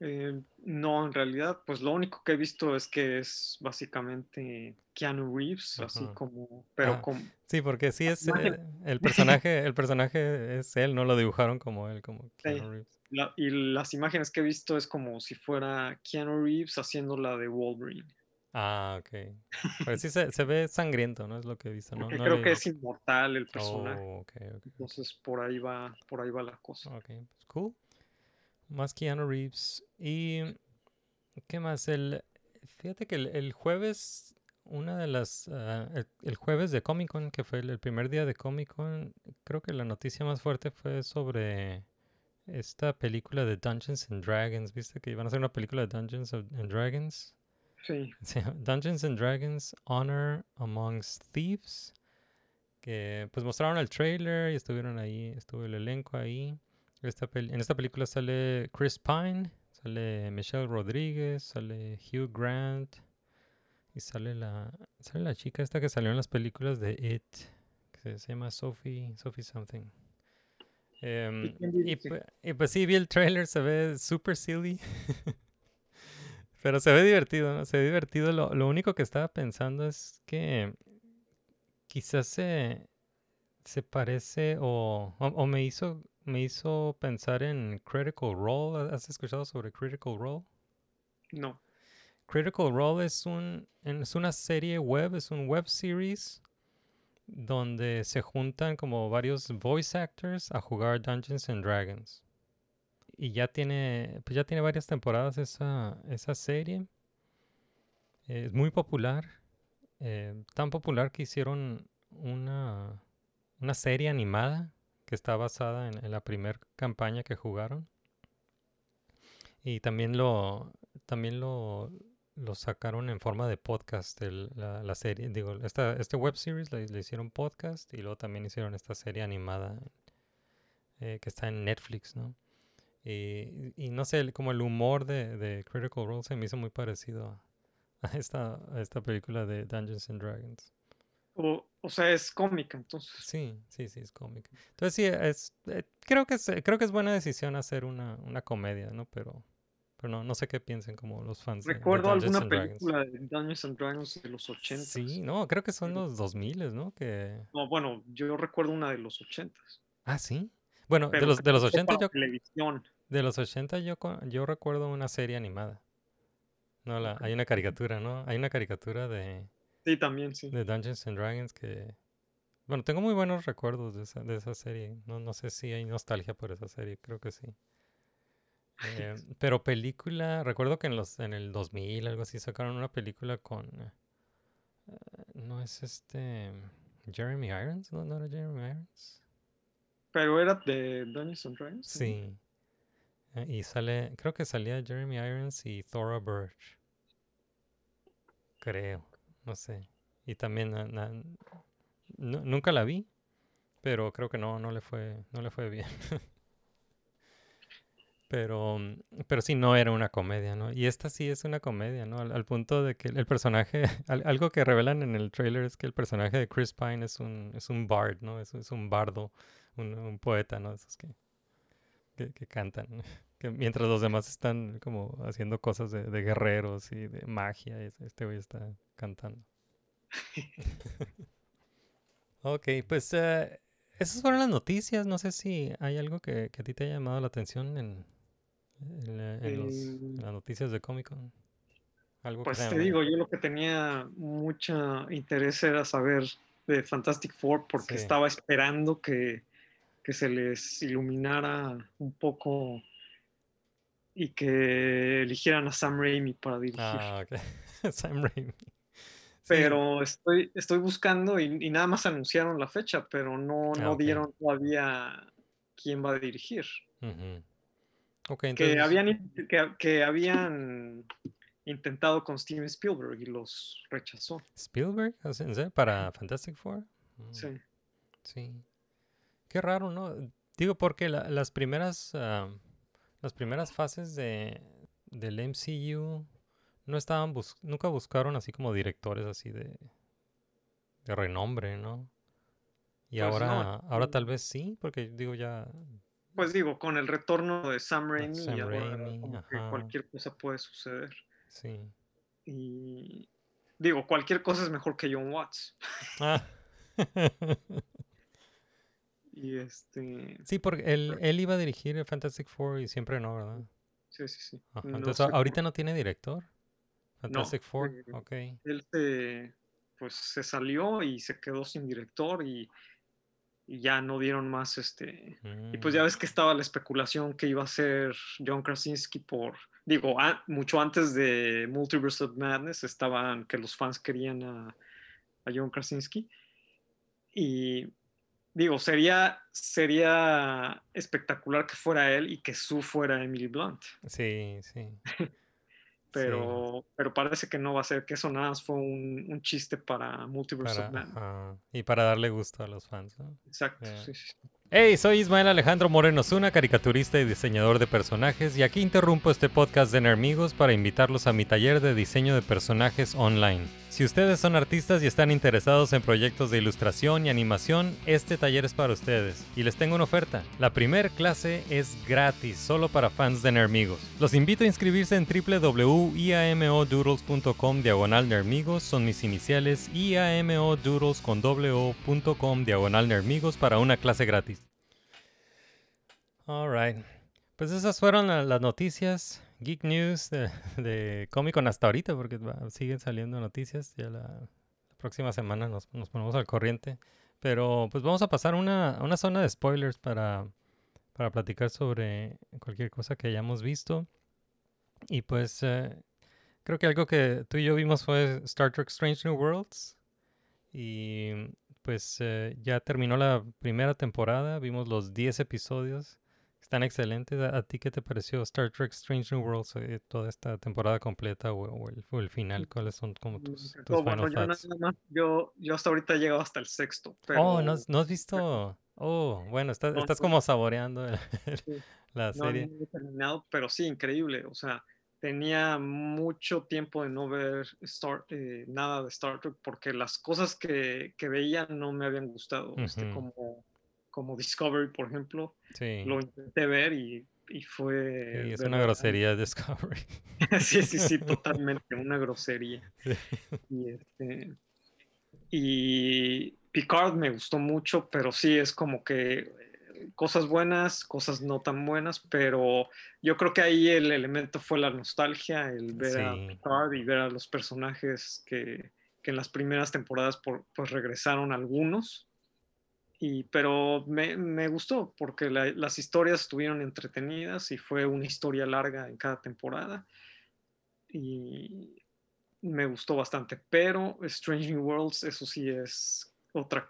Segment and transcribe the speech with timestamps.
[0.03, 5.37] Eh, no, en realidad, pues lo único que he visto es que es básicamente Keanu
[5.37, 7.01] Reeves, así como, pero Ah.
[7.01, 8.99] con, Sí, porque sí es, eh, el
[9.43, 12.69] personaje, el personaje es él, no lo dibujaron como él, como Keanu Sí.
[12.69, 12.87] Reeves.
[13.09, 17.37] la- y las imágenes que he visto es como si fuera Keanu Reeves haciendo la
[17.37, 18.07] de Wolverine.
[18.53, 19.35] Ah, ok.
[19.85, 21.37] Pues sí se, se ve sangriento, ¿no?
[21.37, 22.07] Es lo que he visto, ¿no?
[22.07, 24.01] Creo le- que es inmortal el personaje.
[24.01, 24.65] Oh, ok, ok.
[24.65, 26.89] Entonces por ahí va, por ahí va la cosa.
[26.89, 27.75] Ok, pues cool.
[28.71, 29.83] Más Keanu Reeves.
[29.97, 30.41] Y
[31.47, 31.87] ¿qué más?
[31.87, 32.23] El,
[32.77, 37.31] fíjate que el, el jueves, una de las, ah, el, el jueves de Comic Con,
[37.31, 39.13] que fue el, el primer día de Comic Con,
[39.43, 41.83] creo que la noticia más fuerte fue sobre
[42.47, 44.73] esta película de Dungeons and Dragons.
[44.73, 47.35] ¿Viste que iban a hacer una película de Dungeons and Dragons?
[47.83, 48.11] Sí,
[48.55, 51.93] Dungeons and Dragons Honor Amongst Thieves.
[52.79, 56.57] Que pues mostraron el trailer y estuvieron ahí, estuvo el elenco ahí.
[57.01, 62.95] Esta en esta película sale Chris Pine, sale Michelle Rodríguez, sale Hugh Grant
[63.95, 67.23] y sale la, sale la chica esta que salió en las películas de It,
[67.91, 69.85] que se llama Sophie, Sophie something.
[71.01, 71.55] Em,
[72.43, 74.79] y, pues sí, vi el trailer, se ve super silly.
[76.61, 77.65] Pero se ve divertido, ¿no?
[77.65, 78.31] Se ve divertido.
[78.31, 80.75] Lo, lo único que estaba pensando es que
[81.87, 82.87] quizás se,
[83.65, 88.93] se parece o, o, o me hizo me hizo pensar en Critical Role.
[88.93, 90.43] ¿Has escuchado sobre Critical Role?
[91.31, 91.59] no.
[92.27, 96.41] Critical Role es un es una serie web, es un web series
[97.27, 102.23] donde se juntan como varios voice actors a jugar Dungeons and Dragons.
[103.17, 106.87] Y ya tiene pues ya tiene varias temporadas esa esa serie.
[108.27, 109.25] Eh, es muy popular.
[109.99, 113.01] eh, tan popular que hicieron una
[113.59, 114.73] una serie animada
[115.11, 117.85] que está basada en, la primera campaña que jugaron.
[119.61, 120.71] Y también lo
[121.05, 121.91] también lo,
[122.37, 125.27] lo sacaron en forma de podcast, el- la, la serie.
[125.27, 129.77] Digo, esta, este web series le, hicieron podcast y luego también hicieron esta serie animada
[131.01, 132.33] eh, que está en Netflix, ¿no?
[133.03, 136.69] Y, no sé, el- como el humor de, de Critical Role se me hizo muy
[136.69, 137.43] parecido a,
[138.07, 140.71] a esta, a esta película de Dungeons and Dragons.
[141.33, 143.11] O, o sea, es cómica, entonces.
[143.25, 144.49] Sí, sí, sí, es cómic.
[144.71, 148.15] Entonces sí, es, eh, creo que es, eh, creo que es buena decisión hacer una,
[148.23, 149.05] una comedia, ¿no?
[149.05, 149.43] Pero,
[149.97, 153.65] pero no, no sé qué piensen como los fans de Recuerdo alguna película de Dungeons
[153.65, 154.83] and Dragons de los 80.
[154.83, 156.93] Sí, no, creo que son los 2000, ¿no?
[156.93, 157.45] Que...
[157.53, 159.59] No, bueno, yo recuerdo una de los 80.
[160.03, 160.51] Ah, sí.
[160.87, 162.83] Bueno, de los, de los fue 80 para yo, televisión.
[163.07, 163.95] de los 80 yo,
[164.27, 165.81] yo recuerdo una serie animada.
[166.83, 168.25] No, la, hay una caricatura, ¿no?
[168.27, 169.47] Hay una caricatura de,
[169.85, 170.51] Sí, también, sí.
[170.51, 171.95] de Dungeons and Dragons que...
[172.65, 174.97] Bueno, tengo muy buenos recuerdos de esa, de esa serie.
[175.05, 177.47] No, no sé si hay nostalgia por esa serie, creo que sí.
[178.83, 183.37] Eh, pero película, recuerdo que en los en el 2000, algo así, sacaron una película
[183.37, 183.67] con...
[183.81, 183.91] eh,
[185.35, 186.51] no es este...
[187.11, 188.05] Jeremy Irons, ¿no?
[188.05, 189.21] ¿No era Jeremy Irons?
[190.11, 191.87] Pero era de Dungeons and Dragons.
[191.87, 192.37] Sí.
[193.35, 196.77] Eh, Y sale, creo que salía Jeremy Irons y Thora Birch.
[198.59, 199.05] Creo,
[199.45, 199.87] no sé.
[200.25, 200.73] Y también
[202.17, 203.07] nunca la vi,
[203.81, 205.87] pero creo que no, no le fue, no le fue bien.
[208.27, 208.79] Pero,
[209.27, 210.71] pero sí, no era una comedia, ¿no?
[210.71, 212.19] Y esta sí es una comedia, ¿no?
[212.19, 215.85] Al, punto de que el personaje, al- algo que revelan en el trailer es que
[215.85, 218.39] el personaje de Chris Pine es un, es un bard, ¿no?
[218.39, 219.33] Es, es un bardo,
[219.75, 220.73] un, poeta, ¿no?
[220.73, 221.13] Esos que,
[222.15, 222.87] que cantan,
[223.41, 227.99] que mientras los demás están como haciendo cosas de, de guerreros y de magia, es-
[228.01, 229.43] este güey está cantando.
[232.43, 233.59] ok, pues eh,
[233.99, 235.05] esas fueron las noticias.
[235.07, 238.05] No sé si hay algo que, que a ti te haya llamado la atención en,
[238.81, 239.17] en,
[239.57, 241.31] los- en Eh, las noticias de Comic Con.
[242.23, 246.25] Algo Pues te digo, yo lo que tenía mucho interés era saber
[246.67, 248.01] de Fantastic Four porque Sí.
[248.03, 249.41] estaba esperando que,
[250.03, 252.79] que se les iluminara un poco
[254.13, 256.79] y que eligieran a Sam Raimi para dirigir.
[256.81, 257.39] Ah, ok.
[257.93, 258.51] Sam Raimi.
[259.43, 263.79] Sí, pero estoy, estoy buscando y, y nada más anunciaron la fecha, pero no, Ah,
[263.81, 265.27] no dieron todavía
[265.75, 266.65] quién va a dirigir.
[267.01, 267.41] ujú.
[268.29, 268.79] Ok, Que entonces.
[268.81, 271.03] habían, in- que, que habían
[271.65, 274.41] intentado con Steven Spielberg y los rechazó.
[274.55, 275.15] Spielberg.
[275.73, 276.83] ¿Para Fantastic Four?
[277.17, 277.47] Mm, Sí.
[278.23, 278.53] Sí.
[279.47, 280.15] Qué raro, ¿no?
[280.55, 282.47] Digo, porque la- las primeras ah,
[283.21, 284.61] las primeras fases de
[285.05, 286.25] del MCU
[286.85, 289.77] no estaban bus- nunca buscaron así como directores así de
[291.05, 292.07] de renombre, ¿no?
[293.09, 294.11] Y Pues no, ahora ahora mm.
[294.11, 295.67] tal vez sí, porque digo ya
[296.35, 300.57] Pues digo, con el retorno de Sam Raimi, Sam ahora Raimi, que cualquier cosa puede
[300.57, 301.13] suceder.
[301.47, 301.79] sí.
[302.45, 303.29] Y
[303.77, 305.75] digo, cualquier cosa es mejor que John Watts.
[306.19, 306.43] Ah.
[309.31, 313.35] Y este, sí, porque él, él iba a dirigir el Fantastic Four y siempre no,
[313.35, 313.63] ¿verdad?
[314.09, 314.61] sí, sí, sí.
[314.73, 316.43] Ajá, No Entonces sé ahorita no tiene director.
[317.21, 318.31] Fantastic Four, eh, ok.
[318.63, 319.55] él se,
[319.97, 322.67] pues se salió y se quedó sin director y,
[323.67, 325.41] y ya no dieron más este
[325.73, 328.15] y pues ya Mm, ves que estaba la especulación que iba a ser
[328.45, 333.99] John Krasinski por digo a- mucho antes de Multiverse of Madness estaban que los fans
[333.99, 334.69] querían a,
[335.45, 336.29] a John Krasinski
[337.33, 337.87] y
[338.53, 344.87] digo sería sería espectacular que fuera él y que Sue fuera Emily Blunt Sí, sí.
[346.13, 349.27] Sí, pero pero parece que no va a ser que eso nada más fue un,
[349.29, 353.37] un chiste para Multiverse para, of ajá, Y para darle gusto a los fans, ¿no?
[353.47, 354.49] exacto sí, sí, sí.
[354.73, 359.49] Hey, soy Ismael Alejandro Moreno Zuna, caricaturista y diseñador de personajes, y aquí interrumpo este
[359.49, 363.67] podcast de Nermigos para invitarlos a mi taller de diseño de personajes online.
[363.91, 368.63] Si ustedes son artistas y están interesados en proyectos de ilustración y animación, este taller
[368.63, 369.43] es para ustedes.
[369.53, 370.43] Y les tengo una oferta.
[370.59, 373.99] La primer clase es gratis, solo para fans de Nermigos.
[374.17, 378.29] Los invito a inscribirse en www.iamodoodles.com diagonal
[378.79, 381.41] son mis iniciales, iamodoodles con
[382.63, 383.09] diagonal
[383.59, 384.61] para una clase gratis.
[386.47, 386.95] Alright.
[387.57, 392.37] Pues esas fueron la- las noticias, Geek News de, de Comic Con hasta ahorita, porque
[392.37, 393.95] va- siguen saliendo noticias.
[393.95, 396.97] Ya la, la próxima semana nos, nos ponemos al corriente.
[397.39, 400.47] Pero pues vamos a pasar una, a una zona de spoilers para,
[401.13, 404.07] para platicar sobre cualquier cosa que hayamos visto.
[405.09, 405.95] Y pues eh,
[406.63, 409.97] creo que algo que tú y yo vimos fue Star Trek Strange New Worlds.
[410.71, 411.31] Y
[411.81, 416.19] pues eh, ya terminó la primera temporada, vimos los 10 episodios.
[416.61, 417.39] Están excelentes.
[417.41, 421.51] ¿A, ti qué te pareció Star Trek Strange New Worlds, eh, toda esta temporada completa
[421.51, 422.67] o, o el, o el final?
[422.67, 424.03] ¿Cuáles son como Me tus, tus encantó.
[424.03, 424.65] Bueno, final yo, thoughts?
[424.69, 427.17] nada más- yo, yo hasta ahorita he llegado hasta el sexto.
[427.27, 428.77] Pero Oh, ¿no has, no has visto?
[428.95, 430.23] Oh, bueno, estás, No, estás no.
[430.23, 431.17] como saboreando el-
[431.65, 431.73] Sí.
[432.13, 432.67] la no, serie.
[432.67, 434.45] no he terminado, pero sí, increíble.
[434.45, 434.83] O sea,
[435.19, 440.55] tenía mucho tiempo de no ver Star, eh, nada de Star Trek porque las cosas
[440.55, 442.75] que, que veía no me habían gustado.
[442.77, 443.65] este, como,
[444.11, 448.43] como Discovery, por ejemplo, Sí, lo intenté ver y, y fue...
[448.45, 450.01] sí, es una grosería Discovery.
[450.59, 452.93] sí, sí, sí, totalmente, una grosería.
[453.03, 453.11] Sí.
[453.69, 454.55] Y, este,
[455.49, 459.51] y Picard me gustó mucho, pero sí es como que
[460.15, 462.89] cosas buenas, cosas no tan buenas, pero
[463.21, 466.47] yo creo que ahí el elemento fue la nostalgia, el ver a.
[466.47, 468.91] Picard y ver a los personajes que,
[469.21, 472.27] que en las primeras temporadas por- pues regresaron algunos.
[473.23, 478.65] Y, pero me, me gustó porque la- las historias estuvieron entretenidas y fue una historia
[478.65, 480.07] larga en cada temporada.
[481.07, 482.03] Y
[482.61, 483.59] me gustó bastante.
[483.69, 486.89] Pero Strange New Worlds, eso sí es otra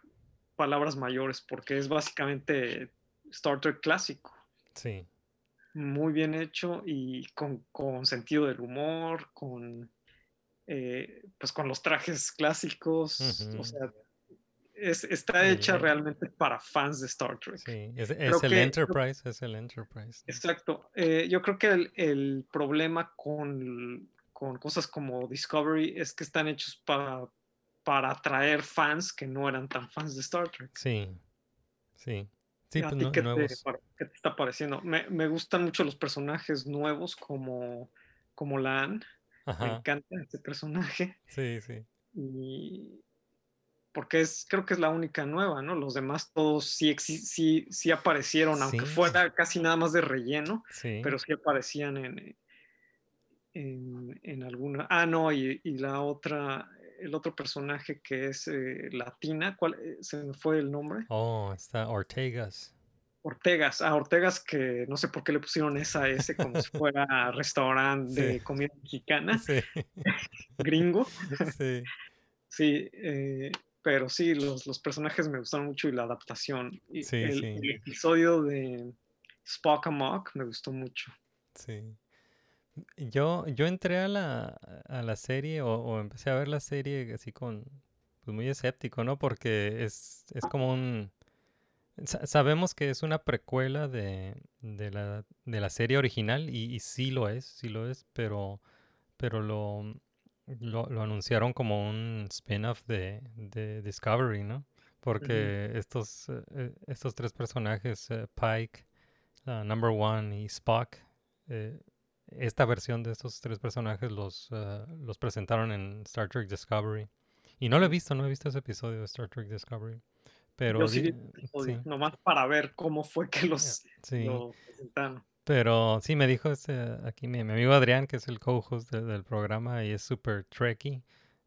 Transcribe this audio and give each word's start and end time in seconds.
palabras 0.55 0.95
mayores 0.95 1.41
porque 1.41 1.77
es 1.77 1.89
básicamente 1.89 2.93
Star 3.31 3.59
Trek 3.59 3.81
clásico. 3.81 4.31
Sí. 4.73 5.05
Muy 5.73 6.13
bien 6.13 6.33
hecho 6.33 6.81
y 6.85 7.25
con, 7.33 7.65
con 7.73 8.05
sentido 8.05 8.45
del 8.45 8.61
humor, 8.61 9.31
con 9.33 9.91
eh, 10.67 11.23
pues 11.37 11.51
con 11.51 11.67
los 11.67 11.81
trajes 11.81 12.31
clásicos. 12.31 13.19
Ujú. 13.19 13.61
O 13.61 13.63
sea, 13.65 13.91
es- 14.81 15.03
está 15.05 15.47
hecha 15.49 15.77
realmente 15.77 16.27
para 16.27 16.59
fans 16.59 16.99
de 17.01 17.07
Star 17.07 17.37
Trek. 17.39 17.57
Sí, 17.57 17.93
es, 17.95 18.09
el 18.09 18.33
que- 18.41 18.61
Enterprise, 18.63 19.27
es 19.29 19.41
el 19.41 19.55
Enterprise. 19.55 20.23
¿no? 20.27 20.33
Exacto. 20.33 20.89
Eh, 20.95 21.27
yo 21.29 21.41
creo 21.41 21.57
que 21.57 21.67
el, 21.67 21.91
el 21.95 22.45
problema 22.51 23.13
con, 23.15 24.09
con 24.33 24.57
cosas 24.57 24.87
como 24.87 25.27
Discovery 25.27 25.93
es 25.97 26.13
que 26.13 26.23
están 26.23 26.47
hechos 26.47 26.81
para, 26.85 27.25
para 27.83 28.11
atraer 28.11 28.63
fans 28.63 29.13
que 29.13 29.27
no 29.27 29.47
eran 29.47 29.67
tan 29.67 29.89
fans 29.89 30.15
de 30.15 30.21
Star 30.21 30.49
Trek. 30.49 30.71
Sí, 30.75 31.09
sí. 31.95 32.27
Sí, 32.69 32.79
¿A 32.81 32.89
pues 32.89 33.03
no- 33.03 33.11
qué, 33.11 33.19
te, 33.19 33.23
nuevos. 33.23 33.61
par- 33.63 33.81
qué 33.97 34.05
te 34.05 34.13
está 34.15 34.35
pareciendo? 34.35 34.79
Me, 34.81 35.09
me 35.09 35.27
gustan 35.27 35.63
mucho 35.65 35.83
los 35.83 35.95
personajes 35.97 36.65
nuevos 36.65 37.15
como, 37.17 37.91
como 38.33 38.57
Lan. 38.57 39.03
Me 39.59 39.67
encanta 39.75 40.15
ese 40.23 40.39
personaje. 40.39 41.17
sí, 41.27 41.59
sí. 41.61 41.83
Y 42.13 43.01
porque 43.93 44.21
es, 44.21 44.45
creo 44.49 44.65
que 44.65 44.73
es 44.73 44.79
la 44.79 44.89
única 44.89 45.25
nueva, 45.25 45.61
¿no? 45.61 45.75
Los 45.75 45.93
demás 45.93 46.31
todos 46.33 46.65
sí, 46.65 46.95
sí, 46.99 47.67
sí 47.69 47.91
aparecieron, 47.91 48.61
aunque 48.61 48.85
fuera 48.85 49.33
casi 49.33 49.59
nada 49.59 49.75
más 49.75 49.91
de 49.93 50.01
relleno, 50.01 50.63
Sí. 50.69 51.01
pero 51.03 51.19
sí 51.19 51.33
aparecían 51.33 51.97
en, 51.97 52.35
en, 53.53 54.19
en 54.23 54.43
alguna. 54.43 54.87
Ah, 54.89 55.05
no, 55.05 55.31
y, 55.31 55.59
y 55.63 55.77
la 55.77 56.01
otra, 56.01 56.69
el 56.99 57.13
otro 57.13 57.35
personaje 57.35 57.99
que 58.01 58.27
es 58.27 58.47
eh, 58.47 58.89
latina, 58.91 59.55
¿cuál 59.57 59.73
eh, 59.75 59.97
se 60.01 60.23
me 60.23 60.33
fue 60.33 60.59
el 60.59 60.71
nombre? 60.71 61.05
Oh, 61.09 61.51
está 61.53 61.87
Ortegas. 61.89 62.73
Ortegas, 63.23 63.81
ah, 63.83 63.93
Ortegas 63.93 64.39
que 64.43 64.85
no 64.89 64.97
sé 64.97 65.07
por 65.09 65.23
qué 65.23 65.31
le 65.31 65.39
pusieron 65.39 65.77
esa 65.77 66.09
S 66.09 66.35
como 66.35 66.59
si 66.59 66.69
fuera 66.75 67.31
restaurante 67.33 68.13
Sí. 68.13 68.21
de 68.21 68.39
comida 68.43 68.69
mexicana, 68.81 69.37
Sí, 69.37 69.59
gringo. 70.57 71.05
sí. 71.57 71.83
Sí, 72.47 72.89
eh, 72.93 73.51
pero 73.83 74.09
sí, 74.09 74.33
los, 74.35 74.67
los 74.67 74.79
personajes 74.79 75.27
me 75.29 75.39
gustaron 75.39 75.67
mucho 75.67 75.89
y 75.89 75.93
la 75.93 76.03
adaptación. 76.03 76.81
Y 76.89 77.01
Sí, 77.01 77.17
el, 77.19 77.39
sí. 77.39 77.63
el 77.63 77.71
episodio 77.71 78.41
de 78.43 78.93
Spock 79.45 79.87
Amok 79.87 80.31
me 80.35 80.45
gustó 80.45 80.71
mucho. 80.71 81.11
Sí. 81.55 81.97
Yo, 82.97 83.45
yo 83.47 83.67
entré 83.67 83.97
a 83.99 84.07
la, 84.07 84.45
a 84.87 85.01
la 85.03 85.15
serie 85.15 85.61
o, 85.61 85.73
o 85.75 85.99
empecé 85.99 86.29
a 86.29 86.35
ver 86.35 86.47
la 86.47 86.59
serie 86.59 87.13
así 87.13 87.31
con, 87.33 87.65
pues 88.23 88.33
muy 88.35 88.47
escéptico, 88.47 89.03
¿no? 89.03 89.17
Porque 89.19 89.83
es, 89.83 90.25
es 90.33 90.47
como 90.47 90.71
un... 90.73 91.11
sa- 92.05 92.27
sabemos 92.27 92.75
que 92.75 92.89
es 92.91 93.03
una 93.03 93.19
precuela 93.19 93.87
de, 93.87 94.35
de 94.61 94.91
la, 94.91 95.25
de 95.45 95.61
la 95.61 95.69
serie 95.71 95.97
original 95.97 96.49
y, 96.49 96.73
y 96.75 96.79
sí 96.81 97.11
lo 97.11 97.29
es, 97.29 97.45
sí 97.45 97.69
lo 97.69 97.89
es, 97.89 98.05
pero, 98.13 98.61
pero 99.17 99.41
lo, 99.41 99.95
lo, 100.45 100.87
lo 100.87 101.01
anunciaron 101.01 101.53
como 101.53 101.89
un 101.89 102.27
spin-off 102.29 102.83
de, 102.85 103.21
de 103.35 103.81
Discovery, 103.81 104.43
¿no? 104.43 104.65
Porque 104.99 105.71
estos, 105.75 106.29
eh, 106.29 106.43
eh, 106.55 106.73
estos 106.87 107.15
tres 107.15 107.33
personajes, 107.33 108.09
eh, 108.11 108.27
Pike, 108.35 108.85
uh, 109.47 109.63
Number 109.63 109.89
One 109.89 110.39
y 110.39 110.45
Spock, 110.45 110.97
eh, 111.47 111.81
esta 112.27 112.65
versión 112.65 113.01
de 113.01 113.11
estos 113.11 113.41
tres 113.41 113.59
personajes 113.59 114.11
los, 114.11 114.51
uh, 114.51 114.85
los 114.99 115.17
presentaron 115.17 115.71
en 115.71 116.03
Star 116.05 116.29
Trek 116.29 116.47
Discovery. 116.47 117.09
Y 117.59 117.69
no 117.69 117.79
lo 117.79 117.85
he 117.85 117.89
visto, 117.89 118.13
no 118.15 118.25
he 118.25 118.29
visto 118.29 118.49
ese 118.49 118.59
episodio 118.59 118.99
de 118.99 119.05
Star 119.05 119.27
Trek 119.27 119.47
Discovery. 119.47 120.01
Pero 120.55 120.79
Yo 120.79 120.87
sí 120.87 121.13
nomás 121.85 122.17
para 122.17 122.45
ver 122.45 122.75
cómo 122.75 123.03
fue 123.03 123.29
que 123.29 123.47
los 123.47 123.83
sí. 124.03 124.25
lo 124.25 124.51
presentaron. 124.65 125.23
Pero 125.43 125.99
sí, 126.01 126.15
me 126.15 126.27
dijo 126.27 126.51
este, 126.51 126.73
aquí 127.05 127.27
mi, 127.27 127.43
mi 127.43 127.53
amigo 127.53 127.73
Adrián, 127.73 128.07
que 128.07 128.17
es 128.17 128.27
el 128.27 128.39
co-host 128.39 128.91
de- 128.91 129.01
del 129.03 129.23
programa 129.23 129.83
y 129.83 129.91
es 129.91 130.03
súper 130.03 130.45
trekkie, 130.45 131.03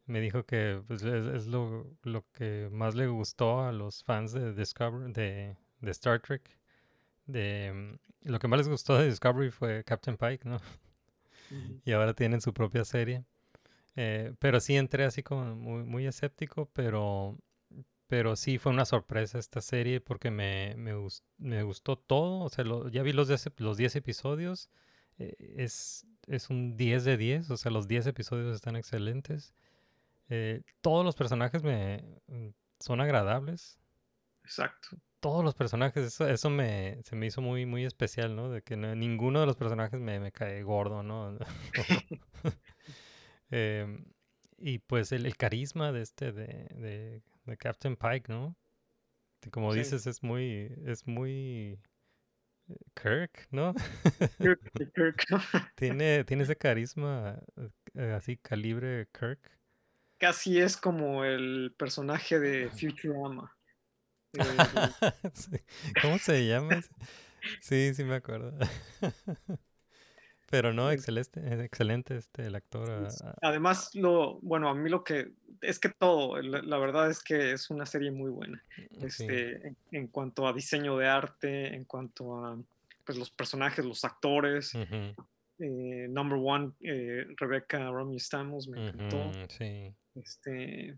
me 0.06 0.20
dijo 0.20 0.44
que 0.44 0.82
pues, 0.86 1.02
es, 1.02 1.26
es 1.26 1.46
lo, 1.46 1.86
lo 2.02 2.24
que 2.32 2.68
más 2.72 2.94
le 2.94 3.06
gustó 3.08 3.62
a 3.62 3.72
los 3.72 4.02
fans 4.04 4.32
de 4.32 4.52
Discovery, 4.54 5.12
de, 5.12 5.56
de 5.80 5.90
Star 5.92 6.20
Trek. 6.20 6.58
De, 7.26 7.72
mm, 8.24 8.30
lo 8.30 8.38
que 8.40 8.48
más 8.48 8.58
les 8.58 8.68
gustó 8.68 8.98
de 8.98 9.06
Discovery 9.08 9.50
fue 9.50 9.84
Captain 9.84 10.16
Pike, 10.16 10.48
¿no? 10.48 10.60
Y 11.84 11.92
ahora 11.92 12.14
tienen 12.14 12.40
su 12.40 12.52
propia 12.52 12.84
serie. 12.84 13.24
Eh, 13.96 14.34
pero 14.40 14.60
sí 14.60 14.76
entré 14.76 15.04
así 15.04 15.22
como 15.22 15.54
muy, 15.56 15.84
muy 15.84 16.06
escéptico, 16.06 16.70
pero, 16.72 17.38
pero 18.06 18.36
sí 18.36 18.58
fue 18.58 18.72
una 18.72 18.84
sorpresa 18.84 19.38
esta 19.38 19.60
serie 19.60 20.00
porque 20.00 20.30
me, 20.30 20.74
me, 20.76 20.94
gus- 20.94 21.22
me 21.38 21.62
gustó 21.62 21.96
todo. 21.96 22.40
O 22.44 22.48
sea, 22.50 22.64
lo- 22.64 22.88
ya 22.88 23.02
vi 23.02 23.12
los 23.12 23.28
10, 23.28 23.46
ep- 23.46 23.60
los 23.60 23.76
10 23.76 23.96
episodios. 23.96 24.70
eh, 25.18 25.34
es, 25.56 26.06
es 26.26 26.50
un 26.50 26.76
10 26.76 27.04
de 27.04 27.16
10, 27.16 27.50
o 27.50 27.56
sea, 27.56 27.70
los 27.70 27.86
10 27.88 28.06
episodios 28.06 28.54
están 28.54 28.76
excelentes. 28.76 29.54
Eh, 30.28 30.62
todos 30.80 31.04
los 31.04 31.14
personajes 31.16 31.62
me 31.62 32.02
mm, 32.26 32.48
son 32.80 33.00
agradables. 33.00 33.78
Exacto. 34.44 34.96
Todos 35.20 35.42
los 35.44 35.54
personajes, 35.54 36.04
eso, 36.04 36.28
eso 36.28 36.50
me, 36.50 36.98
se 37.04 37.16
me 37.16 37.26
hizo 37.26 37.40
muy, 37.40 37.64
muy 37.64 37.84
especial, 37.86 38.36
¿no? 38.36 38.50
De 38.50 38.60
que 38.62 38.76
no- 38.76 38.94
ninguno 38.94 39.40
de 39.40 39.46
los 39.46 39.56
personajes 39.56 39.98
me, 40.00 40.20
me 40.20 40.32
cae 40.32 40.62
gordo, 40.62 41.02
¿no? 41.02 41.38
Em, 43.50 44.04
y 44.58 44.78
pues 44.80 45.12
el, 45.12 45.26
el 45.26 45.36
carisma 45.36 45.92
de 45.92 46.02
este, 46.02 46.32
de, 46.32 46.46
de, 46.74 47.22
de 47.44 47.56
Captain 47.56 47.96
Pike, 47.96 48.28
¿no? 48.28 48.56
Como 49.50 49.72
Sí. 49.72 49.80
dices, 49.80 50.06
es 50.06 50.22
muy, 50.22 50.72
es 50.86 51.06
muy 51.06 51.78
eh, 52.68 52.74
Kirk, 52.94 53.46
¿no? 53.50 53.74
Kirk, 54.40 54.60
Kirk. 54.94 55.26
tiene, 55.76 56.24
tiene 56.24 56.44
ese 56.44 56.56
carisma 56.56 57.38
eh, 57.94 58.12
así, 58.12 58.36
calibre 58.38 59.08
Kirk. 59.12 59.40
Casi 60.18 60.58
es 60.60 60.76
como 60.76 61.24
el 61.24 61.74
personaje 61.76 62.38
de 62.38 62.70
Futurama. 62.70 63.52
¿Cómo 66.00 66.18
se 66.18 66.46
llama? 66.46 66.80
Sí, 67.60 67.92
sí 67.94 68.04
me 68.04 68.16
acuerdo. 68.16 68.52
Pero 70.54 70.72
no, 70.72 70.88
excelente, 70.88 71.64
excelente 71.64 72.16
este 72.16 72.46
el 72.46 72.54
actor. 72.54 72.88
ah, 72.88 73.08
ah, 73.24 73.34
Además, 73.42 73.92
lo, 73.94 74.38
bueno, 74.40 74.68
a 74.68 74.74
mí 74.76 74.88
lo 74.88 75.02
que 75.02 75.32
es 75.60 75.80
que 75.80 75.88
todo, 75.88 76.40
la, 76.40 76.62
la 76.62 76.78
verdad 76.78 77.10
es 77.10 77.24
que 77.24 77.50
es 77.50 77.70
una 77.70 77.86
serie 77.86 78.12
muy 78.12 78.30
buena. 78.30 78.62
sí. 78.76 78.86
Este, 79.00 79.66
en, 79.66 79.76
en 79.90 80.06
cuanto 80.06 80.46
a 80.46 80.52
diseño 80.52 80.96
de 80.96 81.08
arte, 81.08 81.74
en 81.74 81.84
cuanto 81.84 82.36
a 82.44 82.56
pues, 83.04 83.18
los 83.18 83.32
personajes, 83.32 83.84
los 83.84 84.04
actores. 84.04 84.72
Eh, 85.58 86.06
number 86.08 86.38
one, 86.40 86.70
eh, 86.82 87.26
Rebecca 87.36 87.90
Romeo 87.90 88.20
Stamos, 88.20 88.68
me 88.68 88.88
encantó. 88.90 89.32
sí. 89.48 89.92
Este, 90.14 90.96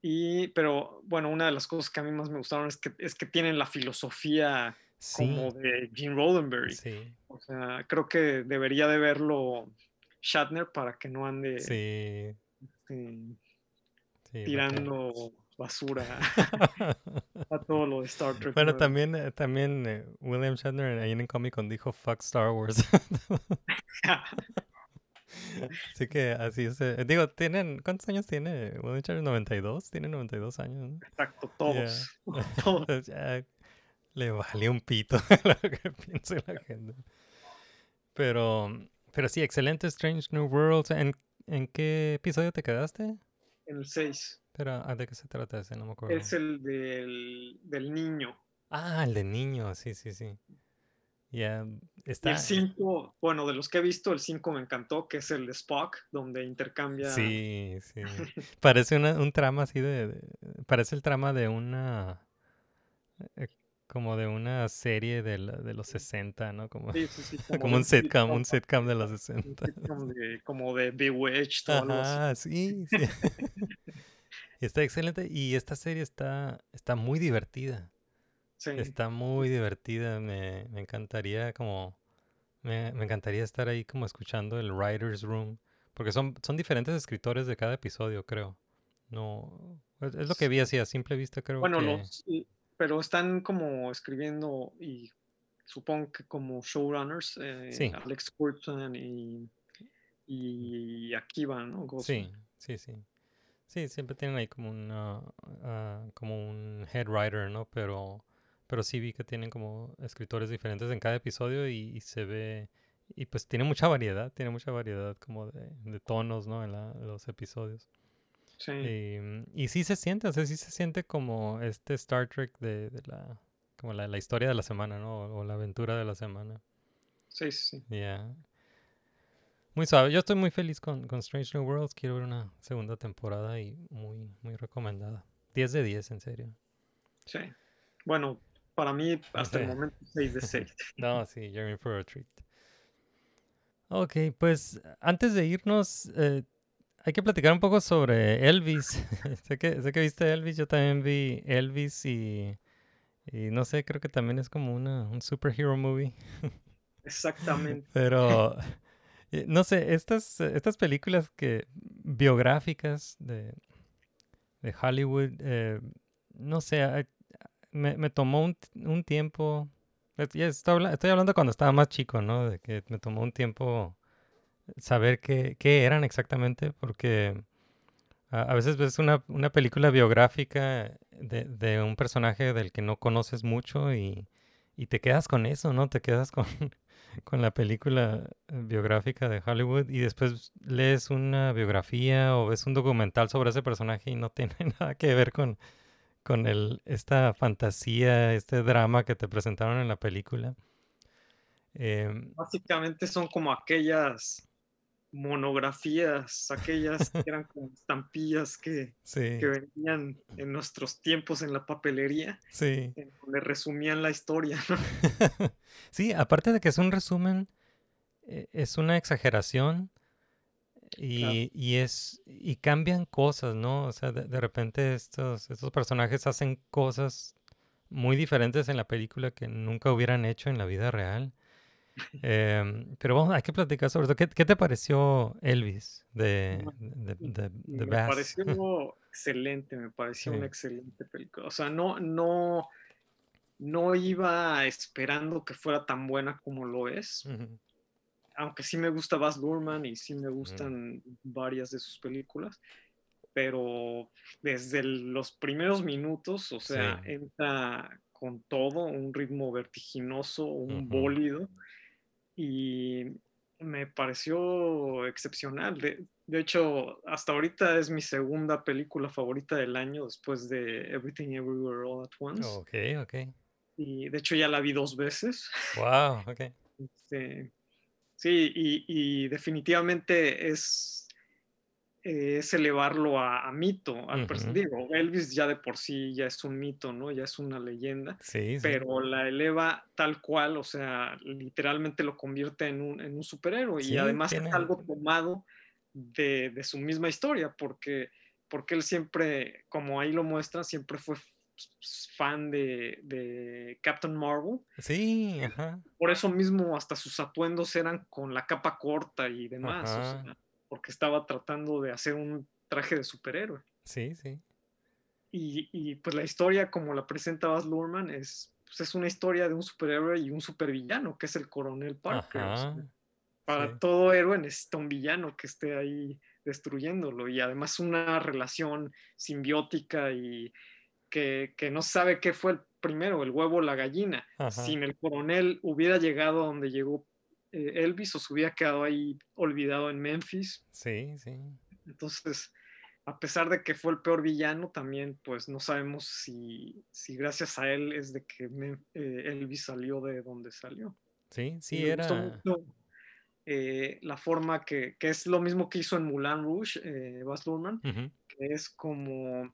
y, 0.00 0.48
pero 0.48 1.02
bueno, 1.04 1.28
una 1.28 1.44
de 1.44 1.52
las 1.52 1.66
cosas 1.66 1.90
que 1.90 2.00
a 2.00 2.02
mí 2.02 2.12
más 2.12 2.30
me 2.30 2.38
gustaron 2.38 2.66
es 2.68 2.78
que, 2.78 2.92
es 2.96 3.14
que 3.14 3.26
tienen 3.26 3.58
la 3.58 3.66
filosofía 3.66 4.74
como 5.16 5.50
de 5.52 5.90
Gene 5.94 6.14
Roddenberry. 6.14 6.74
sí, 6.74 7.14
O 7.28 7.40
sea, 7.40 7.84
creo 7.88 8.08
que 8.08 8.42
debería 8.44 8.86
de 8.86 8.98
verlo 8.98 9.70
Shatner 10.22 10.70
para 10.72 10.98
que 10.98 11.08
no 11.08 11.26
ande 11.26 11.58
sí, 11.60 12.36
este, 12.88 14.44
tirando 14.44 15.32
basura 15.56 16.04
a 17.50 17.58
todo 17.66 17.86
lo 17.86 18.00
de 18.00 18.06
Star 18.06 18.34
Trek. 18.34 18.54
Bueno, 18.54 18.76
también, 18.76 19.14
eh, 19.14 19.30
también 19.30 19.84
eh, 19.86 20.04
William 20.20 20.54
Shatner 20.54 20.98
ahí 20.98 21.12
en 21.12 21.26
Comic 21.26 21.54
Con 21.54 21.68
dijo 21.68 21.92
fuck 21.92 22.20
Star 22.22 22.50
Wars. 22.50 22.82
Así 25.94 26.08
que 26.08 26.32
así 26.32 26.64
es. 26.64 26.80
eh, 26.80 27.04
Digo, 27.06 27.30
tienen, 27.30 27.80
¿cuántos 27.82 28.08
años 28.08 28.26
tiene 28.26 28.72
William 28.82 29.00
Shatner? 29.00 29.22
92, 29.22 29.90
tiene 29.90 30.08
92 30.08 30.58
años, 30.58 30.90
¿no? 30.90 30.96
Exacto, 31.06 31.52
todos. 31.56 32.10
todos. 32.64 33.10
Le 34.14 34.30
valió 34.30 34.70
un 34.72 34.80
pito 34.80 35.16
lo 35.44 35.56
que 35.70 35.90
piense 35.92 36.42
la 36.46 36.60
gente. 36.60 36.94
Pero, 38.14 38.68
pero 39.12 39.28
sí, 39.28 39.42
excelente 39.42 39.86
Strange 39.86 40.28
New 40.32 40.46
Worlds. 40.46 40.90
¿En, 40.90 41.12
en 41.46 41.66
qué 41.68 42.14
episodio 42.14 42.52
te 42.52 42.62
quedaste? 42.62 43.16
En 43.66 43.76
el 43.76 43.86
6 43.86 44.42
Pero, 44.52 44.72
ah, 44.84 44.94
¿de 44.96 45.06
qué 45.06 45.14
se 45.14 45.28
trata 45.28 45.60
ese? 45.60 45.76
No 45.76 45.86
me 45.86 45.92
acuerdo. 45.92 46.16
es 46.16 46.32
el 46.32 46.62
del, 46.62 47.60
del 47.62 47.92
niño. 47.94 48.36
Ah, 48.68 49.04
el 49.04 49.14
de 49.14 49.24
niño, 49.24 49.74
sí, 49.74 49.94
sí, 49.94 50.12
sí. 50.12 50.38
Ya 51.32 51.64
está. 52.04 52.32
el 52.32 52.38
5, 52.38 53.16
bueno, 53.20 53.46
de 53.46 53.54
los 53.54 53.68
que 53.68 53.78
he 53.78 53.80
visto, 53.80 54.12
el 54.12 54.18
5 54.18 54.50
me 54.50 54.60
encantó, 54.60 55.06
que 55.06 55.18
es 55.18 55.30
el 55.30 55.46
de 55.46 55.52
Spock, 55.52 55.96
donde 56.10 56.42
intercambia. 56.44 57.08
Sí, 57.10 57.78
sí. 57.82 58.02
Parece 58.60 58.96
una- 58.96 59.14
un 59.14 59.30
trama 59.30 59.62
así 59.62 59.80
de, 59.80 60.08
de- 60.08 60.64
Parece 60.66 60.96
el 60.96 61.02
trama 61.02 61.32
de 61.32 61.46
una. 61.46 62.26
Como 63.90 64.16
de 64.16 64.26
una 64.26 64.68
serie 64.68 65.22
de, 65.22 65.38
la- 65.38 65.56
de 65.56 65.74
los 65.74 65.88
60, 65.88 66.52
¿no? 66.52 66.68
Como, 66.68 66.92
Sí, 66.92 67.06
sí, 67.08 67.22
sí, 67.22 67.38
como 67.60 67.76
un 67.76 67.84
sitcom, 67.84 68.32
un 68.32 68.44
sitcom, 68.44 68.44
sitcom 68.44 68.86
de 68.86 68.94
los 68.94 69.10
un 69.10 69.18
60. 69.18 69.66
sitcom 69.66 70.08
de- 70.08 70.40
como 70.44 70.74
de 70.76 70.90
Bewitched. 70.92 71.64
Ajá, 71.72 72.34
sí, 72.34 72.86
sí. 72.88 73.02
Está 74.60 74.82
excelente. 74.82 75.28
Y 75.30 75.54
esta 75.54 75.76
serie 75.76 76.02
está, 76.02 76.64
está 76.72 76.96
muy 76.96 77.18
divertida. 77.18 77.90
Sí, 78.56 78.70
Está 78.76 79.10
muy 79.10 79.48
divertida, 79.50 80.20
me, 80.20 80.66
me 80.70 80.80
encantaría 80.82 81.52
como, 81.52 81.96
me, 82.62 82.92
me 82.92 83.04
encantaría 83.04 83.44
estar 83.44 83.68
ahí 83.68 83.84
como 83.84 84.06
escuchando 84.06 84.60
el 84.60 84.72
writer's 84.72 85.22
room, 85.22 85.58
porque 85.94 86.12
son, 86.12 86.34
son 86.42 86.56
diferentes 86.56 86.94
escritores 86.94 87.46
de 87.46 87.56
cada 87.56 87.74
episodio, 87.74 88.26
creo. 88.26 88.58
No, 89.10 89.80
es, 90.00 90.14
lo 90.28 90.34
que 90.36 90.48
vi 90.48 90.60
así 90.60 90.78
a 90.78 90.86
simple 90.86 91.16
vista, 91.16 91.42
creo 91.42 91.60
bueno, 91.60 91.80
que... 91.80 91.82
los, 91.82 92.24
pero 92.80 92.98
están 92.98 93.42
como 93.42 93.90
escribiendo 93.90 94.72
y 94.80 95.12
supongo 95.66 96.10
que 96.10 96.24
como 96.24 96.62
showrunners, 96.62 97.38
eh, 97.42 97.68
Sí. 97.70 97.92
Alex 97.94 98.30
Kurtzman 98.30 98.96
y, 98.96 99.46
y 100.26 101.12
Akiva, 101.12 101.62
¿no? 101.66 101.86
Sí, 102.00 102.26
sí, 102.56 102.78
sí. 102.78 102.94
Sí, 103.66 103.86
siempre 103.88 104.16
tienen 104.16 104.38
ahí 104.38 104.48
como 104.48 104.70
una, 104.70 105.20
ah, 105.62 106.06
como 106.14 106.48
un 106.48 106.86
head 106.90 107.06
writer, 107.06 107.50
¿no? 107.50 107.66
Pero, 107.66 108.24
pero 108.66 108.82
sí 108.82 108.98
vi 108.98 109.12
que 109.12 109.24
tienen 109.24 109.50
como 109.50 109.94
escritores 109.98 110.48
diferentes 110.48 110.90
en 110.90 111.00
cada 111.00 111.16
episodio 111.16 111.68
y, 111.68 111.94
y 111.94 112.00
se 112.00 112.24
ve, 112.24 112.70
y 113.14 113.26
pues 113.26 113.46
tiene 113.46 113.66
mucha 113.66 113.88
variedad, 113.88 114.32
tiene 114.32 114.50
mucha 114.50 114.70
variedad 114.70 115.18
como 115.18 115.48
de, 115.48 115.68
de 115.84 116.00
tonos, 116.00 116.46
¿no? 116.46 116.64
En, 116.64 116.72
la- 116.72 116.94
los 116.94 117.28
episodios. 117.28 117.90
Sí, 118.60 118.72
Y, 118.80 119.18
mm, 119.20 119.44
y 119.54 119.68
sí 119.68 119.84
se 119.84 119.96
siente, 119.96 120.28
o 120.28 120.32
sea, 120.32 120.46
sí 120.46 120.56
se 120.56 120.70
siente 120.70 121.04
como 121.04 121.60
este 121.60 121.94
Star 121.94 122.28
Trek 122.28 122.58
de, 122.60 122.90
de 122.90 123.02
la, 123.06 123.40
como 123.76 123.92
la, 123.94 124.08
la 124.08 124.18
historia 124.18 124.48
de 124.48 124.54
la 124.54 124.62
semana, 124.62 124.98
¿no? 124.98 125.20
O, 125.22 125.40
o 125.40 125.44
la 125.44 125.54
aventura 125.54 125.96
de 125.98 126.04
la 126.04 126.14
semana. 126.14 126.60
sí, 127.28 127.50
sí, 127.50 127.66
sí. 127.78 127.84
Ya. 127.88 128.34
Muy 129.74 129.86
suave. 129.86 130.12
Yo 130.12 130.18
estoy 130.20 130.36
muy 130.36 130.50
feliz 130.50 130.80
con, 130.80 131.06
con 131.08 131.18
Strange 131.20 131.56
New 131.58 131.66
Worlds. 131.66 131.94
Quiero 131.94 132.16
ver 132.16 132.24
una 132.24 132.52
segunda 132.60 132.96
temporada 132.96 133.60
y 133.60 133.76
muy, 133.90 134.30
muy 134.42 134.56
recomendada. 134.56 135.24
10 135.54 135.72
de 135.72 135.82
10, 135.82 136.10
en 136.12 136.20
serio. 136.20 136.54
sí. 137.26 137.38
Bueno, 138.04 138.40
para 138.74 138.92
mí 138.92 139.20
hasta 139.34 139.58
el 139.58 139.66
momento 139.66 139.96
6 140.04 140.34
de 140.34 140.40
6. 140.40 140.74
No, 140.96 141.26
sí, 141.26 141.50
you're 141.50 141.70
in 141.70 141.78
for 141.78 141.98
a 141.98 142.04
treat. 142.04 142.26
Ok, 143.88 144.16
pues 144.38 144.80
antes 145.00 145.34
de 145.34 145.46
irnos, 145.46 146.06
eh, 146.16 146.44
hay 147.04 147.12
que 147.12 147.22
platicar 147.22 147.52
un 147.52 147.60
poco 147.60 147.80
sobre 147.80 148.48
Elvis. 148.48 149.02
sé, 149.44 149.58
que, 149.58 149.82
sé 149.82 149.92
que 149.92 150.00
viste 150.00 150.32
Elvis, 150.32 150.56
yo 150.56 150.66
también 150.66 151.02
vi 151.02 151.42
Elvis 151.46 152.04
y, 152.04 152.58
y 153.26 153.50
no 153.50 153.64
sé, 153.64 153.84
creo 153.84 154.00
que 154.00 154.08
también 154.08 154.38
es 154.38 154.48
como 154.48 154.74
una, 154.74 155.08
un 155.08 155.22
superhero 155.22 155.76
movie. 155.76 156.12
Exactamente. 157.04 157.88
Pero, 157.92 158.56
eh, 159.32 159.44
no 159.48 159.64
sé, 159.64 159.94
estas, 159.94 160.40
estas 160.40 160.76
películas 160.76 161.30
que 161.30 161.66
biográficas 161.72 163.16
de, 163.18 163.54
de 164.60 164.74
Hollywood, 164.80 165.30
eh, 165.40 165.80
no 166.34 166.60
sé, 166.60 167.06
me, 167.72 167.96
me 167.96 168.10
tomó 168.10 168.44
un, 168.44 168.56
un 168.74 169.04
tiempo, 169.04 169.70
estoy 170.16 171.10
hablando 171.10 171.32
cuando 171.32 171.50
estaba 171.50 171.72
más 171.72 171.88
chico, 171.88 172.20
¿no? 172.20 172.50
De 172.50 172.58
que 172.58 172.84
me 172.88 172.98
tomó 172.98 173.22
un 173.22 173.32
tiempo 173.32 173.96
saber 174.76 175.20
qué, 175.20 175.56
qué 175.58 175.84
eran 175.84 176.04
exactamente, 176.04 176.72
porque 176.72 177.42
a, 178.30 178.54
veces 178.54 178.76
ves 178.76 178.98
una, 178.98 179.24
una 179.28 179.50
película 179.50 179.90
biográfica 179.90 180.96
de, 181.10 181.44
de 181.44 181.82
un 181.82 181.96
personaje 181.96 182.52
del 182.52 182.72
que 182.72 182.82
no 182.82 182.96
conoces 182.96 183.44
mucho 183.44 183.94
y, 183.94 184.28
y 184.76 184.86
te 184.86 185.00
quedas 185.00 185.28
con 185.28 185.46
eso, 185.46 185.72
¿no? 185.72 185.88
Te 185.88 186.00
quedas 186.00 186.30
con, 186.30 186.46
con 187.24 187.42
la 187.42 187.50
película 187.50 188.30
eh, 188.48 188.62
biográfica 188.64 189.28
de 189.28 189.42
Hollywood 189.44 189.90
y 189.90 189.98
después 189.98 190.52
lees 190.64 191.10
una 191.10 191.52
biografía 191.52 192.36
o 192.36 192.46
ves 192.46 192.66
un 192.66 192.74
documental 192.74 193.28
sobre 193.28 193.50
ese 193.50 193.62
personaje 193.62 194.10
y 194.10 194.16
no 194.16 194.30
tiene 194.30 194.54
nada 194.78 194.94
que 194.94 195.14
ver 195.14 195.32
con, 195.32 195.58
con 196.22 196.46
el, 196.46 196.82
esta 196.84 197.34
fantasía, 197.34 198.32
este 198.34 198.62
drama 198.62 199.04
que 199.04 199.16
te 199.16 199.28
presentaron 199.28 199.80
en 199.80 199.88
la 199.88 199.96
película. 199.96 200.54
Em, 201.74 202.32
Básicamente 202.34 203.06
son 203.06 203.28
como 203.28 203.52
aquellas 203.52 204.48
monografías, 205.12 206.50
aquellas 206.50 207.10
que 207.10 207.22
eran 207.26 207.44
como 207.44 207.70
estampillas 207.72 208.56
que, 208.56 208.94
sí, 209.02 209.38
que 209.38 209.46
venían 209.46 210.20
en 210.36 210.52
nuestros 210.52 211.00
tiempos 211.00 211.42
en 211.42 211.52
la 211.52 211.66
papelería, 211.66 212.40
sí. 212.50 212.92
en 212.94 213.12
donde 213.22 213.40
resumían 213.40 214.02
la 214.02 214.10
historia. 214.10 214.58
¿no? 214.68 214.76
Sí, 215.90 216.12
aparte 216.12 216.52
de 216.52 216.60
que 216.60 216.68
es 216.68 216.78
un 216.78 216.92
resumen, 216.92 217.48
eh, 218.22 218.48
es 218.52 218.78
una 218.78 218.96
exageración 218.96 219.90
y, 220.96 221.50
y 221.54 221.76
es 221.76 222.22
y 222.26 222.56
cambian 222.56 223.06
cosas, 223.06 223.54
¿no? 223.54 223.84
O 223.84 223.92
sea, 223.92 224.12
de, 224.12 224.24
de 224.24 224.40
repente 224.40 224.94
estos, 224.94 225.50
estos 225.50 225.70
personajes 225.70 226.26
hacen 226.26 226.60
cosas 226.70 227.34
muy 227.88 228.16
diferentes 228.16 228.68
en 228.68 228.76
la 228.76 228.86
película 228.86 229.32
que 229.32 229.48
nunca 229.48 229.92
hubieran 229.92 230.24
hecho 230.24 230.50
en 230.50 230.58
la 230.58 230.64
vida 230.64 230.90
real. 230.90 231.32
Em, 232.22 232.96
pero 232.96 233.14
vamos, 233.14 233.34
hay 233.34 233.42
que 233.42 233.52
platicar 233.52 233.90
sobre 233.90 234.04
eso. 234.06 234.16
¿Qué, 234.16 234.28
qué 234.28 234.44
te 234.44 234.56
pareció 234.56 235.36
Elvis 235.42 236.06
de, 236.12 236.64
de, 236.78 237.14
de- 237.18 237.50
de 237.50 237.84
me 237.86 237.86
Bass? 237.86 238.08
pareció 238.08 238.96
excelente, 239.08 239.76
me 239.76 239.90
pareció 239.96 240.32
Sí. 240.32 240.38
una 240.38 240.46
excelente 240.46 241.04
película. 241.04 241.46
O 241.46 241.50
sea, 241.50 241.70
no, 241.70 241.98
no, 242.00 242.68
no 243.58 243.94
iba 243.94 244.64
esperando 244.66 245.44
que 245.44 245.54
fuera 245.54 245.84
tan 245.84 246.06
buena 246.06 246.38
como 246.42 246.64
lo 246.64 246.88
es. 246.88 247.28
Aunque 248.36 248.62
sí 248.62 248.76
me 248.78 248.88
gusta 248.88 249.16
Baz 249.16 249.36
Luhrmann 249.36 249.84
y 249.84 249.96
sí 249.96 250.14
me 250.14 250.28
gustan 250.30 251.02
varias 251.22 251.70
de 251.70 251.78
sus 251.78 251.98
películas, 251.98 252.58
pero 253.32 254.10
desde 254.40 254.80
el- 254.80 255.12
los 255.12 255.32
primeros 255.32 255.82
minutos, 255.82 256.50
o 256.52 256.60
sea, 256.60 257.00
Sí. 257.04 257.10
entra 257.12 258.00
con 258.12 258.42
todo, 258.48 258.84
un 258.84 259.12
ritmo 259.14 259.50
vertiginoso, 259.52 260.44
un 260.46 260.88
bólido, 260.88 261.48
y 262.40 263.04
me 263.58 263.86
pareció 263.86 265.06
excepcional. 265.06 265.78
De, 265.78 266.06
de 266.26 266.40
hecho, 266.40 267.06
hasta 267.06 267.32
ahorita 267.32 267.78
es 267.78 267.90
mi 267.90 268.00
segunda 268.00 268.64
película 268.64 269.10
favorita 269.10 269.56
del 269.56 269.76
año 269.76 270.06
después 270.06 270.48
de 270.48 270.90
Everything 270.90 271.32
Everywhere 271.32 271.86
All 271.86 272.04
at 272.04 272.10
Once. 272.18 272.48
Ok, 272.48 273.02
ok. 273.02 273.14
Y 273.76 274.08
de 274.08 274.18
hecho 274.18 274.34
ya 274.34 274.48
la 274.48 274.60
vi 274.60 274.72
dos 274.72 274.96
veces. 274.96 275.50
Wow, 275.76 276.22
ok. 276.26 276.40
Este, 276.80 277.52
sí, 278.16 278.50
y, 278.54 278.84
y 278.88 279.28
definitivamente 279.28 280.48
es, 280.48 280.99
eh, 282.02 282.38
es 282.38 282.54
elevarlo 282.54 283.18
a, 283.18 283.48
a 283.48 283.52
mito. 283.52 284.08
Al 284.10 284.22
Ujú. 284.22 284.52
digo, 284.52 284.88
Elvis 284.92 285.34
ya 285.34 285.46
de 285.46 285.56
por 285.56 285.76
sí 285.76 286.14
ya 286.14 286.26
es 286.26 286.42
un 286.44 286.58
mito, 286.58 286.92
¿no? 286.92 287.10
Ya 287.10 287.24
es 287.24 287.38
una 287.38 287.58
leyenda, 287.60 288.18
Sí, 288.20 288.58
sí. 288.58 288.68
pero 288.68 289.00
la 289.00 289.28
eleva 289.28 289.90
tal 289.94 290.20
cual, 290.20 290.56
o 290.56 290.64
sea, 290.64 291.16
literalmente 291.22 292.02
lo 292.04 292.16
convierte 292.16 292.66
en 292.68 292.80
un, 292.82 293.00
en 293.00 293.16
un 293.16 293.22
superhéroe 293.24 293.82
Sí, 293.82 293.94
y 293.94 293.98
además 293.98 294.30
tiene- 294.30 294.48
es 294.48 294.54
algo 294.54 294.84
tomado 294.86 295.44
de, 295.92 296.50
de 296.50 296.64
su 296.64 296.78
misma 296.78 297.08
historia, 297.08 297.54
porque, 297.58 298.10
porque 298.48 298.74
él 298.74 298.82
siempre, 298.82 299.64
como 299.68 300.00
ahí 300.00 300.12
lo 300.12 300.24
muestran, 300.24 300.64
siempre 300.64 300.98
fue 300.98 301.16
fan 302.16 302.50
de, 302.50 302.98
de 303.02 303.78
Captain 303.82 304.14
Marvel 304.16 304.60
Sí, 304.78 305.40
ajá. 305.44 305.80
por 305.98 306.10
eso 306.10 306.28
mismo 306.30 306.76
hasta 306.76 306.96
sus 306.96 307.20
atuendos 307.20 307.74
eran 307.76 308.06
con 308.08 308.32
la 308.34 308.46
capa 308.46 308.78
corta 308.78 309.28
y 309.28 309.48
demás, 309.48 309.96
o 309.98 310.02
sea, 310.02 310.36
porque 310.70 310.92
estaba 310.92 311.26
tratando 311.26 311.82
de 311.82 311.90
hacer 311.90 312.14
un 312.14 312.48
traje 312.68 312.94
de 312.94 313.04
superhéroe. 313.04 313.60
Sí, 313.84 314.14
sí. 314.14 314.40
Y, 315.32 315.68
y, 315.72 315.96
pues 315.96 316.14
la 316.14 316.22
historia 316.22 316.70
como 316.70 316.94
la 316.94 317.06
presenta 317.06 317.48
Baz 317.48 317.66
Luhrmann 317.66 318.08
es, 318.08 318.54
pues, 318.64 318.80
es 318.80 318.94
una 318.94 319.08
historia 319.08 319.48
de 319.48 319.54
un 319.54 319.62
superhéroe 319.62 320.18
y 320.18 320.30
un 320.30 320.40
supervillano, 320.40 321.18
que 321.18 321.26
es 321.26 321.34
el 321.36 321.48
coronel 321.48 321.96
Parker. 321.96 322.42
o 322.42 322.56
sea, 322.56 322.76
para 323.44 323.72
sí. 323.72 323.78
todo 323.80 324.12
héroe 324.12 324.38
necesita 324.38 324.78
un 324.78 324.88
villano 324.88 325.36
que 325.36 325.48
esté 325.48 325.76
ahí 325.76 326.20
destruyéndolo 326.44 327.28
y 327.28 327.40
además 327.40 327.80
una 327.80 328.20
relación 328.20 328.92
simbiótica 329.16 330.12
y 330.12 330.52
que, 331.08 331.54
que 331.56 331.70
no 331.70 331.82
sabe 331.82 332.20
qué 332.20 332.32
fue 332.32 332.52
el 332.52 332.60
primero, 332.78 333.24
el 333.24 333.30
huevo 333.30 333.56
o 333.56 333.60
la 333.60 333.74
gallina. 333.74 334.24
Ajá. 334.38 334.50
Sin 334.52 334.84
el 334.84 334.96
coronel 334.96 335.58
hubiera 335.62 335.98
llegado 335.98 336.44
a 336.44 336.46
donde 336.46 336.70
llegó 336.70 337.08
Elvis 337.52 338.14
o 338.14 338.18
se 338.18 338.32
hubiera 338.32 338.54
quedado 338.54 338.82
ahí 338.84 339.18
olvidado 339.34 339.90
en 339.90 339.98
Memphis. 340.00 340.66
Sí, 340.72 341.16
sí. 341.18 341.32
Entonces, 341.86 342.52
a 343.06 343.18
pesar 343.18 343.48
de 343.48 343.62
que 343.62 343.74
fue 343.74 343.92
el 343.92 344.02
peor 344.02 344.22
villano, 344.22 344.70
también 344.70 345.18
pues 345.24 345.48
no 345.48 345.58
sabemos 345.60 346.06
si, 346.06 346.84
si 346.90 347.16
gracias 347.16 347.58
a 347.58 347.72
él 347.72 347.92
es 347.92 348.12
de 348.12 348.24
que 348.24 348.48
Mem- 348.48 348.84
eh, 348.94 349.22
Elvis 349.26 349.64
salió 349.64 350.00
de 350.00 350.22
donde 350.22 350.50
salió. 350.52 350.96
Sí, 351.30 351.58
sí, 351.60 351.86
era. 351.86 352.06
mucho, 352.14 352.64
eh, 353.46 353.98
la 354.02 354.16
forma 354.16 354.64
que, 354.64 354.96
que 354.98 355.08
es 355.08 355.26
lo 355.26 355.40
mismo 355.40 355.68
que 355.68 355.78
hizo 355.80 355.96
en 355.96 356.04
Moulin 356.04 356.42
Rouge, 356.44 356.80
eh, 356.84 357.22
Baz 357.24 357.46
Luhrmann, 357.46 357.80
que 358.28 358.46
es 358.46 358.68
como 358.68 359.52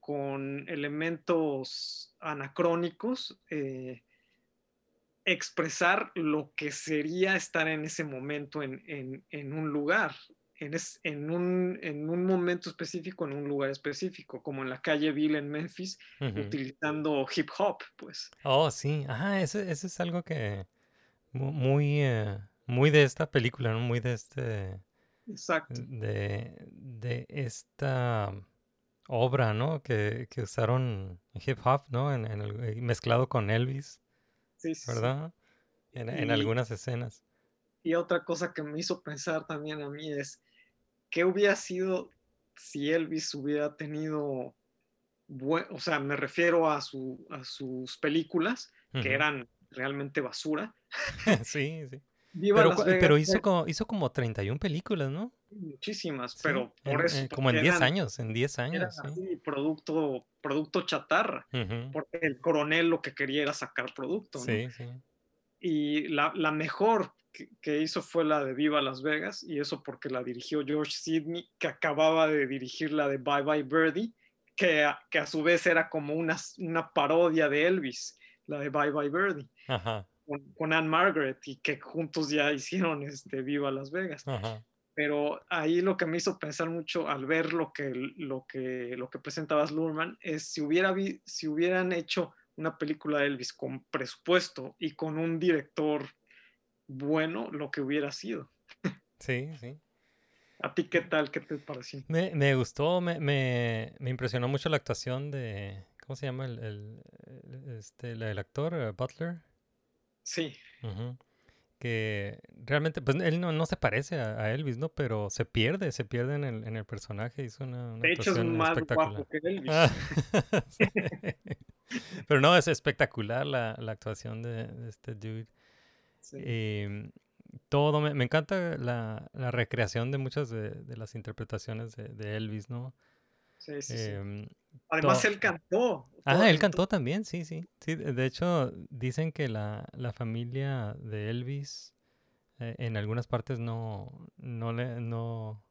con 0.00 0.68
elementos 0.68 2.14
anacrónicos, 2.20 3.40
eh, 3.50 4.02
expresar 5.24 6.10
lo 6.14 6.52
que 6.56 6.72
sería 6.72 7.36
estar 7.36 7.68
en 7.68 7.84
ese 7.84 8.04
momento 8.04 8.62
en, 8.62 8.82
en- 8.86 9.24
en 9.30 9.52
un 9.52 9.68
lugar. 9.70 10.14
en, 10.58 10.74
es- 10.74 11.00
en 11.02 11.28
un, 11.30 11.78
en 11.82 12.08
un 12.08 12.24
momento 12.24 12.70
específico, 12.70 13.26
en 13.26 13.32
un 13.32 13.48
lugar 13.48 13.70
específico, 13.70 14.42
como 14.44 14.62
en 14.62 14.70
la 14.70 14.80
calle 14.80 15.10
Bill 15.10 15.34
en 15.36 15.48
Memphis, 15.50 15.98
utilizando 16.20 17.26
hip 17.36 17.50
hop, 17.58 17.78
pues. 17.96 18.30
Oh, 18.44 18.70
sí. 18.70 19.04
Ajá, 19.08 19.40
eso, 19.42 19.58
eso 19.58 19.86
es 19.88 19.98
algo 20.00 20.22
que 20.22 20.66
mu- 21.32 21.52
muy, 21.52 22.00
eh, 22.02 22.38
muy 22.66 22.90
de 22.90 23.04
esta 23.04 23.30
película, 23.30 23.72
¿no? 23.72 23.80
Muy 23.80 24.00
de 24.00 24.12
este, 24.14 24.80
Exacto. 25.26 25.74
de, 25.88 26.54
de 26.70 27.26
esta 27.28 28.32
obra, 29.08 29.54
¿no? 29.54 29.82
Que, 29.82 30.28
que 30.30 30.42
usaron 30.42 31.20
hip 31.34 31.58
hop, 31.64 31.84
¿no? 31.88 32.14
En, 32.14 32.26
en 32.26 32.42
el- 32.42 32.64
eh, 32.64 32.74
mezclado 32.82 33.28
con 33.28 33.50
Elvis, 33.50 34.01
Sí, 34.62 34.74
sí, 34.74 34.82
sí. 34.82 34.92
¿verdad? 34.92 35.34
En, 35.92 36.30
algunas 36.30 36.70
escenas. 36.70 37.24
Y 37.82 37.94
otra 37.94 38.24
cosa 38.24 38.52
que 38.54 38.62
me 38.62 38.78
hizo 38.78 39.02
pensar 39.02 39.46
también 39.46 39.82
a 39.82 39.90
mí 39.90 40.12
es, 40.12 40.40
¿qué 41.10 41.24
hubiera 41.24 41.56
sido 41.56 42.10
si 42.56 42.92
Elvis 42.92 43.34
hubiera 43.34 43.76
tenido, 43.76 44.54
buen- 45.26 45.66
o 45.70 45.80
sea, 45.80 45.98
me 45.98 46.16
refiero 46.16 46.70
a, 46.70 46.80
su, 46.80 47.26
a 47.30 47.44
sus 47.44 47.98
películas, 47.98 48.72
que 48.92 49.14
eran 49.14 49.48
realmente 49.70 50.20
basura. 50.20 50.74
Sí, 51.46 51.86
sí. 51.90 52.02
Viva 52.34 52.62
Pero, 52.62 52.76
pero 52.84 53.08
fue 53.14 53.20
hizo 53.20 53.42
como, 53.42 53.66
hizo 53.66 53.86
como 53.86 54.10
31 54.10 54.58
películas, 54.58 55.10
¿no? 55.10 55.32
Muchísimas, 55.60 56.32
Sí, 56.32 56.38
pero 56.42 56.74
por 56.82 57.04
eso. 57.04 57.18
en- 57.18 57.28
como 57.28 57.50
en 57.50 57.56
porque 57.56 57.62
10 57.62 57.76
eran- 57.76 57.82
años, 57.92 58.18
en 58.18 58.32
10 58.32 58.58
eran 58.58 58.72
años, 58.74 58.94
sí. 58.96 59.00
así, 59.04 59.36
producto, 59.36 60.26
producto 60.40 60.82
chatarra, 60.82 61.46
Ujú. 61.52 61.90
porque 61.92 62.18
el 62.22 62.40
coronel 62.40 62.88
lo 62.88 63.00
que 63.02 63.14
quería 63.14 63.42
era 63.42 63.52
sacar 63.52 63.92
producto, 63.94 64.38
¿no? 64.38 64.44
Sí, 64.44 64.68
sí. 64.70 64.84
Y 65.60 66.08
la, 66.08 66.32
la 66.34 66.50
mejor 66.50 67.12
que, 67.32 67.48
que 67.60 67.80
hizo 67.80 68.02
fue 68.02 68.24
la 68.24 68.44
de 68.44 68.52
Viva 68.54 68.82
Las 68.82 69.02
Vegas, 69.02 69.42
y 69.42 69.58
eso 69.60 69.82
porque 69.82 70.10
la 70.10 70.22
dirigió 70.22 70.64
George 70.66 70.92
Sidney, 70.92 71.48
que 71.58 71.68
acababa 71.68 72.26
de 72.26 72.46
dirigir 72.46 72.92
la 72.92 73.08
de 73.08 73.18
Bye 73.18 73.42
Bye 73.42 73.62
Birdie, 73.62 74.12
que 74.54 74.84
a, 74.84 74.98
que 75.10 75.18
a 75.18 75.26
su 75.26 75.42
vez 75.42 75.66
era 75.66 75.88
como 75.88 76.14
una, 76.14 76.36
una 76.58 76.90
parodia 76.92 77.48
de 77.48 77.66
Elvis, 77.66 78.18
la 78.46 78.58
de 78.58 78.68
Bye 78.68 78.90
Bye 78.90 79.08
Birdie, 79.08 79.48
Ajá, 79.68 80.06
con, 80.26 80.52
con 80.52 80.72
Anne 80.74 80.88
Margaret, 80.88 81.38
y 81.46 81.56
que 81.60 81.80
juntos 81.80 82.28
ya 82.28 82.52
hicieron 82.52 83.02
este, 83.04 83.40
Viva 83.42 83.70
Las 83.70 83.90
Vegas. 83.90 84.26
ajá. 84.26 84.62
Pero 84.94 85.40
ahí 85.48 85.80
lo 85.80 85.96
que 85.96 86.06
me 86.06 86.18
hizo 86.18 86.38
pensar 86.38 86.68
mucho 86.68 87.08
al 87.08 87.24
ver 87.24 87.52
lo 87.54 87.72
que, 87.72 87.90
lo 88.16 88.44
que, 88.46 88.94
lo 88.96 89.08
que 89.08 89.18
presenta 89.18 89.54
Baz 89.54 89.70
Luhrmann 89.70 90.18
es 90.20 90.48
si, 90.48 90.60
hubiera 90.60 90.92
vi- 90.92 91.22
si 91.24 91.48
hubieran 91.48 91.92
hecho 91.92 92.34
una 92.56 92.76
película 92.76 93.20
de 93.20 93.26
Elvis 93.26 93.52
con 93.54 93.84
presupuesto 93.84 94.76
y 94.78 94.94
con 94.94 95.18
un 95.18 95.38
director 95.38 96.04
bueno, 96.86 97.50
lo 97.50 97.70
que 97.70 97.80
hubiera 97.80 98.12
sido. 98.12 98.50
Sí, 99.18 99.50
sí. 99.58 99.80
¿A 100.60 100.74
ti 100.74 100.84
qué 100.84 101.00
tal? 101.00 101.30
¿Qué 101.30 101.40
te 101.40 101.56
pareció? 101.58 102.02
Me, 102.08 102.34
me 102.34 102.54
gustó, 102.54 103.00
me, 103.00 103.18
me, 103.18 103.94
me 103.98 104.10
impresionó 104.10 104.48
mucho 104.48 104.68
la 104.68 104.76
actuación 104.76 105.30
de, 105.30 105.86
¿cómo 106.06 106.16
se 106.16 106.26
llama 106.26 106.44
el, 106.44 106.58
el- 106.58 107.02
este, 107.78 108.12
el 108.12 108.38
actor? 108.38 108.74
eh, 108.74 108.90
Butler. 108.90 109.40
Sí, 110.22 110.56
Ujú. 110.82 111.16
Que 111.82 112.38
realmente, 112.64 113.02
pues 113.02 113.16
él 113.20 113.40
no, 113.40 113.50
no 113.50 113.66
se 113.66 113.76
parece 113.76 114.20
a, 114.20 114.40
a 114.40 114.52
Elvis, 114.54 114.78
¿no? 114.78 114.90
Pero 114.90 115.30
se 115.30 115.44
pierde, 115.44 115.90
se 115.90 116.04
pierde 116.04 116.36
en 116.36 116.44
el, 116.44 116.64
en 116.64 116.76
el 116.76 116.84
personaje. 116.84 117.42
Hizo 117.42 117.64
una, 117.64 117.94
una 117.94 118.02
de 118.02 118.12
hecho 118.12 118.30
es 118.30 118.44
más 118.44 118.70
espectacular. 118.70 119.10
guapo 119.10 119.28
que 119.28 119.38
Elvis. 119.42 119.72
Ah, 119.74 119.90
sí. 120.68 120.84
Pero 122.28 122.40
no, 122.40 122.56
es 122.56 122.68
espectacular 122.68 123.44
la, 123.44 123.74
la 123.80 123.90
actuación 123.90 124.42
de, 124.42 124.68
de 124.68 124.88
este 124.88 125.16
dude. 125.16 125.48
Sí. 126.20 126.36
Em, 126.40 127.10
todo, 127.68 128.00
me, 128.00 128.14
me 128.14 128.22
encanta 128.22 128.78
la, 128.78 129.28
la 129.32 129.50
recreación 129.50 130.12
de 130.12 130.18
muchas 130.18 130.50
de, 130.50 130.70
de 130.70 130.96
las 130.96 131.16
interpretaciones 131.16 131.96
de, 131.96 132.10
de 132.10 132.36
Elvis, 132.36 132.70
¿no? 132.70 132.94
Sí, 133.58 133.82
sí, 133.82 133.98
sí. 133.98 134.12
Em, 134.72 134.80
Además, 134.88 135.24
él 135.24 135.38
cantó. 135.38 136.08
Ah, 136.24 136.48
él 136.50 136.58
cantó 136.58 136.86
también, 136.86 137.24
sí, 137.24 137.44
sí. 137.44 137.66
Sí, 137.80 137.96
de 137.96 138.26
hecho, 138.26 138.72
dicen 138.90 139.32
que 139.32 139.48
la, 139.48 139.88
la 139.92 140.12
familia 140.12 140.94
de 141.00 141.30
Elvis 141.30 141.94
eh, 142.58 142.76
en 142.78 142.96
algunas 142.96 143.26
partes 143.26 143.58
no, 143.58 144.28
no, 144.36 144.72
le, 144.72 145.00
no, 145.00 145.64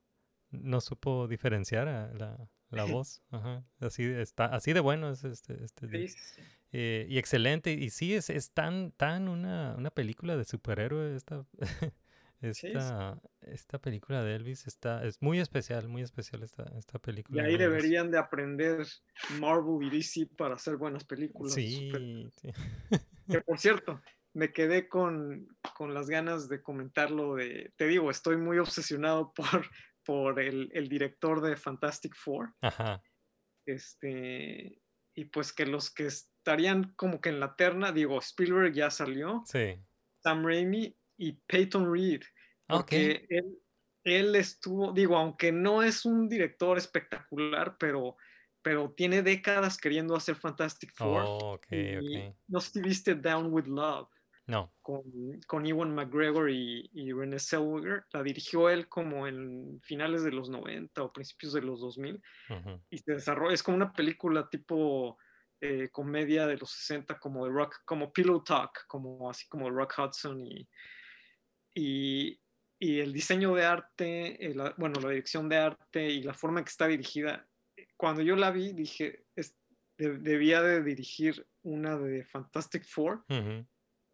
no 0.49 0.81
supo 0.81 1.27
diferenciar 1.27 1.87
a 1.87 2.13
la, 2.13 2.49
la 2.69 2.83
voz. 3.05 3.21
Ajá. 3.29 3.63
Así, 3.79 4.03
de- 4.03 4.21
está, 4.21 4.45
así 4.45 4.73
de 4.73 4.81
bueno 4.81 5.09
es 5.11 5.23
este, 5.23 5.63
este. 5.63 5.87
Sí, 5.87 6.07
sí. 6.09 6.41
Eh, 6.73 7.05
y 7.09 7.17
excelente. 7.17 7.71
Y 7.71 7.89
sí, 7.89 8.13
es, 8.13 8.29
es 8.29 8.51
tan, 8.51 8.91
tan 8.91 9.27
una, 9.29 9.75
una 9.77 9.91
película 9.91 10.35
de 10.37 10.43
superhéroe 10.45 11.15
esta. 11.15 11.45
esta, 12.41 13.19
esta 13.41 13.79
película 13.79 14.23
de 14.23 14.35
Elvis. 14.35 14.67
Está, 14.67 15.03
es 15.05 15.21
muy 15.21 15.39
especial, 15.39 15.87
muy 15.87 16.01
especial 16.01 16.43
esta, 16.43 16.63
esta 16.77 16.97
Y 16.97 17.01
película. 17.01 17.43
ahí 17.43 17.57
de 17.57 17.63
Elvis. 17.65 17.83
deberían 17.83 18.11
de 18.11 18.17
aprender 18.17 18.85
Marvel 19.39 19.87
y 19.87 19.89
DC 19.97 20.27
para 20.37 20.55
hacer 20.55 20.77
buenas 20.77 21.03
películas. 21.05 21.53
sí. 21.53 22.29
Que 23.29 23.41
por 23.45 23.59
cierto, 23.59 24.01
me 24.33 24.51
quedé 24.53 24.87
con, 24.89 25.47
con 25.75 25.93
las 25.93 26.09
ganas 26.09 26.47
de 26.49 26.61
comentarlo 26.61 27.35
de, 27.35 27.73
te 27.77 27.87
digo, 27.87 28.09
estoy 28.11 28.37
muy 28.37 28.57
obsesionado 28.59 29.33
por, 29.35 29.67
por 30.05 30.39
el, 30.39 30.69
el 30.73 30.87
director 30.89 31.41
de 31.41 31.55
Fantastic 31.57 32.15
Four, 32.15 32.53
Ajá. 32.61 33.01
este, 33.65 34.81
y 35.15 35.25
pues 35.25 35.53
que 35.53 35.65
los 35.65 35.91
que 35.93 36.07
estarían 36.07 36.93
como 36.95 37.21
que 37.21 37.29
en 37.29 37.39
la 37.39 37.55
terna, 37.55 37.91
digo, 37.91 38.19
Spielberg 38.19 38.73
ya 38.73 38.89
salió, 38.89 39.43
Sí. 39.45 39.75
Sam 40.23 40.45
Raimi 40.45 40.95
y 41.21 41.33
Peyton 41.47 41.91
Reed, 41.91 42.21
Ah, 42.67 42.77
porque 42.77 43.25
él, 43.29 43.59
él 44.03 44.35
estuvo, 44.35 44.91
digo, 44.91 45.17
aunque 45.17 45.51
no 45.51 45.83
es 45.83 46.05
un 46.05 46.27
director 46.27 46.77
espectacular, 46.77 47.77
pero, 47.77 48.15
pero 48.61 48.91
tiene 48.95 49.21
décadas 49.21 49.77
queriendo 49.77 50.15
hacer 50.15 50.35
Fantastic 50.35 50.91
Four. 50.95 51.23
Oh, 51.23 51.53
ok, 51.53 51.67
y 51.71 51.97
ok. 51.97 52.35
No 52.47 52.59
sé 52.59 52.71
si 52.71 52.81
viste 52.81 53.15
Down 53.15 53.53
with 53.53 53.65
Love 53.67 54.09
No. 54.47 54.73
con, 54.81 55.03
con 55.47 55.65
Ewan 55.65 55.93
McGregor 55.93 56.49
y, 56.49 56.89
y 56.93 57.11
Renée 57.11 57.39
Zellweger. 57.39 58.05
La 58.13 58.23
dirigió 58.23 58.69
él 58.69 58.89
como 58.89 59.27
en 59.27 59.79
finales 59.83 60.23
de 60.23 60.31
los 60.31 60.49
90 60.49 61.03
o 61.03 61.13
principios 61.13 61.53
de 61.53 61.61
los 61.61 61.81
2000 61.81 62.21
ujú, 62.49 62.81
y 62.89 62.97
se 62.97 63.13
desarrolla, 63.13 63.53
es 63.53 63.63
como 63.63 63.77
una 63.77 63.93
película 63.93 64.49
tipo 64.49 65.17
eh, 65.61 65.89
comedia 65.91 66.47
de 66.47 66.57
los 66.57 66.71
60 66.71 67.19
como 67.19 67.45
de 67.45 67.51
rock, 67.51 67.77
como 67.85 68.11
Pillow 68.11 68.43
Talk, 68.43 68.85
como 68.87 69.29
así 69.29 69.47
como 69.47 69.69
Rock 69.69 69.93
Hudson 69.99 70.41
y, 70.45 70.67
y, 71.73 72.39
y 72.79 72.99
el 72.99 73.13
diseño 73.13 73.53
de 73.55 73.63
arte, 73.65 74.45
eh, 74.45 74.53
la- 74.55 74.73
bueno, 74.77 74.99
la 75.01 75.09
dirección 75.09 75.47
de 75.49 75.57
arte 75.57 76.09
y 76.09 76.23
la 76.23 76.33
forma 76.33 76.63
que 76.63 76.69
está 76.69 76.87
dirigida. 76.87 77.47
Cuando 77.97 78.21
yo 78.21 78.35
la 78.35 78.51
vi 78.51 78.73
dije, 78.73 79.25
es- 79.35 79.55
de- 79.97 80.17
debía 80.17 80.61
de 80.61 80.83
dirigir 80.83 81.45
una 81.63 81.97
de 81.97 82.25
Fantastic 82.25 82.85
Four 82.85 83.23
ujú. 83.29 83.65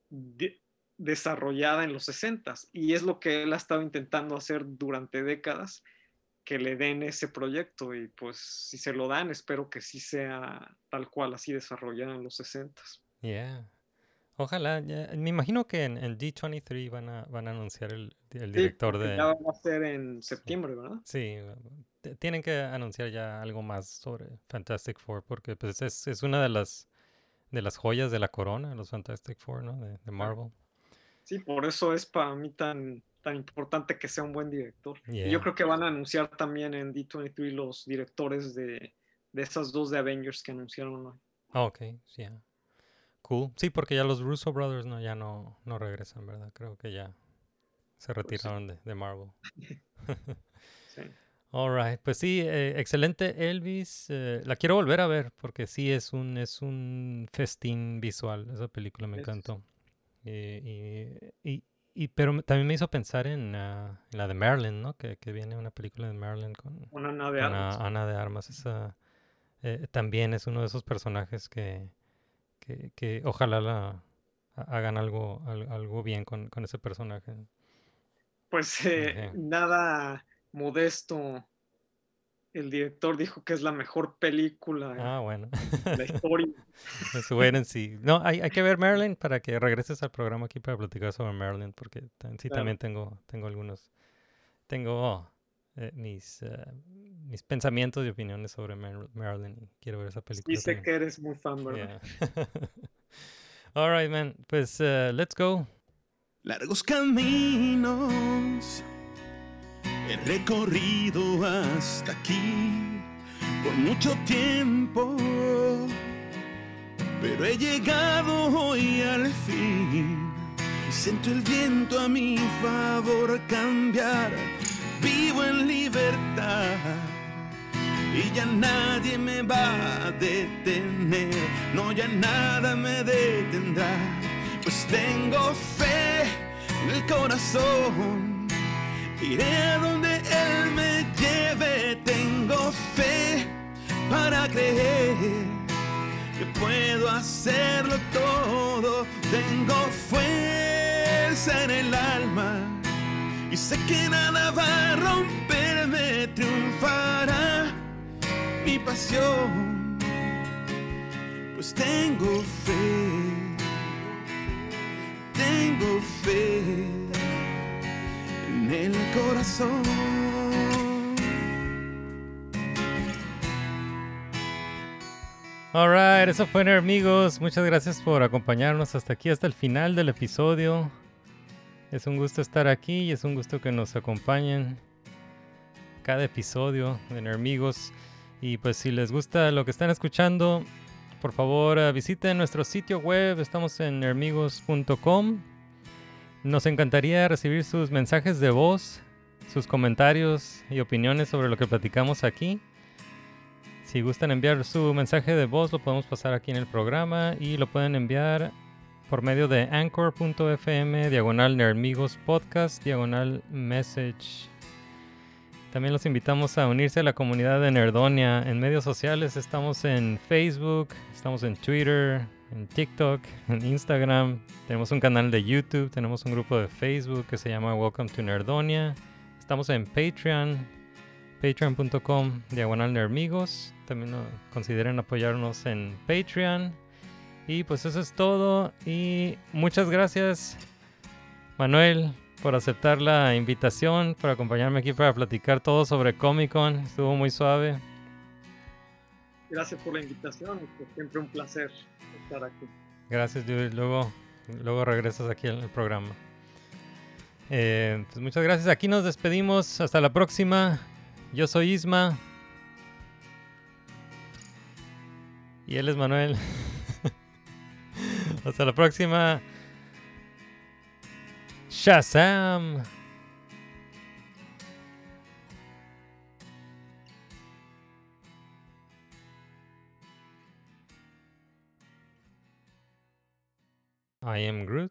de- 0.10 0.62
desarrollada 0.98 1.84
en 1.84 1.94
los 1.94 2.06
60 2.06 2.56
y 2.74 2.94
es 2.94 3.04
lo 3.04 3.20
que 3.20 3.44
él 3.44 3.54
ha 3.54 3.58
estado 3.58 3.82
intentando 3.84 4.36
hacer 4.36 4.64
durante 4.66 5.24
décadas 5.24 5.84
que 6.44 6.58
le 6.58 6.76
den 6.76 7.04
ese 7.04 7.28
proyecto 7.28 7.94
y 7.94 8.08
pues 8.08 8.38
si 8.38 8.78
se 8.80 8.94
lo 8.94 9.08
dan 9.08 9.30
espero 9.30 9.70
que 9.70 9.80
sí 9.82 10.00
sea 10.00 10.76
tal 10.90 11.10
cual 11.10 11.34
así 11.36 11.54
desarrollada 11.54 12.16
en 12.16 12.24
los 12.24 12.36
60 12.38 12.82
Yeah. 13.22 13.70
Ojalá. 14.40 14.82
Me 14.82 15.30
imagino 15.30 15.68
que 15.68 15.84
en, 15.84 15.98
en 15.98 16.18
D23 16.18 16.92
van 16.92 17.10
a, 17.10 17.26
van 17.26 17.48
a 17.48 17.52
anunciar 17.52 17.92
el, 17.92 18.16
director 18.30 19.00
de... 19.00 19.18
ya 19.18 19.26
va 19.26 19.52
a 19.52 19.54
ser 19.54 19.84
en 19.84 20.22
septiembre 20.22 20.76
verdad 20.76 21.00
Sí, 21.04 21.38
tienen 22.20 22.44
que 22.44 22.62
anunciar 22.62 23.10
ya 23.10 23.42
algo 23.42 23.64
más 23.64 23.90
sobre 23.90 24.38
Fantastic 24.48 25.00
Four 25.00 25.24
porque 25.24 25.56
pues 25.56 25.82
es, 25.82 26.08
es 26.08 26.22
una 26.22 26.42
de 26.42 26.50
las 26.50 26.88
de 27.50 27.62
las 27.62 27.78
joyas 27.78 28.12
de 28.12 28.20
la 28.20 28.28
corona, 28.28 28.76
los 28.76 28.90
Fantastic 28.90 29.40
Four, 29.40 29.64
¿no? 29.64 29.80
De, 29.80 29.98
de 29.98 30.12
Marvel. 30.12 30.52
sí 31.24 31.40
por 31.40 31.66
eso 31.66 31.94
es 31.94 32.06
para 32.06 32.36
mí 32.36 32.52
tan 32.52 33.04
tan 33.24 33.36
importante 33.36 33.98
que 33.98 34.08
sea 34.08 34.24
un 34.24 34.34
buen 34.34 34.52
director 34.52 35.00
y 35.08 35.30
yo 35.32 35.42
creo 35.42 35.56
que 35.56 35.64
van 35.64 35.82
a 35.82 35.88
anunciar 35.88 36.30
también 36.30 36.76
en 36.76 36.94
D23 36.94 37.52
los 37.54 37.86
directores 37.86 38.54
de, 38.54 38.94
de 39.32 39.42
esas 39.42 39.72
dos 39.72 39.90
de 39.90 39.98
Avengers 39.98 40.44
que 40.44 40.52
anunciaron 40.52 41.08
hoy 41.08 41.14
Ah, 41.50 41.64
ok, 41.64 41.80
sí. 42.06 42.24
Cool. 43.28 43.52
Sí, 43.58 43.70
porque 43.70 43.96
ya 43.96 44.06
los 44.06 44.22
Russo 44.22 44.54
Brothers 44.54 44.86
no, 44.86 45.02
ya 45.02 45.14
no, 45.16 45.58
no 45.66 45.78
regresan, 45.78 46.26
¿verdad? 46.26 46.50
Creo 46.54 46.78
que 46.78 46.94
ya 46.94 47.14
se 47.98 48.14
Pues 48.14 48.26
sí. 48.28 48.32
retiraron 48.32 48.68
de, 48.68 48.80
de 48.86 48.96
Marvel. 48.96 49.30
sí. 50.88 51.02
All 51.52 51.74
right, 51.76 52.00
pues 52.02 52.18
sí, 52.18 52.42
eh, 52.42 52.80
excelente 52.80 53.50
Elvis. 53.50 54.08
eh, 54.10 54.42
la 54.46 54.56
quiero 54.56 54.76
volver 54.76 55.02
a 55.02 55.08
ver 55.08 55.32
porque 55.38 55.66
sí 55.68 55.92
es 55.92 56.14
un 56.14 56.38
es 56.38 56.62
un 56.62 57.28
festín 57.32 58.00
visual. 58.00 58.50
Esa 58.54 58.68
película 58.68 59.08
me 59.08 59.18
encantó. 59.20 59.62
Y, 60.24 60.30
y, 60.32 61.18
y- 61.44 61.64
y- 61.94 62.08
pero 62.10 62.42
también 62.44 62.68
me 62.68 62.74
hizo 62.76 62.90
pensar 62.90 63.28
en, 63.28 63.56
en 63.56 63.98
la 64.12 64.28
de 64.28 64.34
Marilyn, 64.34 64.82
¿no? 64.82 64.96
Que, 64.98 65.18
que 65.18 65.32
viene 65.32 65.56
una 65.58 65.72
película 65.72 66.08
de 66.08 66.14
Marilyn 66.14 66.54
con, 66.54 66.86
una 66.92 67.12
nave 67.12 67.40
con 67.42 67.54
ah, 67.54 67.78
Ana 67.86 68.06
de 68.06 68.16
Armas. 68.16 68.50
Esa 68.50 68.98
eh, 69.64 69.88
también 69.92 70.34
es 70.34 70.48
uno 70.48 70.60
de 70.62 70.68
esos 70.68 70.84
personajes 70.84 71.50
que, 71.50 71.90
que, 72.68 72.92
que 72.96 73.22
ojalá 73.26 73.62
la 73.62 74.04
ha- 74.56 74.62
hagan 74.78 74.98
algo 74.98 75.42
al- 75.48 75.72
algo 75.72 76.04
bien 76.04 76.26
con, 76.26 76.50
con 76.50 76.64
ese 76.66 76.78
personaje. 76.78 77.34
pues 78.50 78.86
eh, 78.86 79.32
nada, 79.36 80.26
Modesto, 80.52 81.48
el 82.54 82.70
director 82.70 83.18
dijo 83.18 83.44
que 83.44 83.54
es 83.54 83.62
la 83.62 83.72
mejor 83.72 84.18
película 84.20 84.96
Ah, 85.00 85.20
bueno. 85.20 85.48
de 85.52 85.98
la 85.98 86.06
historia. 86.06 86.48
Wait 87.32 87.56
and 87.56 87.66
see. 87.66 87.98
No, 88.02 88.22
hay, 88.24 88.42
hay 88.42 88.50
que 88.50 88.62
ver 88.62 88.78
Maryland 88.78 89.18
para 89.18 89.40
que 89.40 89.60
regreses 89.60 90.04
al 90.04 90.12
programa 90.12 90.46
aquí 90.48 90.60
para 90.60 90.78
platicar 90.78 91.14
sobre 91.14 91.34
Maryland, 91.34 91.74
porque 91.74 92.02
sí 92.02 92.50
Claro. 92.50 92.56
también 92.62 92.78
tengo, 92.78 93.18
tengo 93.28 93.48
algunos, 93.48 93.92
tengo 94.68 95.30
eh, 95.78 95.92
mis, 95.94 96.42
eh, 96.44 96.66
mis 97.26 97.44
pensamientos 97.44 98.06
y 98.06 98.10
opiniones 98.10 98.52
sobre 98.52 98.76
Mar- 98.76 99.10
Maryland 99.14 99.58
y 99.62 99.70
quiero 99.80 100.00
ver 100.00 100.08
esa 100.10 100.22
película. 100.22 100.60
También. 100.60 100.84
que 100.84 100.92
eres 100.92 101.20
muy 101.20 101.36
fan, 101.36 101.64
¿verdad? 101.64 102.02
Yeah. 102.20 102.50
All 103.74 103.92
right, 103.92 104.10
man. 104.12 104.36
Pues 104.48 104.80
eh, 104.80 105.12
let's 105.14 105.36
go. 105.36 105.68
Largos 106.44 106.84
caminos 106.84 108.84
he 110.10 110.16
recorrido 110.26 111.46
hasta 111.46 112.14
aquí 112.14 113.02
por 113.64 113.74
mucho 113.74 114.16
tiempo, 114.26 115.16
pero 117.22 117.46
he 117.46 117.58
llegado 117.58 118.46
hoy 118.58 119.02
al 119.02 119.28
fin 119.28 120.32
y 120.88 120.92
siento 120.92 121.32
el 121.32 121.42
viento 121.42 122.00
a 122.00 122.08
mi 122.08 122.38
favor 122.62 123.40
cambiar. 123.48 124.32
En 125.48 125.66
libertad. 125.66 126.76
Y 128.14 128.32
ya 128.34 128.46
nadie 128.46 129.18
me 129.18 129.44
va 129.44 130.08
a 130.08 130.12
detener, 130.12 131.30
no 131.74 131.92
ya 131.92 132.08
nada 132.08 132.76
me 132.76 133.04
detendrá, 133.04 133.92
pues 134.64 134.88
tengo 134.88 135.54
fe 135.78 136.24
en 136.84 136.96
el 136.96 137.06
corazón, 137.06 138.48
iré 139.22 139.56
a 139.56 139.78
donde 139.78 140.16
Él 140.18 140.72
me 140.74 141.06
lleve, 141.22 141.98
tengo 142.04 142.72
fe 142.96 143.46
para 144.10 144.48
creer 144.48 145.16
que 146.40 146.46
puedo 146.60 147.08
hacerlo 147.10 147.98
todo, 148.12 149.06
tengo 149.30 149.76
fuerza 150.10 151.64
en 151.66 151.72
el 151.72 151.94
alma 151.94 152.67
y 153.52 153.58
sé 153.58 153.78
que 153.88 154.10
nada 154.10 154.52
va 154.52 154.92
a 154.92 154.96
romperme, 154.96 156.28
triunfará 156.36 157.72
mi 158.66 158.78
pasión, 158.80 159.98
pues 161.56 161.74
tengo 161.74 162.42
fe, 162.66 163.56
tengo 165.34 166.02
fe 166.24 166.60
en 168.50 168.72
el 168.72 168.94
corazón. 169.14 169.84
All 175.74 175.92
right, 175.92 176.28
eso 176.28 176.48
fue 176.48 176.76
amigos. 176.76 177.40
Muchas 177.40 177.64
gracias 177.64 178.02
por 178.02 178.24
acompañarnos 178.24 178.96
hasta 178.96 179.14
aquí, 179.14 179.30
hasta 179.30 179.46
el 179.46 179.54
final 179.54 179.96
del 179.96 180.10
episodio. 180.10 180.90
Es 181.90 182.06
un 182.06 182.18
gusto 182.18 182.42
estar 182.42 182.68
aquí 182.68 183.04
y 183.04 183.12
es 183.14 183.24
un 183.24 183.34
gusto 183.34 183.62
que 183.62 183.72
nos 183.72 183.96
acompañen 183.96 184.78
cada 186.04 186.26
episodio 186.26 187.00
de 187.10 187.30
amigos. 187.30 187.94
Y 188.42 188.58
pues 188.58 188.76
si 188.76 188.92
les 188.92 189.10
gusta 189.10 189.52
lo 189.52 189.64
que 189.64 189.72
están 189.72 189.90
escuchando, 189.90 190.66
por 191.22 191.32
favor 191.32 191.80
eh, 191.80 191.90
visiten 191.94 192.38
nuestro 192.38 192.66
sitio 192.66 193.00
web. 193.00 193.40
Estamos 193.40 193.80
en 193.80 194.02
nermigos.com. 194.02 195.42
Nos 196.44 196.66
encantaría 196.66 197.26
recibir 197.30 197.64
sus 197.64 197.90
mensajes 197.90 198.42
de 198.42 198.50
voz, 198.50 199.00
sus 199.54 199.66
comentarios 199.66 200.66
y 200.70 200.82
opiniones 200.82 201.30
sobre 201.30 201.48
lo 201.48 201.56
que 201.56 201.68
platicamos 201.68 202.26
aquí. 202.26 202.60
Si 203.86 204.02
gustan 204.02 204.32
enviar 204.32 204.62
su 204.66 204.94
mensaje 204.94 205.36
de 205.36 205.46
voz, 205.46 205.72
lo 205.72 205.80
podemos 205.80 206.06
pasar 206.06 206.34
aquí 206.34 206.52
en 206.52 206.58
el 206.58 206.68
programa 206.68 207.36
y 207.40 207.56
lo 207.56 207.68
pueden 207.68 207.96
enviar 207.96 208.52
por 209.10 209.22
medio 209.22 209.48
de 209.48 209.64
anchor.fm, 209.72 211.10
diagonal 211.10 211.56
Nerdmigos 211.56 212.18
Podcast, 212.26 212.84
diagonal 212.84 213.42
Message. 213.50 214.50
También 215.72 215.94
los 215.94 216.06
invitamos 216.06 216.58
a 216.58 216.68
unirse 216.68 217.00
a 217.00 217.04
la 217.04 217.14
comunidad 217.14 217.62
de 217.62 217.72
Nerdonia. 217.72 218.42
En 218.44 218.60
medios 218.60 218.84
sociales 218.84 219.38
estamos 219.38 219.86
en 219.86 220.20
Facebook, 220.28 220.90
estamos 221.14 221.44
en 221.44 221.56
Twitter, 221.56 222.22
en 222.52 222.68
TikTok, 222.68 223.22
en 223.48 223.66
Instagram. 223.66 224.40
Tenemos 224.68 224.92
un 224.92 225.00
canal 225.00 225.32
de 225.32 225.44
YouTube, 225.44 225.90
tenemos 225.90 226.26
un 226.26 226.34
grupo 226.34 226.58
de 226.58 226.68
Facebook 226.68 227.26
que 227.28 227.38
se 227.38 227.50
llama 227.50 227.76
Welcome 227.76 228.10
to 228.10 228.22
Nerdonia. 228.22 228.94
Estamos 229.40 229.70
en 229.70 229.86
Patreon, 229.86 230.68
patreon.com 231.42 232.42
diagonal 232.50 232.92
nermigos. 232.92 233.74
También 233.86 234.14
consideren 234.52 235.00
apoyarnos 235.00 235.66
en 235.66 235.96
Patreon. 236.08 236.87
Y 237.48 237.64
pues 237.64 237.86
eso 237.86 238.00
es 238.00 238.12
todo. 238.12 238.74
Y 238.86 239.38
muchas 239.54 239.90
gracias, 239.90 240.58
Manuel, 241.58 242.14
por 242.42 242.56
aceptar 242.56 243.02
la 243.02 243.36
invitación, 243.36 244.16
por 244.16 244.30
acompañarme 244.30 244.80
aquí 244.80 244.94
para 244.94 245.14
platicar 245.14 245.62
todo 245.62 245.86
sobre 245.86 246.16
Comic 246.18 246.52
Con. 246.52 246.76
Estuvo 246.80 247.16
muy 247.16 247.30
suave. 247.30 247.80
Gracias 249.50 249.82
por 249.82 249.94
la 249.94 250.02
invitación, 250.02 250.60
es 250.82 250.88
siempre 250.94 251.20
un 251.22 251.28
placer 251.28 251.72
estar 252.22 252.44
aquí. 252.44 252.68
Gracias, 253.10 253.46
Judy. 253.46 253.70
Luego, 253.70 254.12
luego 254.62 254.84
regresas 254.84 255.30
aquí 255.30 255.48
al 255.48 255.70
programa. 255.70 256.10
Eh, 257.50 258.04
pues 258.12 258.22
muchas 258.22 258.44
gracias. 258.44 258.68
Aquí 258.68 258.90
nos 258.90 259.06
despedimos. 259.06 259.80
Hasta 259.80 260.02
la 260.02 260.12
próxima. 260.12 260.82
Yo 261.34 261.48
soy 261.48 261.72
Isma. 261.72 262.18
Y 265.66 265.78
él 265.78 265.88
es 265.88 265.96
Manuel. 265.96 266.36
Hasta 268.48 268.64
la 268.64 268.72
próxima. 268.72 269.42
Shazam. 271.70 272.82
I 284.24 284.40
am 284.40 284.66
Groot. 284.66 284.86